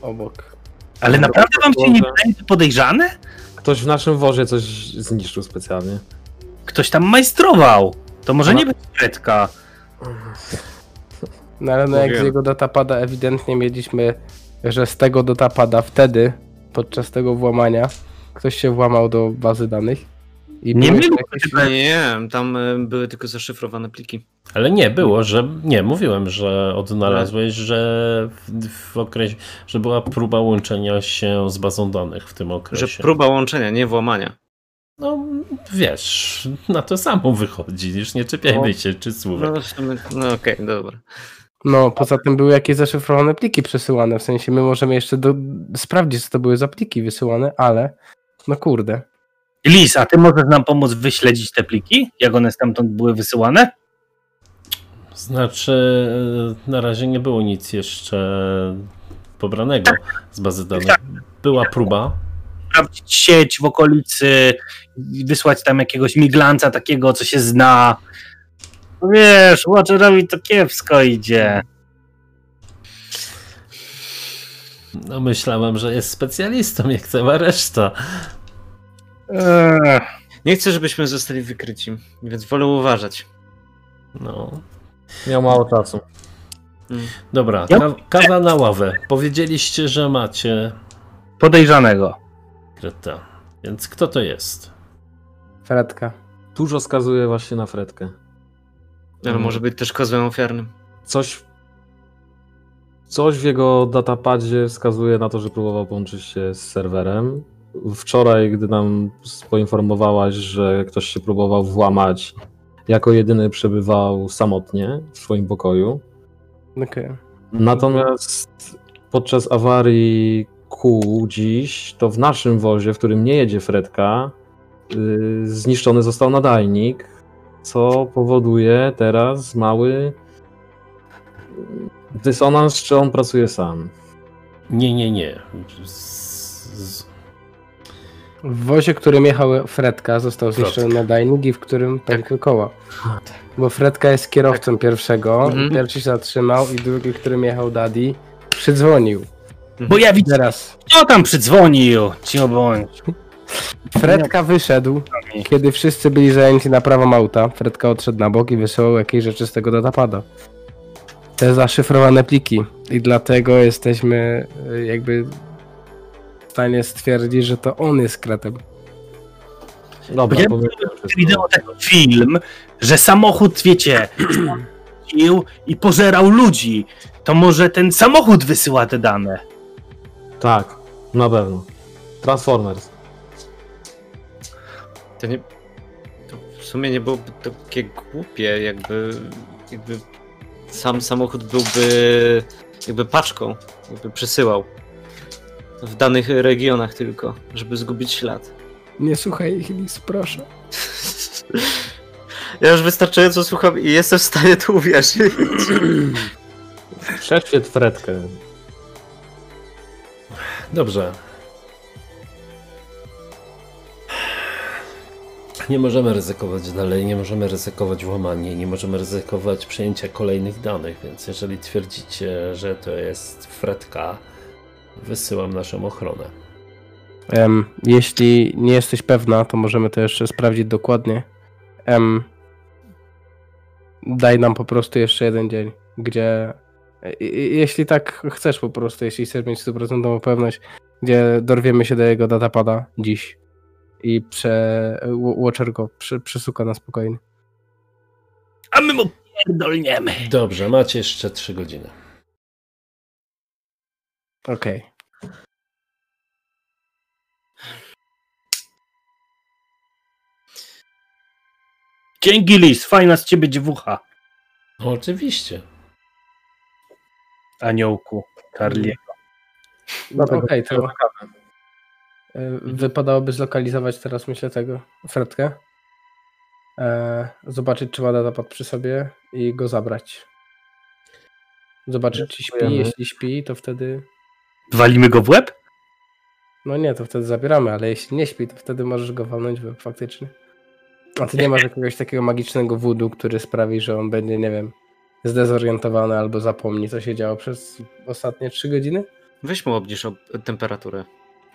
obok. 0.02 0.58
Ale 1.02 1.18
naprawdę 1.18 1.58
wam 1.64 1.74
się 1.74 1.92
nie 1.92 2.02
wydaje 2.02 2.36
to 2.40 2.46
podejrzane? 2.46 3.10
Ktoś 3.56 3.82
w 3.82 3.88
naszym 3.88 4.18
wozie 4.18 4.46
coś 4.46 4.64
zniszczył 4.94 5.44
specjalnie. 5.44 5.98
Ktoś 6.66 6.90
tam 6.90 7.04
majstrował. 7.04 7.96
To 8.26 8.34
może 8.34 8.56
nie 8.56 8.66
być 8.66 8.78
Fredka. 8.94 9.50
No 11.62 11.72
ale 11.72 11.88
no 11.88 11.98
jak 11.98 12.18
z 12.18 12.24
jego 12.24 12.42
datapada 12.42 12.96
ewidentnie 12.96 13.56
mieliśmy, 13.56 14.14
że 14.64 14.86
z 14.86 14.98
tego 14.98 15.24
datapada 15.24 15.82
wtedy, 15.82 16.34
podczas 16.74 17.12
tego 17.12 17.36
włamania, 17.36 17.90
ktoś 18.34 18.56
się 18.56 18.72
włamał 18.72 19.10
do 19.10 19.30
bazy 19.30 19.68
danych. 19.68 20.17
I 20.62 20.76
Nie 20.76 20.92
było 20.92 21.18
jakieś... 21.34 21.54
nie, 21.70 22.30
tam 22.32 22.58
e, 22.58 22.80
były 22.80 23.08
tylko 23.08 23.28
zaszyfrowane 23.28 23.90
pliki. 23.90 24.26
Ale 24.54 24.72
nie 24.72 24.90
było, 24.90 25.24
że. 25.24 25.48
Nie, 25.64 25.84
mówiłem, 25.84 26.30
że 26.30 26.74
odnalazłeś, 26.76 27.54
że 27.54 28.30
w, 28.32 28.92
w 28.94 28.98
okresie. 28.98 29.36
że 29.68 29.80
była 29.80 30.02
próba 30.02 30.40
łączenia 30.40 31.02
się 31.02 31.50
z 31.50 31.58
bazą 31.58 31.92
danych 31.92 32.30
w 32.30 32.34
tym 32.34 32.52
okresie. 32.52 32.88
Że 32.88 33.04
próba 33.04 33.28
łączenia, 33.28 33.70
nie 33.70 33.88
włamania. 33.88 34.38
No 35.00 35.26
wiesz, 35.74 36.48
na 36.70 36.82
to 36.82 36.98
samo 36.98 37.34
wychodzi, 37.34 38.00
już 38.00 38.14
nie 38.14 38.26
czepiajmy 38.26 38.74
się, 38.74 38.94
czy 38.94 39.14
słówek. 39.14 39.50
No, 39.80 39.94
no 40.16 40.34
okej, 40.34 40.56
dobra. 40.60 41.00
No, 41.66 41.92
poza 41.92 42.18
tym 42.18 42.38
były 42.38 42.52
jakieś 42.52 42.76
zaszyfrowane 42.76 43.36
pliki 43.36 43.64
przesyłane, 43.64 44.20
w 44.20 44.24
sensie 44.24 44.52
my 44.52 44.62
możemy 44.62 44.96
jeszcze 44.96 45.18
do... 45.18 45.36
sprawdzić, 45.76 46.24
co 46.24 46.30
to 46.30 46.40
były 46.40 46.58
za 46.58 46.68
pliki 46.68 47.04
wysyłane, 47.04 47.52
ale 47.58 47.94
no 48.48 48.56
kurde. 48.56 49.02
Lis, 49.66 49.98
a 49.98 50.06
ty 50.06 50.18
możesz 50.18 50.46
nam 50.50 50.64
pomóc 50.64 50.94
wyśledzić 50.94 51.52
te 51.52 51.64
pliki? 51.64 52.12
Jak 52.20 52.36
one 52.36 52.52
stamtąd 52.52 52.92
były 52.92 53.14
wysyłane? 53.14 53.72
Znaczy, 55.16 55.72
e, 56.68 56.72
na 56.72 56.82
razie 56.82 57.08
nie 57.08 57.20
było 57.20 57.42
nic 57.42 57.74
jeszcze 57.74 58.18
pobranego 59.40 59.92
z 60.32 60.40
bazy 60.40 60.68
danych. 60.68 60.88
Była 61.44 61.66
próba. 61.66 62.12
Sprawdzić 62.70 63.14
sieć 63.14 63.60
w 63.60 63.66
okolicy, 63.66 64.54
wysłać 65.26 65.64
tam 65.64 65.80
jakiegoś 65.80 66.16
miglanca 66.16 66.72
takiego, 66.72 67.14
co 67.14 67.26
się 67.26 67.40
zna. 67.40 67.98
No 69.02 69.10
wiesz, 69.10 69.64
Watcherowi 69.68 70.28
to 70.28 70.40
kiepsko 70.40 71.02
idzie. 71.02 71.64
No 75.08 75.20
myślałem, 75.20 75.78
że 75.78 75.94
jest 75.94 76.10
specjalistą, 76.10 76.90
jak 76.90 77.08
cała 77.08 77.38
reszta. 77.38 77.92
Eee, 79.30 80.02
Nie 80.46 80.56
chcę, 80.56 80.72
żebyśmy 80.72 81.08
zostali 81.08 81.42
wykryci, 81.42 81.98
więc 82.24 82.46
wolę 82.46 82.66
uważać. 82.66 83.26
No. 84.20 84.52
Miał 85.28 85.42
mało 85.42 85.66
czasu. 85.66 86.00
Dobra, 87.34 87.66
Ja- 87.70 87.80
ka 87.80 87.94
kawa 88.10 88.40
na 88.40 88.56
ławę. 88.56 88.94
Powiedzieliście, 89.10 89.88
że 89.88 90.10
macie 90.10 90.72
podejrzanego. 91.40 92.18
Kreta. 92.76 93.20
Więc 93.64 93.88
kto 93.88 94.08
to 94.08 94.20
jest? 94.20 94.72
Fredka. 95.64 96.12
Dużo 96.56 96.80
skazuje 96.80 97.28
właśnie 97.28 97.58
na 97.58 97.66
Fredkę. 97.66 98.06
Ale 98.06 99.32
Mhm. 99.32 99.42
może 99.44 99.60
być 99.60 99.78
też 99.78 99.94
kozłem 99.94 100.26
ofiarnym. 100.26 100.68
Coś, 101.06 101.44
coś 103.08 103.38
w 103.38 103.44
jego 103.44 103.86
datapadzie 103.86 104.68
wskazuje 104.68 105.18
na 105.18 105.30
to, 105.30 105.40
że 105.40 105.50
próbował 105.50 105.86
połączyć 105.86 106.24
się 106.24 106.54
z 106.54 106.62
serwerem. 106.72 107.44
Wczoraj, 107.96 108.52
gdy 108.52 108.68
nam 108.68 109.10
poinformowałaś, 109.50 110.34
że 110.34 110.86
ktoś 110.88 111.06
się 111.06 111.20
próbował 111.20 111.64
włamać, 111.64 112.36
jako 112.88 113.12
jedyny 113.12 113.50
przebywał 113.50 114.30
samotnie 114.30 115.00
w 115.12 115.18
swoim 115.18 115.48
pokoju. 115.48 116.00
Okej. 116.84 117.10
Natomiast 117.52 118.80
podczas 119.12 119.52
awarii 119.52 120.48
kół 120.70 121.28
dziś, 121.28 121.96
to 121.98 122.10
w 122.10 122.20
naszym 122.20 122.60
wozie, 122.60 122.94
w 122.94 122.98
którym 122.98 123.24
nie 123.24 123.36
jedzie 123.36 123.60
Fredka, 123.60 124.32
yy, 124.96 125.48
zniszczony 125.48 126.04
został 126.04 126.30
nadajnik, 126.30 127.08
co 127.62 128.06
powoduje 128.14 128.94
teraz 128.96 129.56
mały 129.56 129.90
yy, 129.90 130.14
dysonans, 132.24 132.76
czy 132.84 132.98
on 132.98 133.12
pracuje 133.12 133.48
sam. 133.48 133.90
Nie, 134.70 134.94
nie, 134.94 135.12
nie. 135.12 135.40
Z, 135.84 135.92
z, 136.74 137.07
W 138.44 138.66
wozie, 138.66 138.94
którym 138.94 139.26
jechał 139.26 139.68
Fredka, 139.68 140.20
został 140.20 140.52
zniszczony 140.52 140.94
nadajnik 140.96 141.46
i 141.46 141.54
w 141.54 141.60
którym 141.60 142.00
pękły 142.00 142.38
koła. 142.38 142.70
Bo 143.58 143.70
Fredka 143.70 144.12
jest 144.12 144.30
kierowcą 144.32 144.78
pierwszego, 144.78 145.46
Mhm. 145.46 145.72
pierwszy 145.72 146.00
się 146.02 146.10
zatrzymał 146.10 146.66
i 146.74 146.76
drugi, 146.76 147.14
którym 147.14 147.44
jechał 147.44 147.72
Daddy, 147.72 148.14
przydzwonił. 148.50 149.22
Bo 149.80 149.98
ja 149.98 150.14
widzę, 150.14 150.32
Teraz 150.36 150.78
kto 150.86 151.06
tam 151.06 151.24
przydzwonił. 151.24 152.12
Cicho 152.24 152.48
bądź. 152.48 153.02
Fredka 153.98 154.44
wyszedł, 154.44 155.02
kiedy 155.50 155.72
wszyscy 155.72 156.10
byli 156.12 156.32
zajęci 156.32 156.70
naprawą 156.70 157.14
auta. 157.14 157.50
Fredka 157.50 157.90
odszedł 157.90 158.20
na 158.20 158.30
bok 158.30 158.52
i 158.52 158.58
wysyłał 158.58 158.98
jakieś 158.98 159.24
rzeczy 159.24 159.48
z 159.48 159.52
tego 159.52 159.72
datapada. 159.72 160.22
Te 161.38 161.54
zaszyfrowane 161.54 162.24
pliki. 162.24 162.64
I 162.92 163.02
dlatego 163.02 163.58
jesteśmy 163.58 164.48
y, 164.72 164.86
jakby 164.86 165.26
stanie 166.58 166.84
stwierdzić, 166.84 167.46
że 167.46 167.58
to 167.58 167.78
on 167.78 168.00
jest 168.00 168.18
kretem. 168.18 168.58
Dobra, 170.10 170.42
Ja-. 170.42 170.48
Wideo 171.18 171.48
tego 171.48 171.76
film, 171.80 172.40
że 172.82 172.98
samochód, 172.98 173.62
wiecie, 173.62 174.08
i 175.68 175.76
pożerał 175.76 176.30
ludzi. 176.30 176.86
To 177.24 177.34
może 177.34 177.70
ten 177.70 177.92
samochód 177.92 178.46
wysyła 178.46 178.86
te 178.86 179.00
dane. 179.00 179.40
Tak, 180.40 180.76
na 181.14 181.30
pewno. 181.30 181.66
Transformers. 182.22 182.90
To 185.20 185.28
nie. 185.28 185.38
To 186.30 186.36
w 186.60 186.66
sumie 186.66 186.92
nie 186.92 187.02
byłoby 187.02 187.32
takie 187.44 187.84
głupie, 187.84 188.62
jakby. 188.62 189.10
jakby 189.72 190.00
sam 190.70 191.02
samochód 191.02 191.44
byłby 191.44 192.44
jakby 192.88 193.06
paczką, 193.06 193.56
jakby 193.92 194.10
przesyłał. 194.10 194.64
W 195.84 195.96
danych 195.96 196.30
regionach 196.30 196.94
tylko, 196.94 197.36
żeby 197.56 197.78
zgubić 197.78 198.12
ślad. 198.12 198.52
Nie 199.00 199.16
słuchaj 199.16 199.60
ich 199.60 199.70
nic, 199.70 200.00
proszę. 200.00 200.46
Ja 202.62 202.72
już 202.72 202.82
wystarczająco 202.82 203.44
słucham 203.44 203.80
i 203.80 203.92
jestem 203.92 204.20
w 204.20 204.22
stanie 204.22 204.58
to 204.58 204.74
uwierzyć. 204.74 205.34
Przeświet 207.20 207.68
Fredkę. 207.68 208.14
Dobrze. 210.74 211.12
Nie 215.70 215.80
możemy 215.80 216.14
ryzykować 216.14 216.72
dalej, 216.72 217.06
nie 217.06 217.16
możemy 217.16 217.48
ryzykować 217.48 218.06
włamania, 218.06 218.54
nie 218.54 218.68
możemy 218.68 218.98
ryzykować 218.98 219.66
przejęcia 219.66 220.08
kolejnych 220.08 220.62
danych, 220.62 220.98
więc 221.04 221.28
jeżeli 221.28 221.58
twierdzicie, 221.58 222.56
że 222.56 222.76
to 222.76 222.92
jest 222.92 223.46
fretka, 223.46 224.18
wysyłam 225.04 225.54
naszą 225.54 225.86
ochronę. 225.86 226.24
Em, 227.30 227.66
jeśli 227.84 228.54
nie 228.58 228.74
jesteś 228.74 229.02
pewna, 229.02 229.46
to 229.46 229.58
możemy 229.58 229.90
to 229.90 230.02
jeszcze 230.02 230.28
sprawdzić 230.28 230.66
dokładnie. 230.66 231.24
Em, 231.86 232.24
daj 234.08 234.40
nam 234.40 234.54
po 234.54 234.66
prostu 234.66 235.00
jeszcze 235.00 235.26
jeden 235.26 235.50
dzień, 235.50 235.72
gdzie. 235.98 236.54
i- 237.20 237.58
Jeśli 237.58 237.86
tak 237.86 238.26
chcesz 238.32 238.60
po 238.60 238.70
prostu, 238.70 239.06
jeśli 239.06 239.26
chcesz 239.26 239.46
mieć 239.46 239.62
stuprocentową 239.62 240.20
pewność, 240.20 240.60
gdzie 241.04 241.40
dorwiemy 241.42 241.86
się 241.86 241.96
do 241.96 242.04
jego 242.04 242.28
datapada 242.28 242.86
dziś 242.98 243.38
i 244.04 244.22
prze, 244.22 245.00
Wa- 245.02 245.34
Watcher 245.44 245.72
go 245.74 245.90
przy, 246.00 246.20
przesuka 246.20 246.66
na 246.66 246.74
spokojnie. 246.74 247.18
A 248.72 248.82
my 248.82 248.94
mu 248.94 249.04
pierdolniemy. 249.46 250.12
Dobrze, 250.30 250.70
macie 250.70 251.00
jeszcze 251.00 251.30
3 251.30 251.54
godziny. 251.54 251.90
Okej. 254.48 254.92
Dzięki 262.22 262.58
Lis, 262.58 262.86
fajna 262.86 263.18
z 263.18 263.26
ciebie 263.26 263.50
dziewucha. 263.50 264.00
No, 264.80 264.92
oczywiście. 264.92 265.62
Aniołku, 267.62 268.24
Karliego. 268.54 269.02
No 270.12 270.24
okej, 270.24 270.64
to 270.64 270.88
chciałem 270.88 271.34
e, 272.36 272.60
wypadałoby 272.62 273.32
zlokalizować 273.32 274.00
teraz, 274.00 274.28
myślę, 274.28 274.50
tego 274.50 274.82
Fredkę. 275.08 275.52
E, 276.80 277.30
zobaczyć, 277.44 277.92
czy 277.92 278.02
ma 278.02 278.12
datapad 278.12 278.48
przy 278.48 278.64
sobie 278.64 279.10
i 279.34 279.56
go 279.56 279.68
zabrać. 279.68 280.26
Zobaczyć, 281.88 282.36
czy 282.36 282.44
śpi. 282.44 282.76
Jeśli 282.76 283.06
śpi, 283.06 283.44
to 283.44 283.56
wtedy. 283.56 284.04
Walimy 284.74 285.10
go 285.10 285.22
w 285.22 285.30
łeb? 285.30 285.52
No 286.66 286.78
nie, 286.78 286.94
to 286.94 287.06
wtedy 287.06 287.26
zabieramy, 287.26 287.72
ale 287.72 287.90
jeśli 287.90 288.18
nie 288.18 288.28
śpi, 288.28 288.48
to 288.48 288.56
wtedy 288.56 288.84
możesz 288.84 289.12
go 289.12 289.26
walnąć 289.26 289.62
w 289.62 289.66
łeb 289.66 289.82
faktycznie. 289.82 290.28
A 291.22 291.26
ty 291.26 291.38
nie 291.38 291.50
masz 291.50 291.64
jakiegoś 291.70 291.96
takiego 291.96 292.24
magicznego 292.24 292.78
woodu, 292.78 293.10
który 293.10 293.40
sprawi, 293.40 293.82
że 293.82 294.00
on 294.00 294.10
będzie, 294.10 294.38
nie 294.38 294.52
wiem, 294.52 294.72
zdezorientowany 295.24 296.18
albo 296.18 296.40
zapomni, 296.40 296.90
co 296.90 297.02
się 297.02 297.16
działo 297.16 297.36
przez 297.36 297.82
ostatnie 298.08 298.50
3 298.50 298.70
godziny? 298.70 299.04
Weź 299.44 299.66
mu 299.66 299.74
obniż 299.74 300.06
ob- 300.06 300.44
temperaturę. 300.44 301.06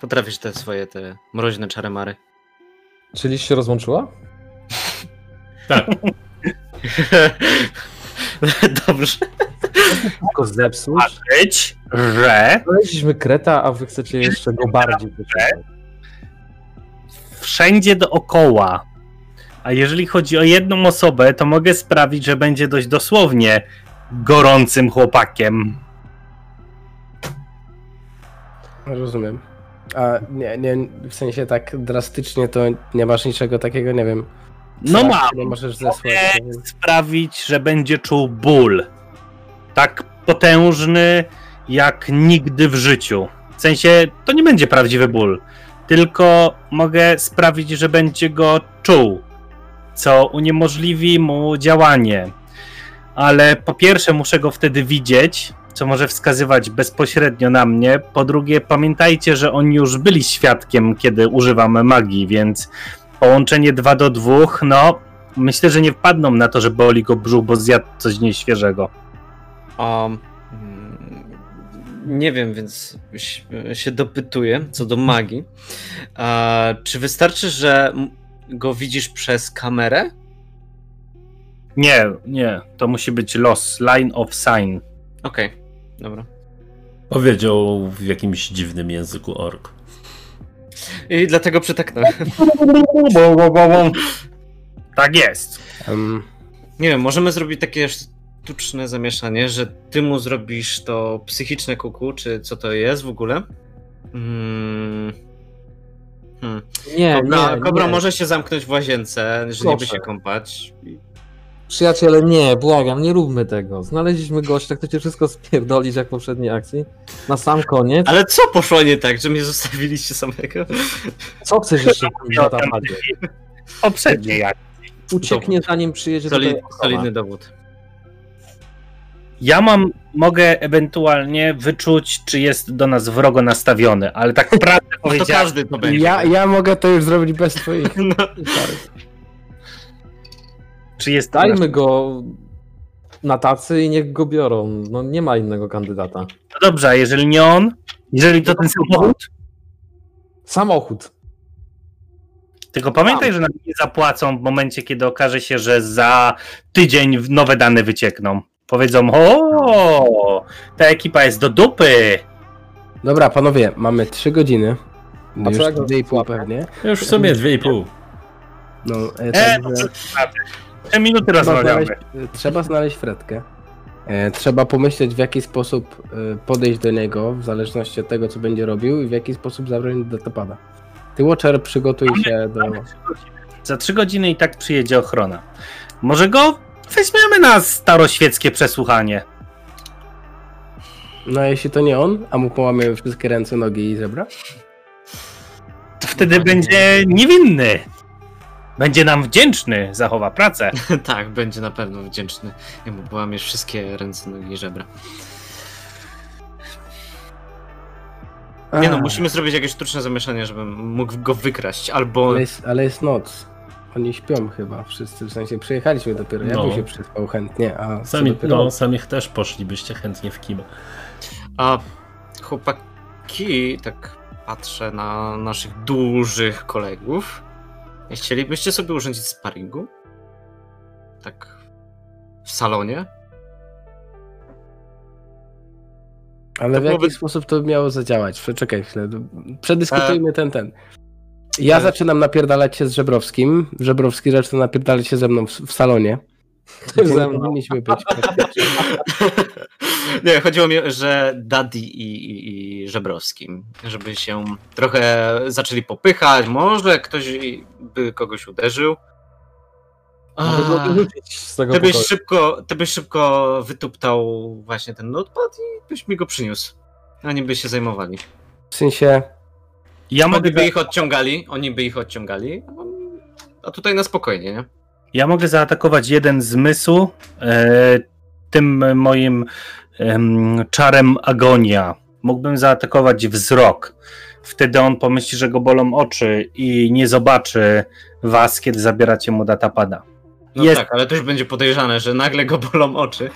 Potrafisz 0.01 0.39
te 0.39 0.53
swoje 0.53 0.87
te 0.87 1.17
mroźne 1.35 1.69
czaremary. 1.69 2.17
Czy 3.17 3.29
liść 3.29 3.47
się 3.47 3.55
rozłączyła? 3.55 4.13
Tak. 5.69 5.87
Dobrze. 8.87 9.17
Tylko 10.21 10.45
zepsuć. 10.45 11.21
Być, 11.31 11.77
że 11.93 12.61
Znaleźliśmy 12.65 13.15
kreta, 13.15 13.63
a 13.63 13.73
wy 13.73 13.87
chcecie 13.87 14.21
jeszcze 14.21 14.53
go 14.53 14.69
bardziej 14.69 15.11
wszędzie 17.41 17.97
dookoła. 17.97 18.85
A 19.65 19.73
jeżeli 19.73 20.07
chodzi 20.07 20.39
o 20.39 20.43
jedną 20.43 20.87
osobę, 20.87 21.35
to 21.35 21.47
mogę 21.47 21.75
sprawić, 21.75 22.25
że 22.25 22.37
będzie 22.37 22.69
dość 22.69 22.87
dosłownie 22.87 23.63
gorącym 24.13 24.91
chłopakiem. 24.91 25.77
Rozumiem. 28.87 29.39
A 29.95 30.19
nie, 30.31 30.59
nie, 30.59 30.77
w 31.09 31.15
sensie 31.15 31.47
tak 31.47 31.77
drastycznie 31.79 32.49
to 32.49 32.61
nie 32.95 33.07
masz 33.07 33.25
niczego 33.25 33.59
takiego, 33.59 33.93
nie 33.93 34.05
wiem. 34.05 34.25
No 34.83 35.05
mam. 35.05 35.49
możesz 35.49 35.77
zesłać. 35.77 36.15
Sprawić, 36.65 37.45
że 37.45 37.61
będzie 37.61 37.99
czuł 37.99 38.29
ból. 38.29 38.87
Tak 39.75 40.03
potężny 40.27 41.25
jak 41.69 42.07
nigdy 42.09 42.69
w 42.69 42.75
życiu. 42.75 43.29
W 43.57 43.61
sensie 43.61 44.07
to 44.25 44.33
nie 44.33 44.43
będzie 44.43 44.67
prawdziwy 44.67 45.09
ból, 45.09 45.41
tylko 45.87 46.55
mogę 46.71 47.19
sprawić, 47.19 47.71
że 47.71 47.89
będzie 47.89 48.31
go 48.31 48.61
czuł, 48.83 49.23
co 49.95 50.27
uniemożliwi 50.27 51.19
mu 51.19 51.57
działanie. 51.57 52.31
Ale 53.15 53.57
po 53.57 53.75
pierwsze, 53.75 54.13
muszę 54.13 54.39
go 54.41 54.51
wtedy 54.51 54.85
widzieć, 54.85 55.53
co 55.73 55.87
może 55.87 56.09
wskazywać 56.09 56.71
bezpośrednio 56.71 57.51
na 57.51 57.67
mnie. 57.67 58.01
Po 58.13 58.25
drugie, 58.25 58.61
pamiętajcie, 58.61 59.37
że 59.37 59.53
oni 59.53 59.77
już 59.77 59.99
byli 59.99 60.23
świadkiem, 60.25 60.97
kiedy 60.97 61.29
używam 61.29 61.85
magii, 61.87 62.27
więc 62.27 62.71
połączenie 63.21 63.73
2 63.73 63.95
do 63.97 64.11
2, 64.11 64.35
no 64.63 64.99
myślę, 65.37 65.71
że 65.71 65.81
nie 65.81 65.93
wpadną 65.93 66.31
na 66.31 66.49
to, 66.49 66.61
że 66.61 66.71
boli 66.71 67.03
go 67.03 67.17
brzuch, 67.17 67.45
bo 67.45 67.57
zjadł 67.57 67.87
coś 67.99 68.19
nieświeżego. 68.19 69.02
Um, 69.79 70.19
mm, 70.53 71.25
nie 72.07 72.33
wiem, 72.33 72.55
więc 72.55 72.99
się 73.73 73.91
dopytuję 73.91 74.65
co 74.71 74.87
do 74.87 74.97
magii. 74.97 75.45
A, 76.15 76.75
czy 76.85 76.99
wystarczy, 76.99 77.51
że 77.51 77.93
go 78.49 78.75
widzisz 78.75 79.09
przez 79.09 79.51
kamerę? 79.51 80.11
Nie, 81.77 82.05
nie, 82.27 82.61
to 82.77 82.89
musi 82.89 83.13
być 83.13 83.35
los, 83.35 83.81
line 83.81 84.11
of 84.15 84.35
sign. 84.35 84.81
Okej, 85.23 85.51
dobra. 85.99 86.25
Powiedział 87.09 87.89
w 87.89 88.03
jakimś 88.03 88.49
dziwnym 88.49 88.91
języku 88.91 89.43
ork. 89.43 89.69
I 91.11 91.27
dlatego 91.27 91.61
przytaknąłem. 91.61 92.13
Tak 94.97 95.17
jest. 95.17 95.59
Em, 95.89 96.23
Nie 96.79 96.89
wiem, 96.89 97.01
możemy 97.01 97.33
zrobić 97.33 97.61
takie 97.61 97.89
sztuczne 98.45 98.89
zamieszanie, 98.89 99.49
że 99.49 99.67
ty 99.67 100.03
mu 100.03 100.19
zrobisz 100.19 100.85
to 100.85 101.21
psychiczne 101.27 101.77
kuku, 101.77 102.13
czy 102.13 102.41
co 102.41 102.57
to 102.57 102.73
jest 102.73 103.03
w 103.03 103.09
ogóle. 103.09 103.43
Mm. 104.15 105.13
Hmm. 106.41 106.63
Nie, 106.99 107.21
Kobra, 107.23 107.55
nie, 107.55 107.61
Kobra 107.61 107.87
nie. 107.87 107.91
może 107.91 108.13
się 108.13 108.27
zamknąć 108.27 108.65
w 108.65 108.71
łazience, 108.71 109.47
że 109.51 109.69
nie 109.69 109.77
by 109.77 109.87
się 109.87 109.99
kąpać. 109.99 110.75
Przyjaciele, 111.69 112.23
nie, 112.23 112.57
błagam, 112.57 113.03
nie 113.03 113.13
róbmy 113.13 113.47
tego. 113.47 113.83
Znaleźliśmy 113.83 114.43
gościa, 114.43 114.77
chcecie 114.77 115.01
wszystko 115.01 115.29
spierdolić 115.29 115.97
jak 115.97 116.07
w 116.07 116.11
poprzedniej 116.11 116.51
akcji. 116.51 116.85
Na 117.29 117.37
sam 117.37 117.63
koniec. 117.63 118.09
Ale 118.09 118.25
co 118.25 118.43
poszło 118.53 118.83
nie 118.83 118.97
tak, 118.97 119.21
że 119.21 119.29
mnie 119.29 119.45
zostawiliście 119.45 120.15
samego? 120.15 120.67
Co 121.45 121.61
chcesz 121.61 121.85
jeszcze 121.85 122.09
w 122.31 122.35
datapadzie? 122.35 122.97
Poprzednie 123.83 124.39
jak. 124.39 124.57
Ucieknie 125.13 125.61
zanim 125.69 125.93
przyjedzie 125.93 126.31
Soli, 126.31 126.49
ochrona. 126.49 126.69
solidny 126.83 127.13
dowód. 127.13 127.53
Ja 129.43 129.61
mam, 129.61 129.91
mogę 130.15 130.61
ewentualnie 130.61 131.55
wyczuć, 131.55 132.25
czy 132.25 132.41
jest 132.41 132.77
do 132.77 132.87
nas 132.87 133.09
wrogo 133.09 133.43
nastawiony, 133.43 134.13
ale 134.15 134.33
tak 134.33 134.51
prawdę 134.51 134.87
No 135.05 135.11
to 135.19 135.27
każdy 135.27 135.65
to 135.65 135.79
będzie. 135.79 135.99
ja, 135.99 136.25
ja 136.25 136.47
mogę 136.47 136.77
to 136.77 136.89
już 136.89 137.05
zrobić 137.05 137.33
bez 137.39 137.55
twoich. 137.55 137.97
No. 137.97 138.15
czy 140.99 141.11
jest 141.13 141.33
Dajmy 141.33 141.69
go 141.69 142.23
na 143.23 143.39
tacy 143.39 143.83
i 143.83 143.89
niech 143.89 144.13
go 144.13 144.27
biorą. 144.27 144.85
No 144.91 145.03
nie 145.03 145.23
ma 145.23 145.37
innego 145.37 145.69
kandydata. 145.69 146.21
No 146.21 146.59
dobrze, 146.63 146.89
a 146.89 146.95
jeżeli 146.95 147.27
nie 147.27 147.45
on, 147.45 147.75
jeżeli 148.13 148.43
to 148.43 148.55
ten 148.55 148.69
samochód, 148.69 149.29
Samochód. 150.45 151.13
tylko 152.73 152.93
pamiętaj, 152.93 153.33
że 153.33 153.41
nam 153.41 153.51
nie 153.67 153.73
zapłacą 153.81 154.39
w 154.39 154.43
momencie, 154.43 154.83
kiedy 154.83 155.07
okaże 155.07 155.41
się, 155.41 155.59
że 155.59 155.83
za 155.83 156.35
tydzień 156.73 157.19
nowe 157.29 157.57
dane 157.57 157.83
wyciekną. 157.83 158.43
Powiedzą, 158.73 159.11
o, 159.13 160.45
ta 160.77 160.85
ekipa 160.85 161.25
jest 161.25 161.41
do 161.41 161.49
dupy. 161.51 162.19
Dobra, 163.05 163.31
panowie, 163.31 163.73
mamy 163.77 164.07
3 164.07 164.31
godziny. 164.31 164.77
A 165.47 165.49
Już 165.49 165.59
co 165.59 165.63
jak 165.65 165.75
go 165.75 165.83
2,5 165.85 166.09
złapie? 166.09 166.33
pewnie. 166.39 166.67
Już 166.85 167.01
w 167.01 167.05
sumie 167.09 167.35
2,5. 167.35 167.85
No, 168.87 168.97
e, 168.97 169.09
E, 169.19 169.33
także, 169.33 169.61
no 169.63 169.71
to 169.71 169.85
prawda. 170.15 170.33
Trzy 170.91 171.01
minuty 171.01 171.25
Trzeba 171.33 171.39
rozmawiamy. 171.39 171.87
znaleźć, 171.87 172.03
trzeba 172.33 172.63
znaleźć 172.63 172.97
Fredkę. 172.97 173.43
E, 174.07 174.31
trzeba 174.31 174.67
pomyśleć 174.67 175.15
w 175.15 175.19
jaki 175.19 175.41
sposób 175.41 176.03
e, 176.13 176.37
podejść 176.47 176.79
do 176.79 176.91
niego, 176.91 177.33
w 177.33 177.45
zależności 177.45 178.01
od 178.01 178.09
tego 178.09 178.29
co 178.29 178.41
będzie 178.41 178.67
robił 178.67 179.03
i 179.03 179.07
w 179.07 179.11
jaki 179.11 179.35
sposób 179.35 179.69
zabrać 179.69 179.95
datapada. 180.05 180.57
Ty 181.17 181.25
Watcher 181.25 181.63
przygotuj 181.63 182.09
się 182.25 182.49
do... 182.55 182.61
Za 183.65 183.77
trzy 183.77 183.93
godziny 183.93 184.31
i 184.31 184.37
tak 184.37 184.57
przyjedzie 184.57 184.99
ochrona. 184.99 185.43
Może 186.03 186.29
go 186.29 186.59
weźmiemy 186.95 187.39
na 187.41 187.61
staroświeckie 187.61 188.51
przesłuchanie. 188.51 189.25
No 191.27 191.41
a 191.41 191.47
jeśli 191.47 191.71
to 191.71 191.81
nie 191.81 191.99
on, 191.99 192.27
a 192.31 192.39
mu 192.39 192.51
połamiemy 192.51 192.97
wszystkie 192.97 193.29
ręce, 193.29 193.57
nogi 193.57 193.91
i 193.91 193.97
żebra? 193.97 194.27
To 196.01 196.07
wtedy 196.09 196.41
będzie 196.41 197.05
niewinny. 197.07 197.79
Będzie 198.79 199.05
nam 199.05 199.23
wdzięczny, 199.23 199.89
zachowa 199.93 200.31
pracę. 200.31 200.71
tak, 201.05 201.31
będzie 201.31 201.61
na 201.61 201.71
pewno 201.71 202.03
wdzięczny. 202.03 202.53
Jak 202.87 202.95
mu 202.95 203.03
połamiesz 203.03 203.45
wszystkie 203.45 203.97
ręce, 203.97 204.31
nogi 204.31 204.53
i 204.53 204.57
żebra. 204.57 204.85
Nie 208.81 208.89
no, 208.89 208.99
musimy 208.99 209.29
zrobić 209.29 209.55
jakieś 209.55 209.73
sztuczne 209.73 210.03
zamieszanie, 210.03 210.47
żebym 210.47 210.75
mógł 210.75 211.19
go 211.19 211.35
wykraść, 211.35 211.91
albo... 211.91 212.31
Ale 212.31 212.41
jest, 212.41 212.67
ale 212.67 212.85
jest 212.85 213.03
noc. 213.03 213.52
Oni 213.97 214.13
śpią 214.15 214.49
chyba 214.49 214.83
wszyscy, 214.83 215.25
w 215.25 215.33
sensie 215.33 215.59
przyjechaliśmy 215.59 216.15
dopiero, 216.15 216.45
ja 216.45 216.55
No. 216.55 216.63
bym 216.67 216.73
się 216.77 216.83
przyspał 216.83 217.27
chętnie, 217.27 217.79
a 217.79 218.05
Sami, 218.05 218.31
dopiero... 218.33 218.57
no, 218.57 218.71
sami 218.71 218.99
też 218.99 219.29
poszlibyście 219.29 219.95
chętnie 219.95 220.31
w 220.31 220.41
kim. 220.41 220.63
A 221.57 221.79
chłopaki, 222.43 223.79
tak 223.83 224.17
patrzę 224.47 224.91
na 224.91 225.37
naszych 225.37 225.85
dużych 225.85 226.67
kolegów. 226.67 227.43
Chcielibyście 228.11 228.73
sobie 228.73 228.95
urządzić 228.95 229.23
sparingu? 229.27 229.87
Tak 231.23 231.57
w 232.45 232.51
salonie? 232.51 233.05
Ale 236.61 236.75
To 236.75 236.81
w 236.81 236.85
jaki 236.85 236.97
byłoby- 236.97 237.11
sposób 237.15 237.47
to 237.47 237.63
miało 237.63 237.91
zadziałać? 237.91 238.41
Przeczekaj 238.41 238.83
chwilę. 238.85 239.09
Przedyskutujmy 239.61 240.31
E, 240.31 240.33
ten, 240.33 240.51
ten. 240.51 240.73
Ja 241.59 241.79
e, 241.79 241.81
zaczynam 241.81 242.19
napierdalać 242.19 242.77
się 242.77 242.89
z 242.89 242.93
Żebrowskim. 242.93 243.67
Żebrowski 243.81 244.31
zaczyna 244.31 244.61
napierdalać 244.61 245.07
się 245.07 245.17
ze 245.17 245.29
mną 245.29 245.47
w, 245.47 245.51
w 245.51 245.73
salonie. 245.73 246.19
Ze 246.95 247.05
Gdzie 247.05 247.15
mną. 247.15 247.41
powinniśmy 247.41 247.83
być. 247.83 248.01
Nie, 250.25 250.41
chodziło 250.41 250.69
mi, 250.69 250.77
że 250.87 251.35
Daddy 251.37 251.79
i, 251.79 252.31
i, 252.31 252.83
i 252.83 252.89
Żebrowski, 252.89 253.49
żeby 253.85 254.17
się 254.17 254.45
trochę 254.75 255.31
zaczęli 255.47 255.83
popychać, 255.83 256.47
może 256.47 257.01
ktoś 257.01 257.25
by 257.81 258.13
kogoś 258.13 258.49
uderzył. 258.49 258.97
A, 260.37 260.53
wyrzucić 260.89 261.39
z 261.39 261.57
tego 261.57 261.73
Ty 261.73 261.81
byś, 261.81 261.97
szybko, 261.97 262.63
ty 262.67 262.75
byś 262.75 262.91
szybko 262.91 263.63
wytuptał 263.67 264.55
właśnie 264.63 264.95
ten 264.95 265.11
notepad 265.11 265.59
i 265.59 265.89
byś 265.89 266.09
mi 266.09 266.17
go 266.17 266.27
przyniósł. 266.27 266.75
Oni 267.25 267.43
by 267.43 267.57
się 267.57 267.69
zajmowali. 267.69 268.19
W 268.71 268.75
sensie, 268.75 269.23
Ja 270.13 270.29
mogę, 270.29 270.51
by 270.51 270.67
ich 270.67 270.77
odciągali, 270.77 271.47
oni 271.49 271.71
by 271.71 271.83
ich 271.83 271.97
odciągali, 271.97 272.63
a 273.63 273.71
tutaj 273.71 273.95
na 273.95 274.05
spokojnie, 274.05 274.53
nie? 274.53 274.65
ja 275.15 275.27
mogę 275.27 275.49
zaatakować 275.49 276.09
jeden 276.09 276.43
zmysł 276.43 277.09
e, 277.41 277.99
tym 278.51 278.97
moim 278.99 279.45
em, 279.99 280.65
czarem 280.71 281.17
agonia. 281.23 281.95
Mógłbym 282.23 282.57
zaatakować 282.59 283.29
wzrok. 283.29 283.95
Wtedy 284.43 284.81
on 284.81 284.97
pomyśli, 284.97 285.39
że 285.39 285.49
go 285.49 285.61
bolą 285.61 285.95
oczy 285.95 286.51
i 286.55 286.93
nie 286.93 287.09
zobaczy 287.09 287.85
was, 288.23 288.61
kiedy 288.61 288.81
zabieracie 288.81 289.33
mu 289.33 289.45
datapada. 289.45 290.03
No 290.55 290.65
Jest- 290.65 290.77
tak, 290.77 290.95
ale 290.95 291.07
też 291.07 291.21
będzie 291.21 291.45
podejrzane, 291.45 292.01
że 292.01 292.15
nagle 292.15 292.45
go 292.47 292.59
bolą 292.73 292.97
oczy. 292.97 293.31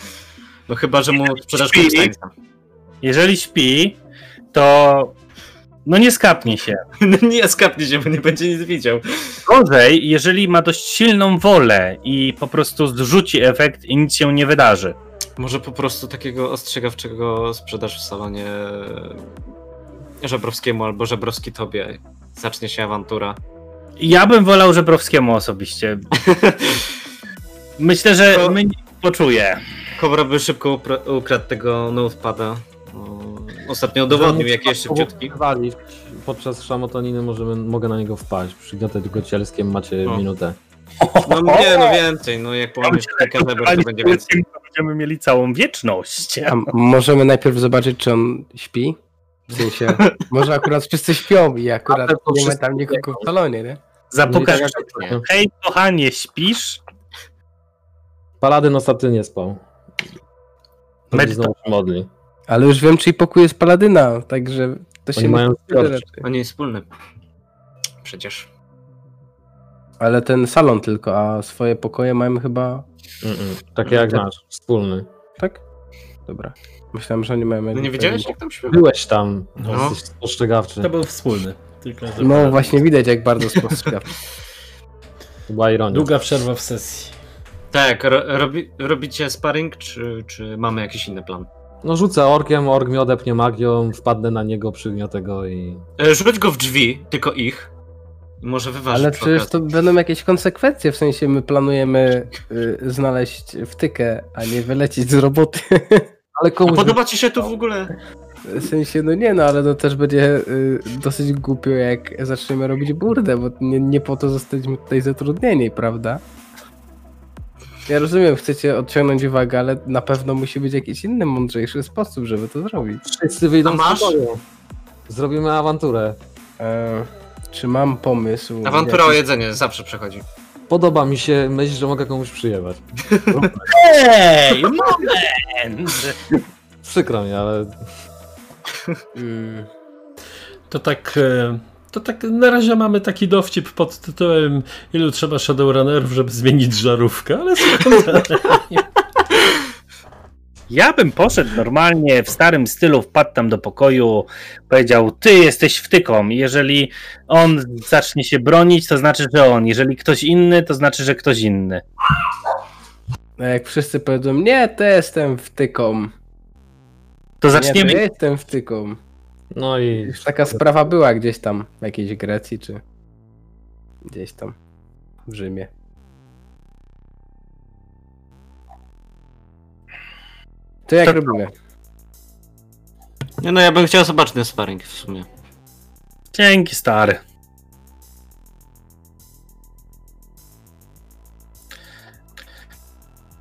No 0.68 0.74
chyba, 0.74 1.02
że 1.02 1.12
mu 1.12 1.24
sprzedasz. 1.42 1.70
Jeżeli 3.02 3.36
śpi, 3.36 3.96
to 4.52 5.14
no 5.86 5.98
nie 5.98 6.10
skapnie 6.10 6.58
się. 6.58 6.74
No 7.00 7.28
nie 7.28 7.48
skapnie 7.48 7.86
się, 7.86 7.98
bo 7.98 8.08
nie 8.10 8.20
będzie 8.20 8.48
nic 8.48 8.62
widział. 8.62 9.00
Gorzej, 9.48 10.08
jeżeli 10.08 10.48
ma 10.48 10.62
dość 10.62 10.84
silną 10.84 11.38
wolę 11.38 11.96
i 12.04 12.34
po 12.40 12.46
prostu 12.46 12.86
zrzuci 12.86 13.42
efekt 13.42 13.84
i 13.84 13.96
nic 13.96 14.14
się 14.14 14.32
nie 14.32 14.46
wydarzy. 14.46 14.94
Może 15.38 15.60
po 15.60 15.72
prostu 15.72 16.08
takiego 16.08 16.52
ostrzegawczego 16.52 17.54
sprzedasz 17.54 17.98
w 17.98 18.02
salonie 18.08 18.44
Żebrowskiemu 20.22 20.84
albo 20.84 21.06
Żebrowski 21.06 21.52
tobie. 21.52 21.98
Zacznie 22.34 22.68
się 22.68 22.84
awantura. 22.84 23.34
Ja 24.00 24.26
bym 24.26 24.44
wolał 24.44 24.74
Żebrowskiemu 24.74 25.34
osobiście. 25.34 25.98
Myślę, 27.78 28.14
że 28.14 28.34
To- 28.34 28.50
mnie 28.50 28.64
nie 28.64 28.70
poczuje. 29.02 29.60
Kobra 30.00 30.24
by 30.24 30.38
szybko 30.40 30.80
ukradł 31.06 31.48
tego 31.48 31.90
notepada. 31.92 32.56
Ostatnio 33.68 34.04
udowodnił, 34.04 34.46
jaki 34.46 34.68
jest 34.68 34.82
szybciutki. 34.82 35.30
Podczas 36.26 36.62
szamotaniny 36.62 37.22
możemy, 37.22 37.56
mogę 37.56 37.88
na 37.88 37.98
niego 37.98 38.16
wpaść. 38.16 38.54
Przygniotać 38.54 39.08
go 39.08 39.22
cielskiem, 39.22 39.70
macie 39.70 40.10
O. 40.10 40.16
minutę. 40.18 40.52
No 41.28 41.40
nie, 41.40 41.78
no 41.78 41.90
więcej, 41.92 42.38
no 42.38 42.54
jak 42.54 42.72
połamiesz 42.72 43.04
kilka 43.18 43.38
żeber, 43.38 43.76
to 43.76 43.82
będzie 43.82 44.04
więcej. 44.04 44.44
Będziemy 44.64 44.94
mieli 44.94 45.18
całą 45.18 45.52
wieczność. 45.52 46.38
a 46.38 46.52
możemy 46.72 47.24
najpierw 47.24 47.56
zobaczyć, 47.56 47.98
czy 47.98 48.12
on 48.12 48.44
śpi? 48.54 48.96
W 49.48 49.56
sensie, 49.56 49.86
może 50.30 50.54
akurat 50.54 50.84
wszyscy 50.86 51.14
śpią 51.14 51.56
i 51.56 51.70
akurat 51.70 52.10
nie 52.36 52.46
ma 52.46 52.56
tam 52.56 52.76
nikogo 52.76 53.12
w 53.22 53.24
salonie, 53.26 53.62
nie? 53.62 53.76
Zapukasz. 54.10 54.60
Hej, 55.28 55.50
kochanie, 55.64 56.12
śpisz? 56.12 56.80
Paladyn 58.40 58.76
ostatnio 58.76 59.10
nie 59.10 59.24
spał. 59.24 59.56
Medyta- 61.12 61.34
znowu 61.34 61.54
modli. 61.68 62.08
Ale 62.46 62.66
już 62.66 62.80
wiem, 62.80 62.96
czyj 62.96 63.14
pokój 63.14 63.42
jest 63.42 63.58
Paladyna, 63.58 64.20
także 64.22 64.76
to 65.04 65.12
się 65.12 65.20
Oni 65.20 65.28
mają 65.28 65.48
nie 65.48 65.54
zbiorczy. 65.68 65.92
rzeczy. 65.92 66.22
On 66.24 66.34
jest 66.34 66.50
wspólny. 66.50 66.82
Przecież. 68.02 68.48
Ale 69.98 70.22
ten 70.22 70.46
salon 70.46 70.80
tylko, 70.80 71.18
a 71.18 71.42
swoje 71.42 71.76
pokoje 71.76 72.14
mamy 72.14 72.40
chyba... 72.40 72.82
Mm-mm. 73.22 73.62
Takie 73.74 73.94
jak 73.94 74.10
Tak. 74.10 74.20
nasz, 74.24 74.44
wspólny. 74.48 75.04
Tak? 75.38 75.60
Dobra. 76.26 76.52
Myślałem, 76.94 77.24
że 77.24 77.34
oni 77.34 77.44
mają... 77.44 77.62
No 77.62 77.72
nie 77.72 77.90
widziałeś, 77.90 78.22
pewien 78.22 78.30
jak 78.32 78.40
tam 78.40 78.50
śpiewa? 78.50 78.72
Byłeś 78.72 79.06
tam, 79.06 79.44
No. 79.56 79.72
jesteś 79.90 79.98
spostrzegawczy. 79.98 80.82
To 80.82 80.90
był 80.90 81.04
wspólny. 81.04 81.54
Tylko. 81.80 82.06
No 82.22 82.50
właśnie 82.50 82.82
widać, 82.82 83.06
jak 83.06 83.22
bardzo 83.22 83.48
spostrzegawczy. 83.50 84.14
Była 85.50 85.70
ironia. 85.70 85.94
Długa 85.94 86.18
przerwa 86.18 86.54
w 86.54 86.60
sesji. 86.60 87.12
Tak, 87.72 88.04
ro, 88.04 88.38
robi, 88.38 88.70
robicie 88.78 89.30
sparring, 89.30 89.76
czy, 89.76 90.24
czy 90.26 90.56
mamy 90.56 90.80
jakiś 90.80 91.08
inny 91.08 91.22
plan? 91.22 91.46
No 91.84 91.96
rzucę 91.96 92.26
orkiem, 92.26 92.68
ork 92.68 92.88
mnie 92.88 93.00
odepnie 93.00 93.34
magią, 93.34 93.92
wpadnę 93.92 94.30
na 94.30 94.42
niego, 94.42 94.72
przygniotę 94.72 95.22
go 95.22 95.46
i... 95.46 95.76
E, 96.00 96.14
Rzuć 96.14 96.38
go 96.38 96.50
w 96.50 96.56
drzwi, 96.56 97.04
tylko 97.10 97.32
ich. 97.32 97.70
I 98.42 98.46
może 98.46 98.72
wyważyć 98.72 99.04
Ale 99.04 99.10
przecież 99.10 99.48
to 99.48 99.60
będą 99.60 99.94
jakieś 99.94 100.22
konsekwencje, 100.22 100.92
w 100.92 100.96
sensie 100.96 101.28
my 101.28 101.42
planujemy 101.42 102.28
y, 102.52 102.78
znaleźć 102.86 103.56
wtykę, 103.66 104.24
a 104.34 104.44
nie 104.44 104.62
wylecieć 104.62 105.10
z 105.10 105.14
roboty. 105.14 105.60
Ale 106.40 106.48
A 106.48 106.50
komuś... 106.50 106.76
podoba 106.76 107.04
ci 107.04 107.18
się 107.18 107.30
to 107.30 107.42
w 107.42 107.52
ogóle? 107.52 107.96
W 108.44 108.68
sensie, 108.68 109.02
no 109.02 109.14
nie 109.14 109.34
no, 109.34 109.44
ale 109.44 109.62
to 109.62 109.74
też 109.74 109.96
będzie 109.96 110.36
y, 110.36 110.80
dosyć 111.02 111.32
głupio, 111.32 111.70
jak 111.70 112.26
zaczniemy 112.26 112.66
robić 112.66 112.92
burdę, 112.92 113.36
bo 113.36 113.50
nie, 113.60 113.80
nie 113.80 114.00
po 114.00 114.16
to 114.16 114.28
zostaliśmy 114.28 114.76
tutaj 114.76 115.00
zatrudnieni, 115.00 115.70
prawda? 115.70 116.18
Ja 117.88 117.98
rozumiem, 117.98 118.36
chcecie 118.36 118.78
odciągnąć 118.78 119.24
uwagę, 119.24 119.58
ale 119.58 119.76
na 119.86 120.00
pewno 120.00 120.34
musi 120.34 120.60
być 120.60 120.72
jakiś 120.72 121.04
inny, 121.04 121.26
mądrzejszy 121.26 121.82
sposób, 121.82 122.24
żeby 122.24 122.48
to 122.48 122.62
zrobić. 122.62 122.98
Wszyscy 123.18 123.48
wyjdą 123.48 123.72
A 123.72 123.74
masz? 123.74 124.00
Zrobimy 125.08 125.52
awanturę. 125.52 126.14
E, 126.60 127.04
czy 127.50 127.68
mam 127.68 127.96
pomysł? 127.96 128.62
Awantura 128.66 129.04
o 129.04 129.12
jedzenie 129.12 129.54
zawsze 129.54 129.84
przechodzi. 129.84 130.20
Podoba 130.68 131.04
mi 131.04 131.18
się 131.18 131.48
myśl, 131.50 131.72
że 131.74 131.86
mogę 131.86 132.06
komuś 132.06 132.30
przyjebać. 132.30 132.76
Hej, 133.74 134.62
moment! 134.62 135.90
Przykro 136.82 137.24
mi, 137.24 137.32
ale 137.32 137.66
Mm, 139.16 139.64
To 140.70 140.78
tak. 140.78 141.18
To 141.96 142.00
tak 142.00 142.22
na 142.22 142.50
razie 142.50 142.76
mamy 142.76 143.00
taki 143.00 143.28
dowcip 143.28 143.72
pod 143.72 143.98
tytułem 143.98 144.62
ilu 144.92 145.10
trzeba 145.10 145.38
Shadowrunnerów, 145.38 146.12
żeby 146.12 146.30
zmienić 146.30 146.74
żarówkę, 146.74 147.38
ale 147.38 147.54
Ja 150.70 150.92
bym 150.92 151.12
poszedł 151.12 151.50
normalnie 151.56 152.22
w 152.22 152.30
starym 152.30 152.66
stylu, 152.66 153.02
wpadł 153.02 153.32
tam 153.34 153.48
do 153.48 153.58
pokoju, 153.58 154.24
powiedział: 154.68 155.10
Ty 155.10 155.34
jesteś 155.34 155.76
wtyką. 155.76 156.28
Jeżeli 156.28 156.90
on 157.28 157.62
zacznie 157.88 158.24
się 158.24 158.38
bronić, 158.38 158.86
to 158.86 158.98
znaczy, 158.98 159.26
że 159.34 159.44
on. 159.44 159.66
Jeżeli 159.66 159.96
ktoś 159.96 160.24
inny, 160.24 160.62
to 160.62 160.74
znaczy, 160.74 161.04
że 161.04 161.14
ktoś 161.14 161.40
inny. 161.40 161.80
a 163.38 163.44
jak 163.44 163.66
wszyscy 163.66 164.00
powiedzą, 164.00 164.34
nie, 164.34 164.68
to 164.68 164.84
jestem 164.84 165.38
wtyką. 165.38 166.08
To 167.40 167.48
Nie, 167.48 167.52
zaczniemy. 167.52 167.90
to 167.90 167.96
ja 167.96 168.02
jestem 168.02 168.38
wtyką. 168.38 168.96
No 169.54 169.78
i. 169.78 170.00
Już 170.00 170.24
taka 170.24 170.44
sprawa 170.44 170.84
była 170.84 171.14
gdzieś 171.14 171.38
tam 171.38 171.64
w 171.80 171.82
jakiejś 171.84 172.16
Grecji, 172.16 172.58
czy 172.58 172.80
gdzieś 174.04 174.32
tam 174.32 174.54
w 175.28 175.34
Rzymie. 175.34 175.68
To 180.86 180.96
jak 180.96 181.06
Tak. 181.06 181.16
robimy? 181.16 181.46
Nie 183.42 183.52
no, 183.52 183.60
ja 183.60 183.72
bym 183.72 183.86
chciał 183.86 184.04
zobaczyć 184.04 184.34
ten 184.34 184.44
sparring 184.44 184.82
w 184.82 184.92
sumie. 184.92 185.24
Dzięki, 186.32 186.74
stary. 186.74 187.18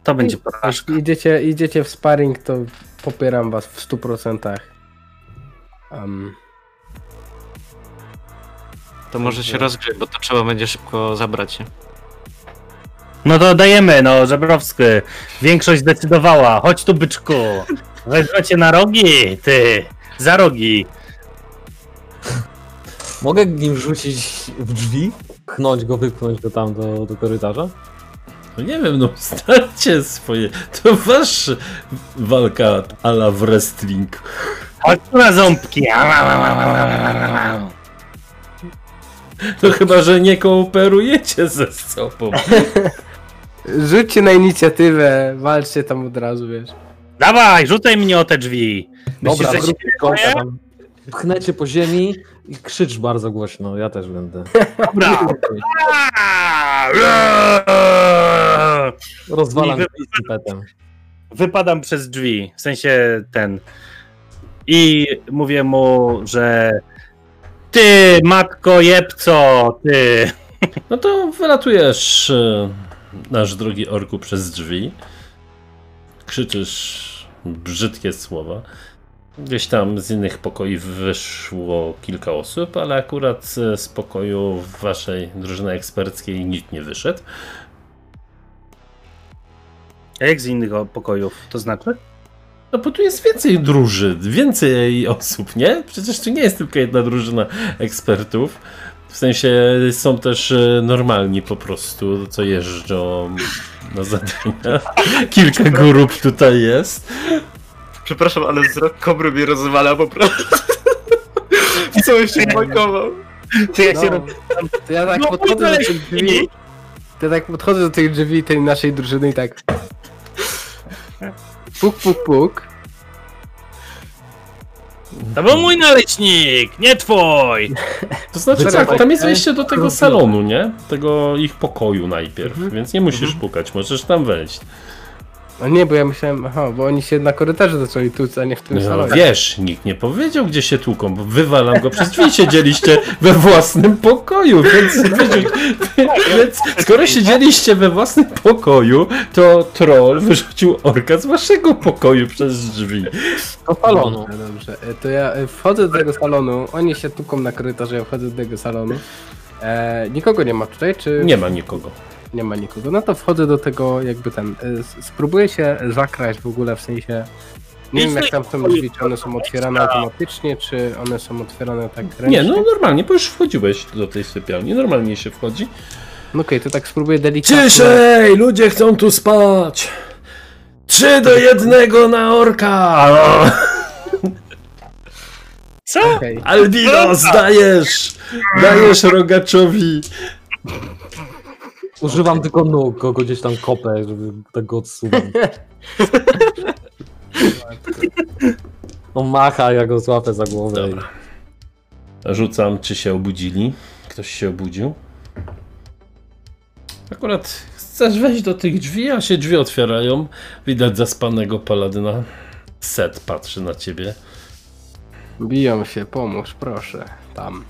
To 0.03 0.15
będzie 0.15 0.37
porażka. 0.37 0.93
Idziecie, 0.93 1.43
idziecie 1.43 1.83
w 1.83 1.89
sparring, 1.89 2.39
to 2.39 2.57
popieram 3.03 3.51
was 3.51 3.65
w 3.65 3.87
100%. 3.89 4.55
Um, 5.95 6.35
To 9.11 9.19
może 9.19 9.43
się 9.43 9.57
rozgrzeć, 9.57 9.97
bo 9.97 10.07
to 10.07 10.19
trzeba 10.19 10.43
będzie 10.43 10.67
szybko 10.67 11.15
zabrać. 11.15 11.59
nie? 11.59 11.65
No 13.25 13.39
to 13.39 13.55
dajemy, 13.55 14.01
no, 14.01 14.25
Żebrowski. 14.25 14.83
Większość 15.41 15.81
zdecydowała. 15.81 16.59
Chodź 16.61 16.83
tu, 16.83 16.93
byczku. 16.93 17.33
Wezmę 18.07 18.43
cię 18.43 18.57
na 18.57 18.71
rogi, 18.71 19.37
ty. 19.37 19.85
Za 20.17 20.37
rogi. 20.37 20.85
Mogę 23.21 23.45
nim 23.45 23.77
rzucić 23.77 24.51
w 24.59 24.73
drzwi? 24.73 25.11
Pchnąć 25.45 25.85
go, 25.85 25.97
wypchnąć 25.97 26.41
go 26.41 26.49
tam 26.49 26.73
do, 26.73 27.05
do 27.05 27.15
korytarza? 27.15 27.67
No 28.57 28.63
nie 28.63 28.81
wiem, 28.81 28.99
no 28.99 29.09
starcie 29.15 30.03
swoje. 30.03 30.49
To 30.83 30.95
wasz 30.95 31.51
walka 32.15 32.83
ala 33.03 33.31
w 33.31 33.35
wrestling. 33.35 34.21
Chodź 34.85 34.99
tu 35.11 35.17
na 35.17 35.31
ząbki. 35.31 35.85
No 39.63 39.69
chyba, 39.71 40.01
że 40.01 40.21
nie 40.21 40.37
kooperujecie 40.37 41.47
ze 41.47 41.71
sobą. 41.71 42.31
rzućcie 43.89 44.21
na 44.21 44.31
inicjatywę, 44.31 45.33
walczcie 45.37 45.83
tam 45.83 46.07
od 46.07 46.17
razu, 46.17 46.47
wiesz. 46.47 46.69
Dawaj, 47.19 47.67
rzucaj 47.67 47.97
mnie 47.97 48.19
o 48.19 48.25
te 48.25 48.37
drzwi. 48.37 48.89
Dobra, 49.21 49.31
Myślisz, 49.31 49.51
że 49.51 49.61
zrób 49.61 49.81
się 49.81 49.87
kołka 49.99 50.17
boję? 50.21 50.33
tam. 50.33 50.57
Pchnę 51.11 51.39
cię 51.39 51.53
po 51.53 51.67
ziemi 51.67 52.15
i 52.47 52.55
krzycz 52.55 52.97
bardzo 52.97 53.31
głośno, 53.31 53.77
ja 53.77 53.89
też 53.89 54.07
będę. 54.07 54.43
Dobra. 54.77 55.27
Rozwalam 59.29 59.77
I 59.79 59.81
wy- 59.81 59.85
impetem. 60.19 60.61
Wypadam 61.31 61.81
przez 61.81 62.09
drzwi, 62.09 62.51
w 62.57 62.61
sensie 62.61 63.23
ten. 63.31 63.59
I 64.67 65.07
mówię 65.31 65.63
mu, 65.63 66.21
że 66.23 66.71
ty, 67.71 68.19
matko 68.23 68.81
jebco, 68.81 69.79
ty. 69.83 70.31
No 70.89 70.97
to 70.97 71.31
wylatujesz, 71.31 72.29
e, 72.29 72.69
nasz 73.31 73.55
drogi 73.55 73.87
orku, 73.87 74.19
przez 74.19 74.51
drzwi. 74.51 74.91
Krzyczysz 76.25 77.27
brzydkie 77.45 78.13
słowa. 78.13 78.61
Gdzieś 79.37 79.67
tam 79.67 79.99
z 79.99 80.11
innych 80.11 80.37
pokoi 80.37 80.77
wyszło 80.77 81.93
kilka 82.01 82.31
osób, 82.31 82.77
ale 82.77 82.95
akurat 82.95 83.45
z 83.75 83.89
pokoju 83.89 84.63
waszej 84.81 85.29
drużyny 85.35 85.71
eksperckiej 85.71 86.45
nikt 86.45 86.71
nie 86.71 86.81
wyszedł. 86.81 87.19
A 90.21 90.25
jak 90.25 90.41
z 90.41 90.45
innych 90.45 90.71
pokojów, 90.93 91.33
to 91.49 91.59
znaczy? 91.59 91.97
No 92.71 92.79
bo 92.79 92.91
tu 92.91 93.01
jest 93.01 93.23
więcej 93.23 93.59
drużyn, 93.59 94.19
więcej 94.21 95.07
osób, 95.07 95.55
nie? 95.55 95.83
Przecież 95.87 96.19
tu 96.19 96.29
nie 96.29 96.41
jest 96.41 96.57
tylko 96.57 96.79
jedna 96.79 97.01
drużyna 97.01 97.45
ekspertów. 97.79 98.57
W 99.09 99.17
sensie 99.17 99.51
są 99.91 100.17
też 100.17 100.51
e, 100.51 100.81
normalni 100.83 101.41
po 101.41 101.55
prostu, 101.55 102.27
co 102.27 102.43
jeżdżą 102.43 103.35
na 103.95 104.03
zadania. 104.03 104.79
Kilka 105.29 105.63
grup 105.63 106.21
tutaj 106.21 106.61
jest. 106.61 107.13
Przepraszam, 108.03 108.43
ale 108.43 108.61
wzrok 108.61 108.99
kobry 108.99 109.31
mnie 109.31 109.45
rozwala 109.45 109.95
po 109.95 110.07
prostu. 110.07 110.43
Co 112.05 112.27
się 112.27 112.47
pakował? 112.53 113.11
Czy 113.73 113.83
ja 113.83 113.93
się 113.93 114.09
No, 114.11 114.21
to 114.87 114.93
ja 114.93 115.05
tak 115.05 115.19
No, 115.21 115.27
podchodzę 115.27 115.71
do 115.71 115.77
tych 115.77 116.01
drzwi. 116.01 116.49
To 117.19 117.25
ja 117.25 117.29
tak 117.31 117.45
podchodzę 117.45 117.79
do 117.79 117.89
tych 117.89 118.11
drzwi 118.11 118.43
tej 118.43 118.61
naszej 118.61 118.93
drużyny 118.93 119.29
i 119.29 119.33
tak. 119.33 119.61
Puk, 121.81 121.95
puk, 121.95 122.23
puk. 122.23 122.61
To 125.35 125.43
był 125.43 125.57
mój 125.57 125.77
naleśnik, 125.77 126.79
nie 126.79 126.95
twój! 126.95 127.73
To 128.33 128.39
znaczy 128.39 128.65
tak, 128.71 128.97
tam 128.97 129.11
jest 129.11 129.23
wejście 129.23 129.53
do 129.53 129.63
tego 129.63 129.91
salonu, 129.91 130.41
nie? 130.41 130.71
Tego 130.89 131.37
ich 131.37 131.55
pokoju 131.55 132.07
najpierw, 132.07 132.53
Mhm. 132.53 132.69
więc 132.71 132.93
nie 132.93 133.01
musisz 133.01 133.33
pukać, 133.35 133.73
możesz 133.73 134.03
tam 134.03 134.25
wejść. 134.25 134.59
No 135.61 135.67
nie, 135.67 135.85
bo 135.85 135.95
ja 135.95 136.05
myślałem, 136.05 136.45
aha, 136.45 136.71
bo 136.71 136.85
oni 136.85 137.01
się 137.01 137.19
na 137.19 137.33
korytarzu 137.33 137.85
zaczęli 137.85 138.11
tuc, 138.11 138.37
a 138.37 138.45
nie 138.45 138.55
w 138.55 138.61
tym 138.61 138.77
No, 138.77 138.83
salonie. 138.83 139.13
wiesz, 139.15 139.57
nikt 139.57 139.85
nie 139.85 139.95
powiedział, 139.95 140.45
gdzie 140.45 140.61
się 140.61 140.77
tłuką, 140.77 141.15
bo 141.15 141.23
wywalam 141.23 141.79
go 141.79 141.89
przez 141.89 142.09
drzwi, 142.09 142.31
siedzieliście 142.31 142.97
we 143.21 143.33
własnym 143.33 143.97
pokoju, 143.97 144.63
więc, 144.63 144.93
więc 146.37 146.59
skoro 146.79 147.07
siedzieliście 147.07 147.75
we 147.75 147.89
własnym 147.89 148.25
pokoju, 148.25 149.07
to 149.33 149.63
troll 149.73 150.19
wyrzucił 150.19 150.77
orka 150.83 151.17
z 151.17 151.25
waszego 151.25 151.75
pokoju 151.75 152.27
przez 152.27 152.69
drzwi. 152.69 153.05
Do 153.67 153.75
salonu. 153.81 154.25
Dobrze, 154.29 154.37
dobrze. 154.47 154.71
E, 154.91 154.93
To 154.93 155.09
ja 155.09 155.33
e, 155.33 155.47
wchodzę 155.47 155.87
do 155.87 155.97
tego 155.97 156.13
salonu, 156.13 156.65
oni 156.73 156.95
się 156.95 157.09
tuką 157.09 157.39
na 157.39 157.51
korytarzu, 157.51 157.95
ja 157.95 158.03
wchodzę 158.03 158.29
do 158.29 158.35
tego 158.35 158.57
salonu. 158.57 158.95
E, 159.61 160.09
nikogo 160.09 160.43
nie 160.43 160.53
ma 160.53 160.65
tutaj, 160.65 160.95
czy 160.95 161.21
Nie 161.25 161.37
ma 161.37 161.49
nikogo. 161.49 161.91
Nie 162.35 162.43
ma 162.43 162.55
nikogo? 162.55 162.91
No 162.91 163.01
to 163.01 163.15
wchodzę 163.15 163.47
do 163.47 163.57
tego 163.57 164.01
jakby 164.01 164.31
ten, 164.31 164.55
s- 164.79 164.95
spróbuję 165.05 165.49
się 165.49 165.77
zakraść 165.89 166.39
w 166.39 166.47
ogóle, 166.47 166.75
w 166.75 166.81
sensie 166.81 167.25
nie 167.93 168.01
wiem 168.05 168.15
jak 168.15 168.29
tam 168.29 168.43
są 168.43 168.63
drzwi, 168.63 168.91
czy 168.91 169.05
one 169.05 169.17
są 169.17 169.35
otwierane 169.37 169.81
automatycznie, 169.89 170.57
czy 170.57 170.91
one 171.05 171.19
są 171.19 171.41
otwierane 171.41 171.89
tak 171.89 172.05
ręcznie. 172.19 172.27
Nie, 172.43 172.43
no 172.49 172.63
normalnie, 172.71 173.03
bo 173.03 173.13
już 173.13 173.25
wchodziłeś 173.27 173.85
do 173.93 174.07
tej 174.07 174.23
sypialni, 174.23 174.73
normalnie 174.73 175.15
się 175.15 175.31
wchodzi. 175.31 175.67
No 176.33 176.41
okej, 176.41 176.61
to 176.61 176.69
tak 176.69 176.87
spróbuję 176.87 177.19
delikatnie. 177.19 177.63
Ciszej, 177.69 178.35
ludzie 178.37 178.69
chcą 178.69 178.95
tu 178.95 179.11
spać! 179.11 179.89
Trzy 180.87 181.21
do 181.21 181.37
jednego 181.37 182.07
na 182.07 182.35
orka! 182.35 182.95
Co? 185.85 186.15
Okej. 186.15 186.39
Albinos, 186.43 187.23
dajesz! 187.33 188.15
Dajesz 188.61 189.03
rogaczowi! 189.03 190.01
Używam 192.01 192.41
tylko 192.41 192.63
nóg, 192.63 192.97
kogo 192.97 193.23
gdzieś 193.23 193.41
tam 193.41 193.57
kopę, 193.57 194.03
żeby 194.07 194.33
tak 194.51 194.65
go 194.65 194.77
odsuwać. 194.77 195.23
On 199.15 199.27
macha, 199.27 199.71
ja 199.71 199.87
go 199.87 199.99
złapę 199.99 200.33
za 200.33 200.43
głowę. 200.43 200.89
Dobra. 200.89 201.09
Rzucam, 202.25 202.79
czy 202.79 202.95
się 202.95 203.13
obudzili. 203.13 203.73
Ktoś 204.09 204.29
się 204.29 204.49
obudził. 204.49 204.93
Akurat 207.11 207.65
chcesz 207.75 208.19
wejść 208.19 208.41
do 208.41 208.53
tych 208.53 208.79
drzwi, 208.79 209.11
a 209.11 209.21
się 209.21 209.37
drzwi 209.37 209.57
otwierają. 209.57 210.27
Widać 210.67 210.97
zaspanego 210.97 211.59
paladyna. 211.59 212.23
Set 212.79 213.19
patrzy 213.19 213.61
na 213.61 213.75
ciebie. 213.75 214.13
Biją 215.41 215.85
się, 215.85 216.05
pomóż, 216.05 216.53
proszę. 216.53 217.05
Tam. 217.33 217.63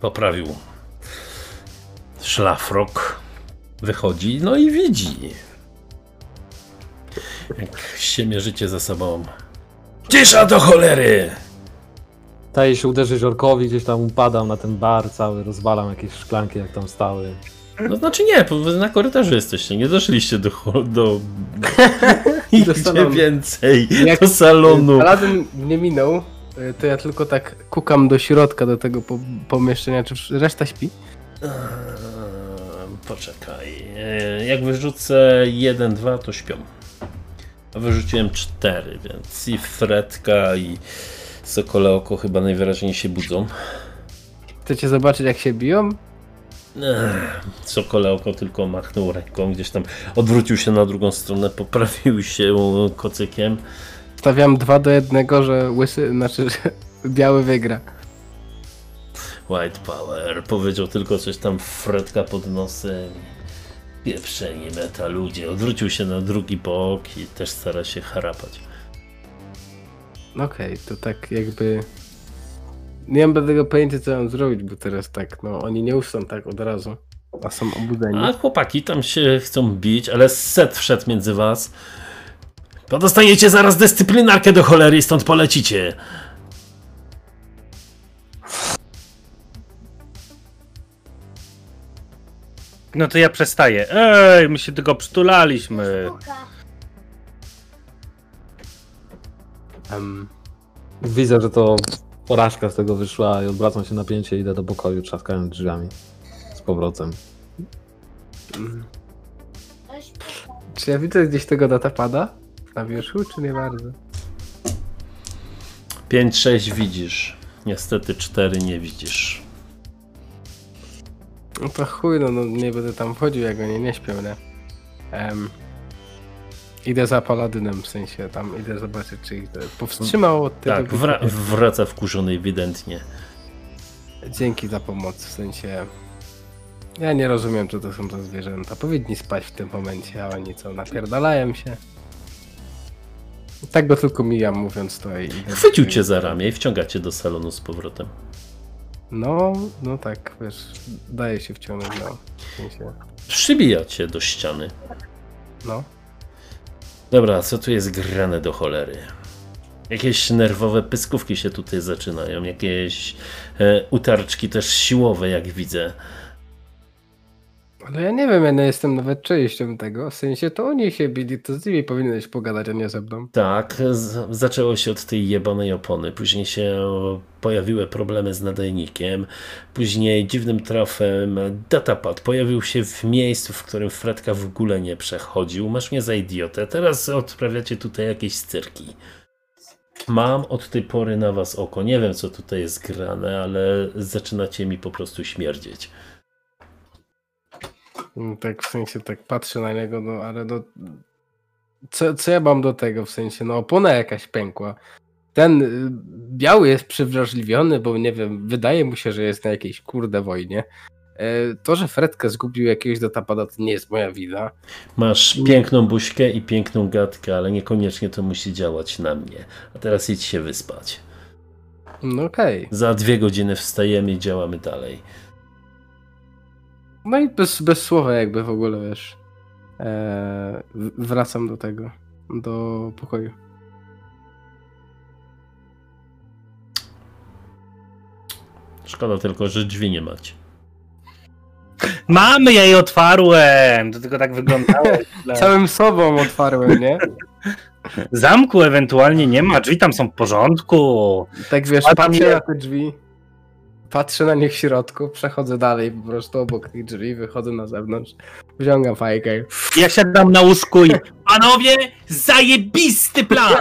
Poprawił 0.00 0.46
szlafrok. 2.22 3.20
Wychodzi, 3.82 4.40
no 4.42 4.56
i 4.56 4.70
widzi. 4.70 5.16
Jak 7.58 7.78
się 7.98 8.26
mierzycie 8.26 8.68
ze 8.68 8.80
sobą. 8.80 9.22
Cisza 10.08 10.46
do 10.46 10.60
cholery! 10.60 11.30
Daje 12.54 12.76
się 12.76 12.88
uderzyć 12.88 13.22
orkowi, 13.22 13.68
gdzieś 13.68 13.84
tam 13.84 14.00
upadam 14.00 14.48
na 14.48 14.56
ten 14.56 14.76
bar 14.78 15.10
cały, 15.10 15.44
rozwalam 15.44 15.88
jakieś 15.90 16.12
szklanki 16.12 16.58
jak 16.58 16.72
tam 16.72 16.88
stały. 16.88 17.34
No 17.88 17.96
znaczy 17.96 18.24
nie, 18.24 18.44
na 18.78 18.88
korytarzu 18.88 19.34
jesteście, 19.34 19.76
nie 19.76 19.88
doszliście 19.88 20.38
do, 20.38 20.50
do, 20.86 21.20
do 22.66 22.74
salonu. 22.74 23.10
więcej, 23.10 23.88
Jak- 24.04 24.20
do 24.20 24.28
salonu. 24.28 24.98
Paladyn 24.98 25.44
nie 25.54 25.78
minął, 25.78 26.22
to 26.80 26.86
ja 26.86 26.96
tylko 26.96 27.26
tak 27.26 27.68
kukam 27.68 28.08
do 28.08 28.18
środka, 28.18 28.66
do 28.66 28.76
tego 28.76 29.02
po 29.02 29.18
pomieszczenia, 29.48 30.04
czy 30.04 30.38
reszta 30.38 30.66
śpi? 30.66 30.90
Eee, 31.42 31.50
Poczekaj, 33.08 33.84
eee, 33.96 34.48
jak 34.48 34.64
wyrzucę 34.64 35.44
1, 35.46 35.94
2 35.94 36.18
to 36.18 36.32
śpią. 36.32 36.56
A 37.74 37.78
wyrzuciłem 37.78 38.30
4, 38.30 38.98
więc 39.04 39.48
i 39.48 39.58
Fredka 39.58 40.56
i 40.56 40.78
Sokole 41.44 41.90
Oko 41.90 42.16
chyba 42.16 42.40
najwyraźniej 42.40 42.94
się 42.94 43.08
budzą. 43.08 43.46
Chcecie 44.64 44.88
zobaczyć 44.88 45.26
jak 45.26 45.38
się 45.38 45.52
biją? 45.52 45.88
Eee, 45.88 46.82
Sokole 47.64 48.12
Oko 48.12 48.34
tylko 48.34 48.66
machnął 48.66 49.12
ręką, 49.12 49.52
gdzieś 49.52 49.70
tam 49.70 49.82
odwrócił 50.16 50.56
się 50.56 50.70
na 50.72 50.86
drugą 50.86 51.10
stronę, 51.10 51.50
poprawił 51.50 52.22
się 52.22 52.54
kocykiem. 52.96 53.56
Stawiam 54.16 54.56
dwa 54.56 54.78
do 54.78 54.90
jednego, 54.90 55.42
że 55.42 55.70
łysy, 55.70 56.10
znaczy, 56.10 56.50
że 56.50 56.70
biały 57.06 57.42
wygra. 57.42 57.80
White 59.50 59.80
Power 59.86 60.44
powiedział 60.44 60.88
tylko 60.88 61.18
coś 61.18 61.36
tam 61.36 61.58
Fredka 61.58 62.24
pod 62.24 62.46
nosem. 62.46 63.10
Pieprzeni 64.04 64.66
meta 64.76 65.08
ludzie. 65.08 65.50
Odwrócił 65.50 65.90
się 65.90 66.04
na 66.04 66.20
drugi 66.20 66.56
bok 66.56 67.16
i 67.16 67.26
też 67.26 67.50
stara 67.50 67.84
się 67.84 68.00
harapać. 68.00 68.60
Okej, 70.38 70.78
to 70.88 70.96
tak 70.96 71.30
jakby... 71.30 71.80
Nie 73.08 73.26
mam 73.26 73.46
tego 73.46 73.64
pojęcia, 73.64 73.98
co 73.98 74.10
mam 74.10 74.30
zrobić, 74.30 74.62
bo 74.62 74.76
teraz 74.76 75.10
tak, 75.10 75.42
no 75.42 75.58
oni 75.58 75.82
nie 75.82 75.96
usną 75.96 76.22
tak 76.22 76.46
od 76.46 76.60
razu, 76.60 76.96
a 77.44 77.50
są 77.50 77.66
obudzeni. 77.76 78.18
A 78.18 78.32
chłopaki 78.32 78.82
tam 78.82 79.02
się 79.02 79.40
chcą 79.44 79.70
bić, 79.74 80.08
ale 80.08 80.28
set 80.28 80.78
wszedł 80.78 81.02
między 81.06 81.34
was. 81.34 81.72
To 82.88 82.98
dostaniecie 82.98 83.50
zaraz 83.50 83.76
dyscyplinarkę 83.76 84.52
do 84.52 84.62
cholery 84.62 84.96
i 84.96 85.02
stąd 85.02 85.24
polecicie. 85.24 85.94
No 92.94 93.08
to 93.08 93.18
ja 93.18 93.30
przestaję. 93.30 93.86
Ej, 93.92 94.48
my 94.48 94.58
się 94.58 94.72
tylko 94.72 94.94
przytulaliśmy. 94.94 96.10
Em, 99.92 100.28
Widzę, 101.02 101.40
że 101.40 101.50
to 101.50 101.76
porażka 102.26 102.70
z 102.70 102.74
tego 102.74 102.96
wyszła 102.96 103.42
i 103.42 103.46
odwracam 103.46 103.84
się 103.84 103.94
napięcie 103.94 104.36
i 104.36 104.40
idę 104.40 104.54
do 104.54 104.64
pokoju, 104.64 105.02
trzaskając 105.02 105.48
drzwiami. 105.50 105.88
Z 106.54 106.60
powrotem. 106.62 107.10
mm. 108.56 108.84
Czy 110.74 110.90
ja 110.90 110.98
widzę 110.98 111.26
gdzieś 111.26 111.46
tego 111.46 111.68
datapada 111.68 112.28
na 112.74 112.84
wierzchu, 112.84 113.24
czy 113.34 113.40
nie 113.40 113.52
bardzo? 113.52 113.84
5-6 116.10 116.72
widzisz. 116.72 117.36
Niestety 117.66 118.14
4 118.14 118.58
nie 118.58 118.80
widzisz. 118.80 119.42
No 121.62 121.68
to 121.68 121.84
chuj, 121.84 122.20
no, 122.20 122.28
no 122.32 122.44
nie 122.44 122.72
będę 122.72 122.92
tam 122.92 123.14
wchodził, 123.14 123.42
jak 123.42 123.60
oni 123.60 123.80
nie 123.80 123.94
śpią, 123.94 124.12
nie? 124.22 124.36
Em, 125.18 125.50
idę 126.86 127.06
za 127.06 127.20
paladynem, 127.20 127.82
w 127.82 127.88
sensie 127.88 128.28
tam 128.28 128.60
idę 128.60 128.78
zobaczyć, 128.78 129.20
czy 129.22 129.36
ich 129.36 129.48
to 129.48 129.60
powstrzymał 129.78 130.44
od 130.44 130.60
tego. 130.60 130.76
Tak, 130.76 130.92
wra- 130.92 131.26
wraca 131.28 131.84
wkurzony 131.84 132.32
ewidentnie. 132.32 133.00
Dzięki 134.28 134.68
za 134.68 134.80
pomoc, 134.80 135.16
w 135.16 135.32
sensie... 135.32 135.86
Ja 136.98 137.12
nie 137.12 137.28
rozumiem, 137.28 137.68
co 137.68 137.80
to 137.80 137.92
są 137.92 138.08
za 138.08 138.22
zwierzęta. 138.22 138.76
Powinni 138.76 139.16
spać 139.16 139.44
w 139.44 139.50
tym 139.50 139.68
momencie, 139.72 140.24
a 140.24 140.28
oni 140.28 140.54
co, 140.54 140.72
napierdalają 140.72 141.54
się. 141.54 141.76
Tak 143.72 143.86
go 143.86 143.96
tylko 143.96 144.24
mijam, 144.24 144.54
mówiąc 144.58 144.98
to 144.98 145.18
i... 145.18 145.28
Chwycił 145.28 145.86
cię 145.86 146.04
za 146.04 146.20
ramię 146.20 146.48
i 146.48 146.52
wciąga 146.52 146.84
cię 146.84 147.00
do 147.00 147.12
salonu 147.12 147.50
z 147.50 147.60
powrotem. 147.60 148.06
No, 149.12 149.52
no 149.82 149.98
tak, 149.98 150.36
wiesz, 150.40 150.66
daje 151.08 151.40
się 151.40 151.54
wciągnąć, 151.54 152.00
no. 152.00 152.16
Sensie, 152.56 152.92
Przybija 153.28 153.84
cię 153.84 154.06
do 154.06 154.20
ściany. 154.20 154.68
no. 155.66 155.82
Dobra, 157.10 157.42
co 157.42 157.58
tu 157.58 157.70
jest 157.70 157.90
grane 157.90 158.40
do 158.40 158.52
cholery? 158.52 158.96
Jakieś 159.90 160.30
nerwowe 160.30 160.82
pyskówki 160.82 161.36
się 161.36 161.50
tutaj 161.50 161.80
zaczynają, 161.80 162.42
jakieś 162.42 163.16
e, 163.60 163.84
utarczki 163.90 164.48
też 164.48 164.68
siłowe, 164.72 165.28
jak 165.28 165.48
widzę. 165.48 165.92
Ale 167.86 168.02
ja 168.02 168.10
nie 168.10 168.28
wiem, 168.28 168.44
ja 168.44 168.50
nie 168.50 168.62
jestem 168.62 168.94
nawet 168.96 169.22
częścią 169.22 169.76
tego, 169.76 170.10
w 170.10 170.14
sensie 170.14 170.50
to 170.50 170.66
oni 170.66 170.92
się 170.92 171.08
bili, 171.08 171.38
to 171.38 171.54
z 171.54 171.66
nimi 171.66 171.84
powinieneś 171.84 172.28
pogadać, 172.28 172.68
a 172.68 172.72
nie 172.72 172.88
ze 172.88 173.00
mną. 173.00 173.28
Tak, 173.28 173.82
zaczęło 174.30 174.76
się 174.76 174.90
od 174.90 175.04
tej 175.04 175.28
jebanej 175.28 175.72
opony, 175.72 176.12
później 176.12 176.46
się 176.46 176.80
pojawiły 177.40 177.86
problemy 177.86 178.34
z 178.34 178.42
nadajnikiem, 178.42 179.26
później 179.74 180.26
dziwnym 180.26 180.60
trafem 180.60 181.38
datapad 181.70 182.20
pojawił 182.20 182.62
się 182.62 182.84
w 182.84 183.04
miejscu, 183.04 183.52
w 183.52 183.62
którym 183.62 183.90
Fredka 183.90 184.34
w 184.34 184.46
ogóle 184.46 184.80
nie 184.80 184.96
przechodził. 184.96 185.68
Masz 185.68 185.92
mnie 185.92 186.02
za 186.02 186.14
idiotę, 186.14 186.66
teraz 186.66 187.08
odprawiacie 187.08 187.76
tutaj 187.76 188.06
jakieś 188.06 188.34
cyrki. 188.34 188.84
Mam 190.08 190.44
od 190.44 190.70
tej 190.70 190.82
pory 190.82 191.16
na 191.16 191.32
was 191.32 191.54
oko, 191.54 191.82
nie 191.82 192.00
wiem 192.00 192.14
co 192.14 192.30
tutaj 192.30 192.60
jest 192.60 192.86
grane, 192.86 193.42
ale 193.42 193.88
zaczynacie 193.94 194.66
mi 194.66 194.78
po 194.78 194.90
prostu 194.90 195.24
śmierdzieć. 195.24 195.90
Mm, 198.16 198.36
Tak 198.36 198.62
w 198.62 198.66
sensie 198.66 199.00
tak 199.00 199.22
patrzę 199.26 199.60
na 199.60 199.72
niego, 199.72 200.00
no 200.00 200.12
ale 200.12 200.44
no. 200.44 200.62
Co, 201.90 202.14
co 202.14 202.30
ja 202.30 202.40
mam 202.40 202.60
do 202.62 202.74
tego 202.74 203.04
w 203.04 203.10
sensie? 203.10 203.44
No 203.44 203.56
opona 203.56 203.92
jakaś 203.92 204.26
pękła. 204.28 204.74
Ten 205.34 205.62
y, 205.62 205.66
biały 206.36 206.68
jest 206.68 206.84
przewrażliwiony, 206.84 207.80
bo 207.80 207.98
nie 207.98 208.12
wiem, 208.12 208.48
wydaje 208.48 208.84
mu 208.84 208.96
się, 208.96 209.12
że 209.12 209.22
jest 209.22 209.44
na 209.44 209.50
jakiejś 209.50 209.80
kurde 209.80 210.22
wojnie. 210.22 210.64
E, 211.16 211.54
To, 211.62 211.76
że 211.76 211.88
Fredkę 211.88 212.30
zgubił 212.30 212.66
jakiegoś 212.66 212.98
datapada, 212.98 213.46
to 213.46 213.52
nie 213.58 213.72
jest 213.72 213.90
moja 213.90 214.12
wina. 214.12 214.50
Masz 214.96 215.40
piękną 215.46 215.86
buźkę 215.86 216.30
i 216.30 216.42
piękną 216.42 216.88
gadkę, 216.88 217.36
ale 217.36 217.50
niekoniecznie 217.50 218.10
to 218.10 218.22
musi 218.22 218.52
działać 218.52 218.98
na 218.98 219.14
mnie. 219.14 219.44
A 219.74 219.78
teraz 219.78 220.10
idź 220.10 220.22
się 220.22 220.40
wyspać. 220.40 221.00
No 222.02 222.24
okej. 222.24 222.68
Za 222.70 222.94
dwie 222.94 223.18
godziny 223.18 223.56
wstajemy 223.56 224.12
i 224.12 224.18
działamy 224.18 224.58
dalej. 224.58 225.02
No 227.04 227.18
i 227.18 227.28
bez, 227.28 227.62
bez 227.62 227.82
słowa 227.82 228.12
jakby 228.12 228.42
w 228.42 228.50
ogóle 228.50 228.88
wiesz. 228.88 229.16
E, 229.80 230.62
wracam 230.98 231.48
do 231.48 231.56
tego, 231.56 231.90
do 232.30 232.92
pokoju. 232.96 233.30
Szkoda 238.84 239.18
tylko, 239.18 239.48
że 239.48 239.64
drzwi 239.64 239.90
nie 239.90 240.00
macie. 240.00 240.32
Mamy, 242.08 242.52
ja 242.52 242.64
je 242.64 242.78
otwarłem. 242.78 243.92
To 243.92 244.00
tylko 244.00 244.18
tak 244.18 244.34
wyglądało. 244.34 244.86
Całym 245.40 245.68
sobą 245.68 246.20
otwarłem, 246.20 246.80
nie? 246.80 246.98
Zamku 248.12 248.62
ewentualnie 248.62 249.26
nie 249.26 249.42
ma, 249.42 249.60
drzwi 249.60 249.78
tam 249.78 249.92
są 249.92 250.08
w 250.08 250.14
porządku. 250.14 251.26
Tak 251.50 251.66
wiesz, 251.66 251.84
patrzę 251.96 252.30
na 252.30 252.40
te 252.40 252.54
drzwi, 252.54 252.92
patrzę 253.90 254.24
na 254.24 254.34
nich 254.34 254.52
w 254.52 254.56
środku, 254.56 255.08
przechodzę 255.08 255.58
dalej 255.58 255.90
po 255.90 256.10
prostu 256.10 256.38
obok 256.38 256.68
tych 256.68 256.84
drzwi, 256.84 257.14
wychodzę 257.14 257.52
na 257.52 257.66
zewnątrz, 257.66 258.12
wziągam 258.58 258.96
fajkę. 258.96 259.30
Ja 259.76 259.88
siadam 259.88 260.32
na 260.32 260.40
łóżku 260.40 260.84
i 260.84 260.90
panowie, 261.28 261.76
zajebisty 262.08 263.24
plan! 263.24 263.54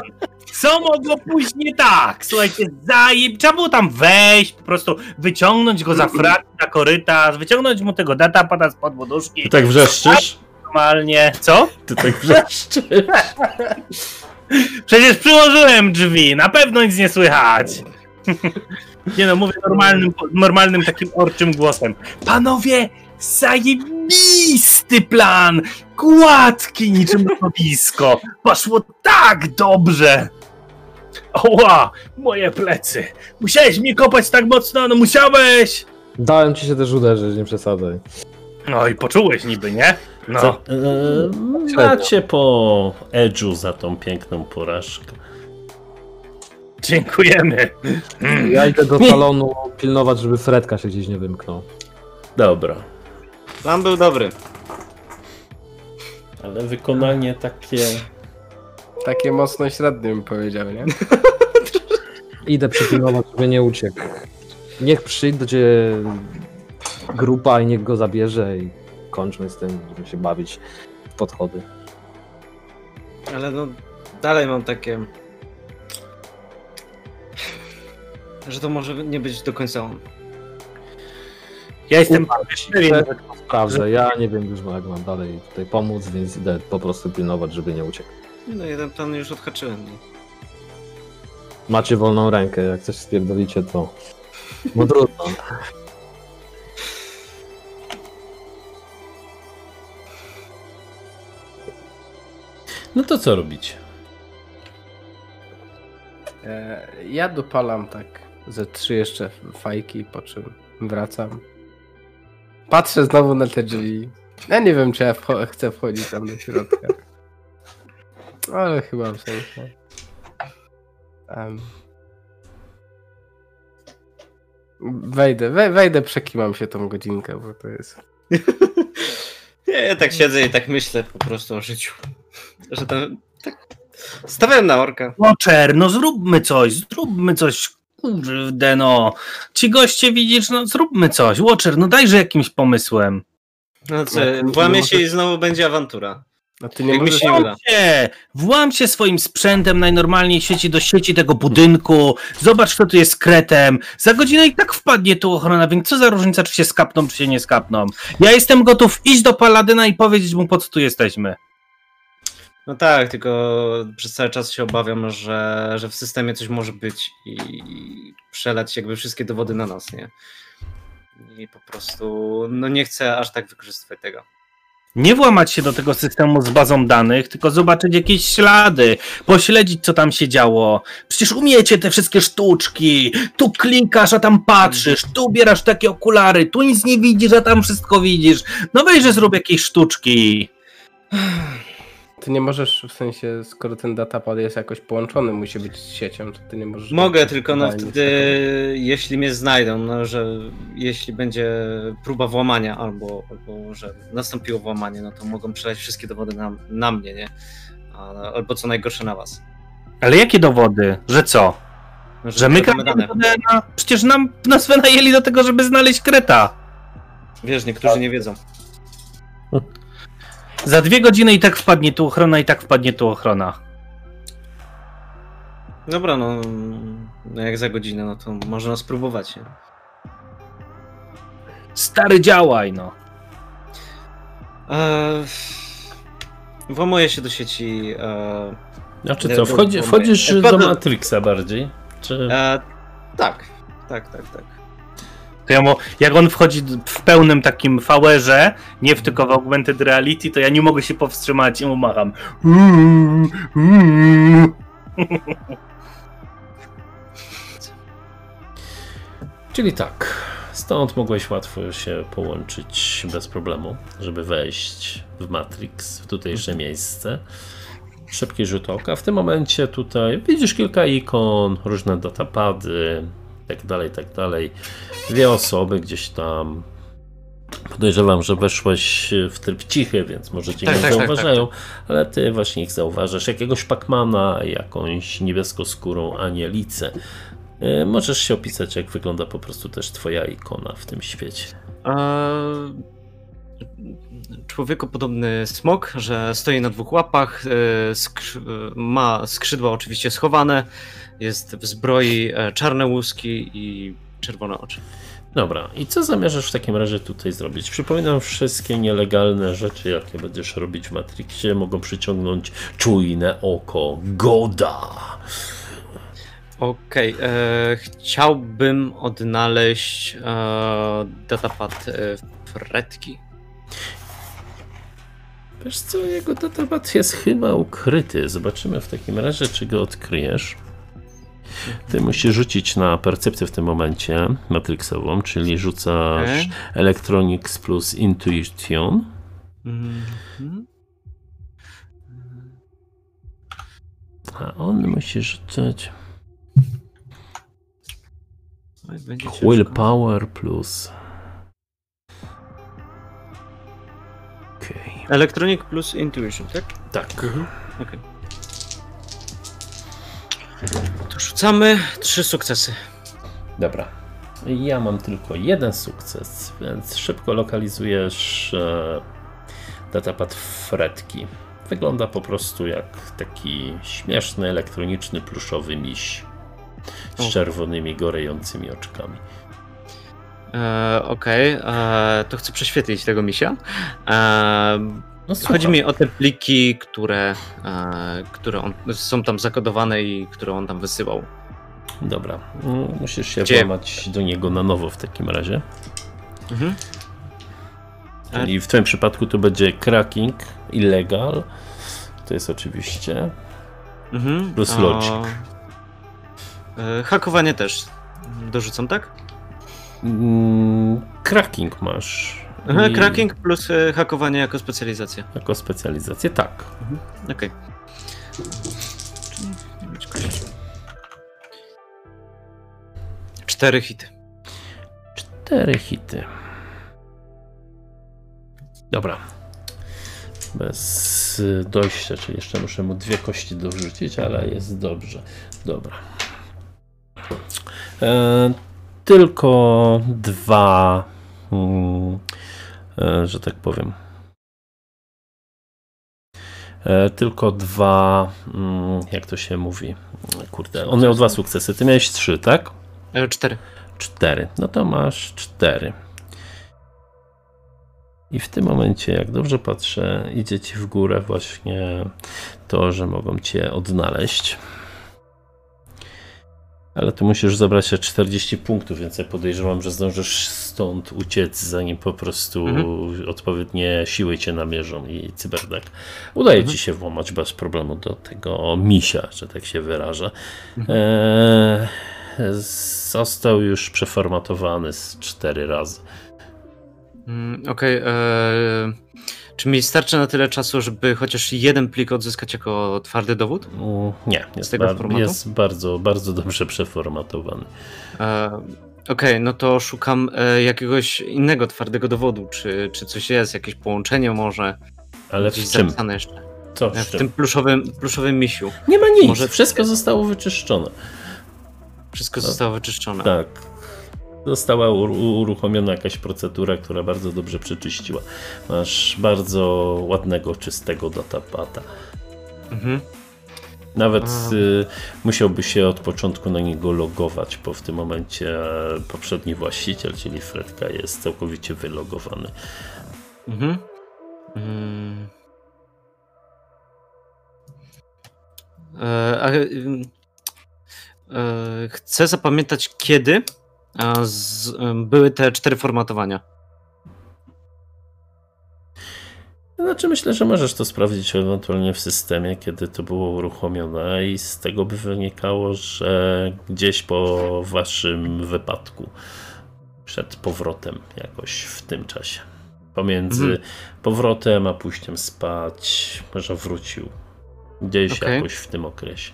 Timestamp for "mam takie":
74.48-75.00